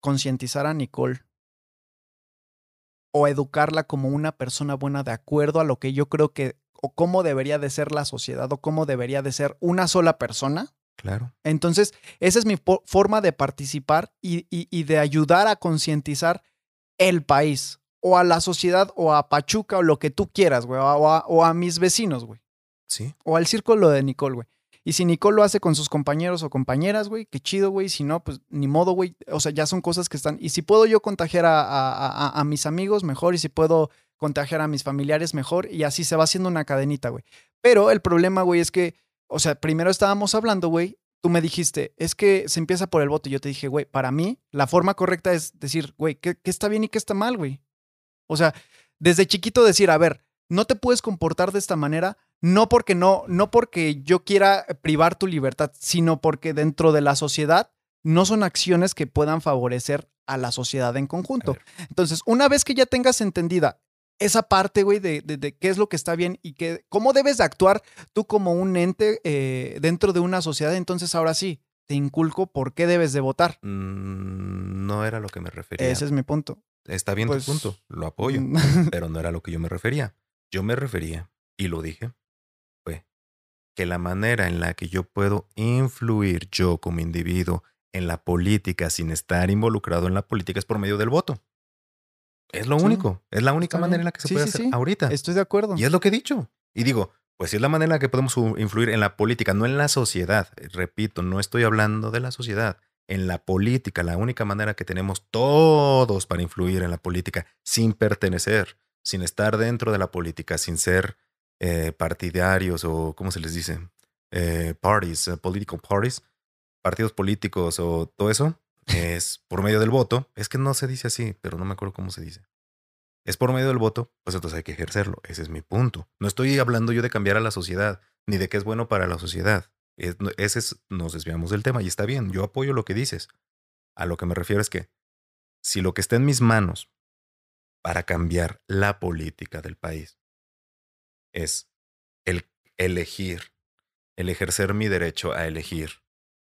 [0.00, 1.22] concientizar a Nicole
[3.12, 6.92] o educarla como una persona buena de acuerdo a lo que yo creo que, o
[6.94, 10.68] cómo debería de ser la sociedad, o cómo debería de ser una sola persona.
[10.96, 11.32] Claro.
[11.44, 12.56] Entonces, esa es mi
[12.86, 16.42] forma de participar y, y- y de ayudar a concientizar
[16.98, 20.80] el país, o a la sociedad, o a Pachuca, o lo que tú quieras, güey,
[20.80, 22.40] o a, o a mis vecinos, güey,
[22.86, 23.14] Sí.
[23.24, 24.48] o al círculo de Nicole, güey.
[24.84, 27.88] Y si Nicole lo hace con sus compañeros o compañeras, güey, qué chido, güey.
[27.88, 29.14] Si no, pues ni modo, güey.
[29.28, 30.38] O sea, ya son cosas que están.
[30.40, 33.34] Y si puedo yo contagiar a, mis amigos, mejor.
[33.34, 35.70] Y si puedo contagiar a mis familiares, mejor.
[35.70, 37.22] Y así se va haciendo una cadenita, güey.
[37.60, 38.96] Pero el problema, güey, es que,
[39.28, 40.98] o sea, primero estábamos hablando, güey.
[41.20, 43.30] Tú me dijiste, es que se empieza por el voto.
[43.30, 46.66] Yo te dije, güey, para mí, la forma correcta es decir, güey, ¿qué, qué está
[46.66, 47.60] bien y qué está mal, güey?
[48.26, 48.52] O sea,
[48.98, 53.24] desde chiquito decir, a ver, no te puedes comportar de esta manera, no porque no,
[53.28, 57.70] no porque yo quiera privar tu libertad, sino porque dentro de la sociedad
[58.04, 61.56] no son acciones que puedan favorecer a la sociedad en conjunto.
[61.88, 63.80] Entonces, una vez que ya tengas entendida
[64.18, 67.12] esa parte, güey, de, de- de qué es lo que está bien y que, cómo
[67.12, 67.82] debes de actuar
[68.12, 72.72] tú como un ente eh, dentro de una sociedad, entonces ahora sí, te inculco por
[72.74, 73.58] qué debes de votar.
[73.62, 75.88] Mm, no era lo que me refería.
[75.90, 76.58] Ese es mi punto.
[76.86, 77.76] Está bien pues, tu punto.
[77.88, 78.40] Lo apoyo.
[78.90, 80.14] Pero no era lo que yo me refería.
[80.50, 82.12] Yo me refería, y lo dije,
[83.74, 87.62] que la manera en la que yo puedo influir yo como individuo
[87.92, 91.42] en la política sin estar involucrado en la política es por medio del voto.
[92.52, 93.22] Es lo Sí, único.
[93.30, 94.70] Es la única manera en la que se Sí, puede sí, hacer sí.
[94.72, 95.08] ahorita.
[95.10, 95.74] Estoy de acuerdo.
[95.76, 96.50] Y es lo que he dicho.
[96.74, 99.54] Y digo, pues si es la manera en la que podemos influir en la política,
[99.54, 100.48] no en la sociedad.
[100.56, 102.78] Eh, Repito, no estoy hablando de la sociedad.
[103.08, 107.94] En la política, la única manera que tenemos todos para influir en la política sin
[107.94, 111.16] pertenecer, sin estar dentro de la política, sin ser
[111.62, 113.78] eh, partidarios o, ¿cómo se les dice?
[114.32, 116.22] Eh, parties, eh, political parties,
[116.82, 120.28] partidos políticos o todo eso, es por medio del voto.
[120.34, 122.42] Es que no se dice así, pero no me acuerdo cómo se dice
[123.24, 125.20] es por medio del voto, pues entonces hay que ejercerlo.
[125.24, 126.08] Ese es mi punto.
[126.18, 129.06] No estoy hablando yo de cambiar a la sociedad, ni de qué es bueno para
[129.06, 129.70] la sociedad.
[129.96, 133.28] Es- ese es, nos desviamos del tema y está bien, yo apoyo lo que dices.
[133.94, 134.90] A lo que me refiero es que
[135.62, 136.90] si lo que está en mis manos
[137.82, 140.18] para cambiar la política del país
[141.32, 141.70] es
[142.24, 143.52] el elegir,
[144.16, 146.02] el ejercer mi derecho a elegir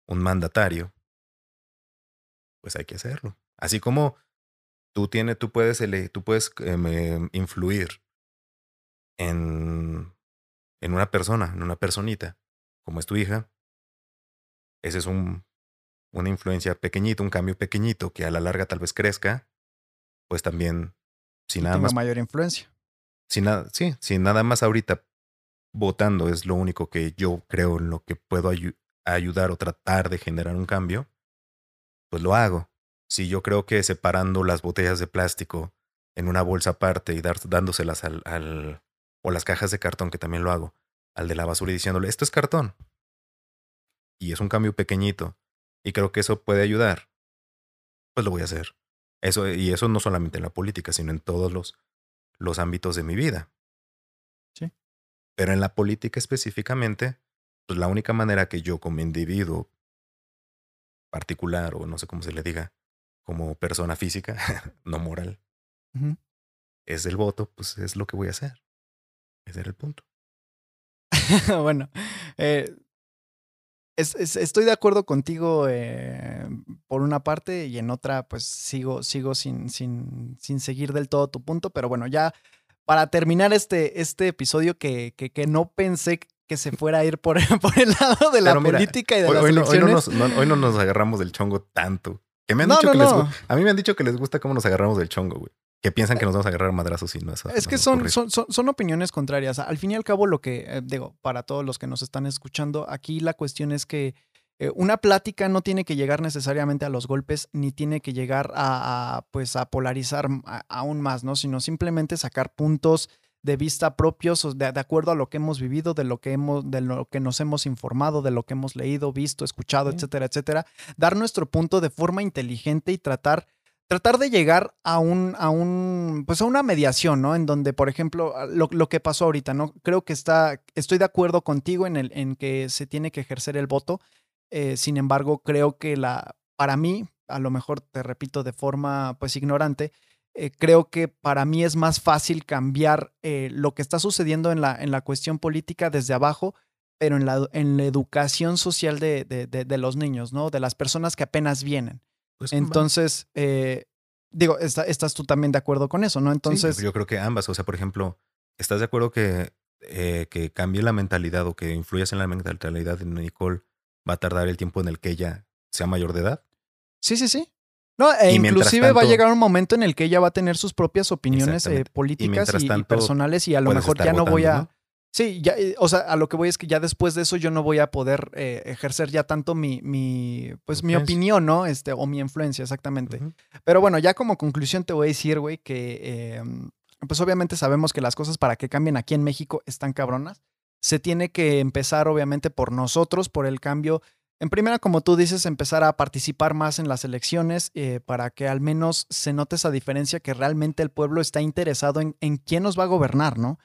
[0.07, 0.93] un mandatario,
[2.61, 3.37] pues hay que hacerlo.
[3.57, 4.15] Así como
[4.93, 8.01] tú tienes, tú puedes, ele- tú puedes em, influir
[9.17, 10.13] en,
[10.81, 12.37] en una persona, en una personita,
[12.83, 13.49] como es tu hija.
[14.83, 15.45] Ese es un,
[16.11, 19.47] una influencia pequeñita, un cambio pequeñito que a la larga tal vez crezca,
[20.27, 20.95] pues también,
[21.47, 22.71] sin Y nada tenga más, mayor influencia.
[23.31, 25.05] Sin nada, sí, sin nada más ahorita
[25.73, 30.09] votando es lo único que yo creo en lo que puedo ayu- ayudar o tratar
[30.09, 31.07] de generar un cambio,
[32.11, 32.69] pues lo hago.
[33.09, 35.73] Si yo creo que separando las botellas de plástico
[36.17, 38.83] en una bolsa aparte y dar, dándoselas al, al,
[39.23, 40.75] o las cajas de cartón, que también lo hago,
[41.15, 42.75] al de la basura y diciéndole, esto es cartón.
[44.19, 45.37] Y es un cambio pequeñito.
[45.85, 47.09] Y creo que eso puede ayudar.
[48.13, 48.75] Pues lo voy a hacer.
[49.23, 51.77] Eso, y eso no solamente en la política, sino en todos los,
[52.41, 53.49] los ámbitos de mi vida.
[54.55, 54.71] Sí.
[55.35, 57.19] Pero en la política específicamente,
[57.67, 59.69] pues la única manera que yo como individuo
[61.11, 62.73] particular, o no sé cómo se le diga,
[63.23, 64.37] como persona física,
[64.83, 65.39] no moral,
[66.85, 68.63] es el voto, pues es lo que voy a hacer.
[69.45, 70.03] Ese era el punto.
[71.61, 71.89] bueno,
[72.37, 72.75] eh,
[73.97, 76.47] es- es- estoy de acuerdo contigo eh,
[76.87, 81.27] por una parte y en otra, pues sigo, sigo sin, sin, sin seguir del todo
[81.29, 82.33] tu punto, pero bueno, ya
[82.85, 87.17] para terminar este, este episodio que, que, que no pensé que se fuera a ir
[87.19, 89.79] por, por el lado de la mira, política y de Hoy, las hoy no, hoy
[89.79, 90.07] no elecciones.
[90.19, 92.21] nos, no- hoy no nos agarramos del chongo tanto.
[92.47, 93.25] Que me han No, dicho no, que les no.
[93.27, 95.51] gu- A mí me han dicho que les gusta cómo nos agarramos del chongo, güey.
[95.81, 97.33] Que piensan que nos vamos a agarrar madrazos y no.
[97.33, 99.57] Es no que son, son, son, son opiniones contrarias.
[99.59, 102.25] Al fin y al cabo, lo que eh, digo, para todos los que nos están
[102.27, 104.13] escuchando, aquí la cuestión es que
[104.59, 108.51] eh, una plática no tiene que llegar necesariamente a los golpes, ni tiene que llegar
[108.53, 111.35] a, a, pues, a polarizar a- aún más, ¿no?
[111.35, 113.09] Sino simplemente sacar puntos
[113.41, 116.69] de vista propios, de, de acuerdo a lo que hemos vivido, de lo que hemos,
[116.69, 119.95] de lo que nos hemos informado, de lo que hemos leído, visto, escuchado, Sí.
[119.95, 120.67] etcétera, etcétera.
[120.95, 123.47] Dar nuestro punto de forma inteligente y tratar
[123.91, 127.35] tratar de llegar a un, a un, pues a una mediación, ¿no?
[127.35, 129.73] En donde, por ejemplo, lo, lo que pasó ahorita, ¿no?
[129.83, 133.57] Creo que está, estoy de acuerdo contigo en, el, en que se tiene que ejercer
[133.57, 133.99] el voto.
[134.49, 139.17] Eh, sin embargo, creo que la, para mí, a lo mejor te repito de forma
[139.19, 139.91] pues ignorante,
[140.35, 144.61] eh, creo que para mí es más fácil cambiar eh, lo que está sucediendo en
[144.61, 146.55] la, en la cuestión política desde abajo,
[146.97, 150.49] pero en la, en la educación social de, de, los niños, ¿no?
[150.49, 152.01] De las personas que apenas vienen.
[152.41, 153.85] Pues, Entonces, eh,
[154.31, 156.31] digo, estás tú también de acuerdo con eso, ¿no?
[156.31, 156.75] Entonces...
[156.79, 158.17] yo creo que ambas, o sea, por ejemplo,
[158.57, 163.05] ¿estás de acuerdo que, que cambie la mentalidad o que influyas en la mentalidad de
[163.05, 163.61] Nicole
[164.09, 166.43] va a tardar el tiempo en el que ella sea mayor de edad?
[166.99, 167.47] Sí, sí, sí.
[167.99, 170.57] No, e inclusive va a llegar un momento en el que ella va a tener
[170.57, 174.67] sus propias opiniones eh, políticas y, personales y a lo mejor ya no voy a...
[175.11, 177.35] Sí, ya, eh, o sea, a lo que voy es que ya después de eso
[177.35, 181.65] yo no voy a poder eh, ejercer ya tanto mi, mi pues mi opinión, ¿no?
[181.65, 183.21] Este, o mi influencia, exactamente.
[183.65, 186.71] Pero bueno, ya como conclusión te voy a decir, güey, que em,
[187.07, 190.41] pues obviamente sabemos que las cosas para que cambien aquí en México están cabronas.
[190.81, 194.01] Se tiene que empezar obviamente por nosotros, por el cambio
[194.41, 198.47] en primera, como tú dices, empezar a participar más en las elecciones eh, para que
[198.47, 202.63] al menos se note esa diferencia que realmente el pueblo está interesado en, en quién
[202.63, 203.59] nos va a gobernar, ¿no?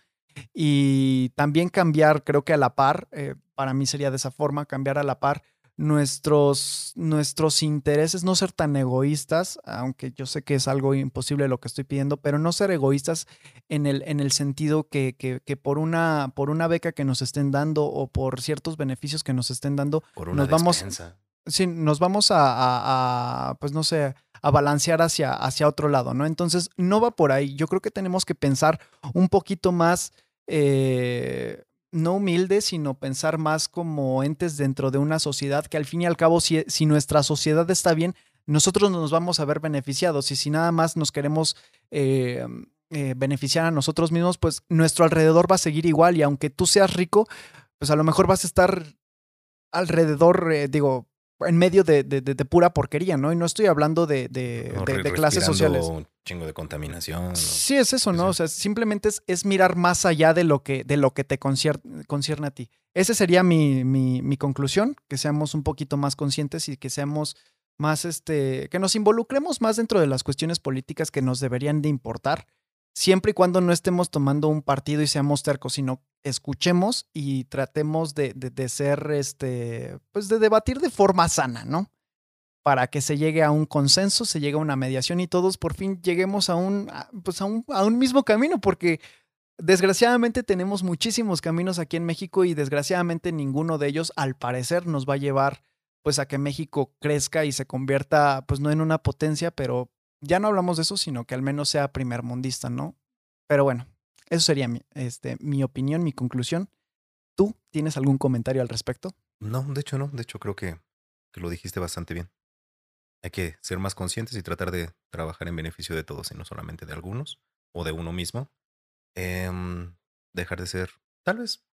[0.52, 4.66] Y también cambiar, creo que a la par, eh, para mí sería de esa forma,
[4.66, 5.42] cambiar a la par
[5.76, 11.60] nuestros, nuestros intereses, no ser tan egoístas, aunque yo sé que es algo imposible lo
[11.60, 13.26] que estoy pidiendo, pero no ser egoístas
[13.68, 17.50] en el, en el sentido que, que, por, una, por una beca que nos estén
[17.50, 20.02] dando o por ciertos beneficios que nos estén dando,
[20.32, 20.84] nos vamos,
[21.46, 26.24] sí, nos vamos a, a, pues no sé, a balancear hacia, hacia otro lado, ¿no?
[26.24, 27.54] Entonces, no va por ahí.
[27.54, 28.80] Yo creo que tenemos que pensar
[29.12, 30.12] un poquito más.
[30.46, 31.62] Eh,
[31.92, 36.06] no humildes, sino pensar más como entes dentro de una sociedad que al fin y
[36.06, 38.14] al cabo, si, si nuestra sociedad está bien,
[38.46, 40.30] nosotros nos vamos a ver beneficiados.
[40.30, 41.56] Y si nada más nos queremos
[41.90, 42.46] eh,
[42.90, 46.16] eh, beneficiar a nosotros mismos, pues nuestro alrededor va a seguir igual.
[46.16, 47.26] Y aunque tú seas rico,
[47.78, 48.84] pues a lo mejor vas a estar
[49.72, 51.06] alrededor, eh, digo,
[51.40, 52.02] en medio de,
[52.48, 53.32] pura porquería, ¿no?
[53.32, 54.28] Y no estoy hablando de,
[55.14, 55.84] clases sociales.
[55.86, 57.36] Un chingo de contaminación.
[57.36, 58.28] Sí, es eso, ¿no?
[58.28, 62.46] O sea, simplemente es, mirar más allá de lo que, de lo que te concierne,
[62.46, 62.70] a ti.
[62.94, 67.36] Esa sería mi, mi, mi, conclusión, que seamos un poquito más conscientes y que seamos
[67.78, 71.90] más, este, que nos involucremos más dentro de las cuestiones políticas que nos deberían de
[71.90, 72.46] importar
[72.96, 78.14] siempre y cuando no estemos tomando un partido y seamos tercos, sino escuchemos y tratemos
[78.14, 81.90] de, de, ser, este, pues de debatir de forma sana, ¿no?
[82.62, 85.74] Para que se llegue a un consenso, se llegue a una mediación y todos por
[85.74, 86.90] fin lleguemos a un,
[87.22, 89.00] pues a un, a un mismo camino, porque
[89.58, 95.06] desgraciadamente tenemos muchísimos caminos aquí en México y desgraciadamente ninguno de ellos, al parecer, nos
[95.06, 95.62] va a llevar
[96.02, 99.90] pues a que México crezca y se convierta, pues no en una potencia, pero
[100.26, 102.96] ya no hablamos de eso, sino que al menos sea primer mundista, ¿no?
[103.46, 103.86] Pero bueno,
[104.28, 106.68] eso sería mi, este, mi opinión, mi conclusión.
[107.36, 109.14] ¿Tú tienes algún comentario al respecto?
[109.40, 110.08] No, de hecho no.
[110.08, 110.80] De hecho creo que,
[111.32, 112.30] que lo dijiste bastante bien.
[113.22, 116.44] Hay que ser más conscientes y tratar de trabajar en beneficio de todos y no
[116.44, 117.40] solamente de algunos
[117.72, 118.50] o de uno mismo.
[119.14, 119.96] Em,
[120.34, 120.90] dejar de ser,
[121.24, 121.64] tal vez,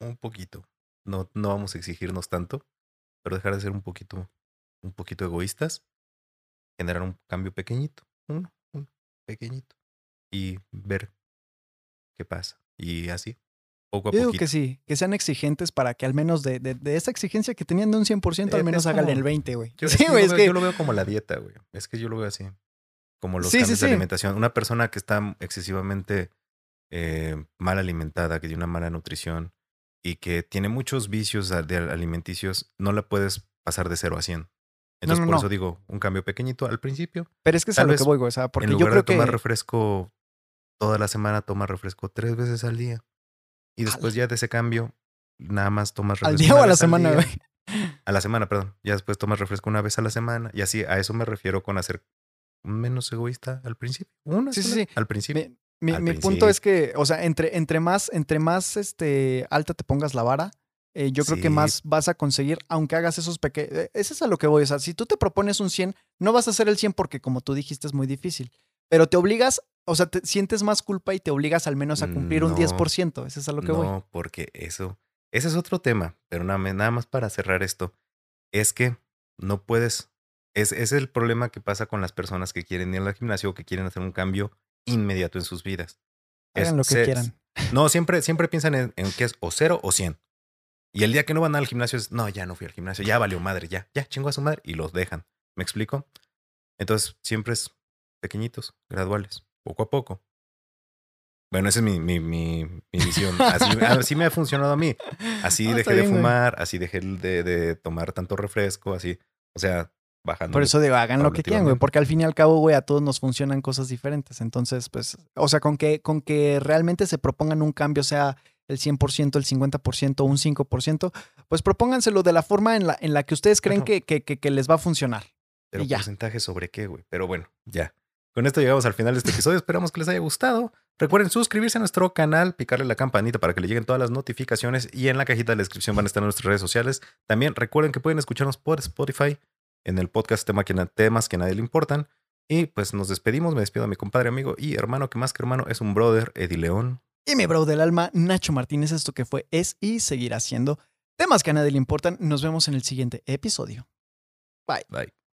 [0.00, 0.68] un poquito.
[1.04, 2.66] No, no vamos a exigirnos tanto,
[3.22, 4.30] pero dejar de ser un poquito,
[4.82, 5.84] un poquito egoístas
[6.78, 8.52] generar un cambio pequeñito, uno,
[9.26, 9.76] pequeñito,
[10.32, 11.12] y ver
[12.16, 12.60] qué pasa.
[12.76, 13.36] Y así,
[13.90, 14.22] poco a poco.
[14.22, 17.54] Yo digo que sí, que sean exigentes para que al menos de, de, esa exigencia
[17.54, 19.74] que tenían de un 100%, al menos hagan el 20, güey.
[19.86, 20.46] Sí, güey, es, que...
[20.46, 21.54] Yo lo veo como la dieta, güey.
[21.72, 22.48] Es que yo lo veo así.
[23.20, 24.36] Como los cambios de alimentación.
[24.36, 26.30] Una persona que está excesivamente
[26.90, 29.52] eh, mal alimentada, que tiene una mala nutrición
[30.04, 34.48] y que tiene muchos vicios de alimenticios, no la puedes pasar de 0 a 100.
[35.04, 37.30] Entonces, por eso digo, un cambio pequeñito al principio.
[37.42, 38.18] Pero es que es a lo que voy.
[38.20, 40.12] O sea, porque en lugar yo creo de tomar refresco
[40.78, 43.04] toda la semana, toma refresco tres veces al día.
[43.76, 44.94] Y después ya de ese cambio,
[45.38, 46.42] nada más tomas refresco.
[46.42, 47.26] ¿Al día o a la semana, güey?
[48.04, 48.74] A la semana, perdón.
[48.82, 50.50] Ya después tomas refresco una vez a la semana.
[50.52, 52.04] Y así, a eso me refiero con hacer
[52.62, 54.12] menos egoísta al principio.
[54.24, 54.88] Una sí, sí, sí.
[54.94, 55.50] Al principio.
[55.80, 59.84] Mi, mi, punto es que, o sea, entre, entre más, entre más este, alta te
[59.84, 60.50] pongas la vara,
[60.94, 63.90] eh, yo creo que más vas a conseguir, aunque hagas esos pequeños.
[63.92, 64.62] Ese es a lo que voy.
[64.62, 67.20] O sea, si tú te propones un 100, no vas a hacer el 100 porque,
[67.20, 68.52] como tú dijiste, es muy difícil.
[68.88, 72.12] Pero te obligas, o sea, te sientes más culpa y te obligas al menos a
[72.12, 73.26] cumplir un 10%.
[73.26, 73.86] Ese es a lo que voy.
[73.86, 74.96] No, porque eso.
[75.32, 76.16] Ese es otro tema.
[76.28, 77.92] Pero nada, nada más para cerrar esto.
[78.52, 78.96] Es que
[79.36, 80.10] no puedes.
[80.54, 83.54] Es, es el problema que pasa con las personas que quieren ir al gimnasio o
[83.54, 84.52] que quieren hacer un cambio
[84.86, 85.98] inmediato en sus vidas.
[86.54, 87.36] Hagan lo que quieran.
[87.72, 90.18] No, siempre, siempre piensan en, en que es o cero o 100.
[90.96, 93.04] Y el día que no van al gimnasio es, no, ya no fui al gimnasio,
[93.04, 95.26] ya valió madre, ya, ya, chingo a su madre y los dejan.
[95.56, 96.06] ¿Me explico?
[96.78, 97.74] Entonces, siempre es
[98.22, 100.22] pequeñitos, graduales, poco a poco.
[101.50, 103.34] Bueno, esa es mi, mi, mi, visión.
[103.40, 104.96] Así, me ha funcionado a mí.
[105.42, 109.18] Así dejé de fumar, así dejé de, de, tomar tanto refresco, así.
[109.54, 109.92] O sea,
[110.24, 110.52] bajando.
[110.52, 111.76] Por eso digo, hagan lo que quieran, güey.
[111.76, 114.40] Porque al fin y al cabo, güey, a todos nos funcionan cosas diferentes.
[114.40, 118.36] Entonces, pues, o sea, con que, con que realmente se propongan un cambio, sea
[118.68, 121.12] el 100%, el 50%, un 5%,
[121.48, 124.38] pues propónganselo de la forma en la, en la que ustedes creen que, que, que-
[124.38, 125.24] que les va a funcionar.
[125.70, 125.98] Pero y ya.
[125.98, 127.04] porcentaje sobre qué, güey.
[127.08, 127.94] Pero bueno, ya.
[128.32, 129.56] Con esto llegamos al final de este episodio.
[129.58, 130.72] Esperamos que les haya gustado.
[130.98, 134.88] Recuerden suscribirse a nuestro canal, picarle la campanita para que le lleguen todas las notificaciones
[134.92, 137.02] y en la cajita de la descripción van a estar nuestras redes sociales.
[137.26, 139.38] También recuerden que pueden escucharnos por Spotify
[139.84, 142.08] en el podcast tema que temas que a nadie le importan.
[142.48, 143.54] Y pues nos despedimos.
[143.54, 146.30] Me despido a mi compadre, amigo y hermano, que más que hermano es un brother,
[146.34, 147.00] Eddie León.
[147.26, 150.78] Y mi bro del alma, Nacho Martínez, esto que fue, es y seguirá siendo
[151.16, 152.18] temas que a nadie le importan.
[152.20, 153.88] Nos vemos en el siguiente episodio.
[154.66, 155.23] Bye.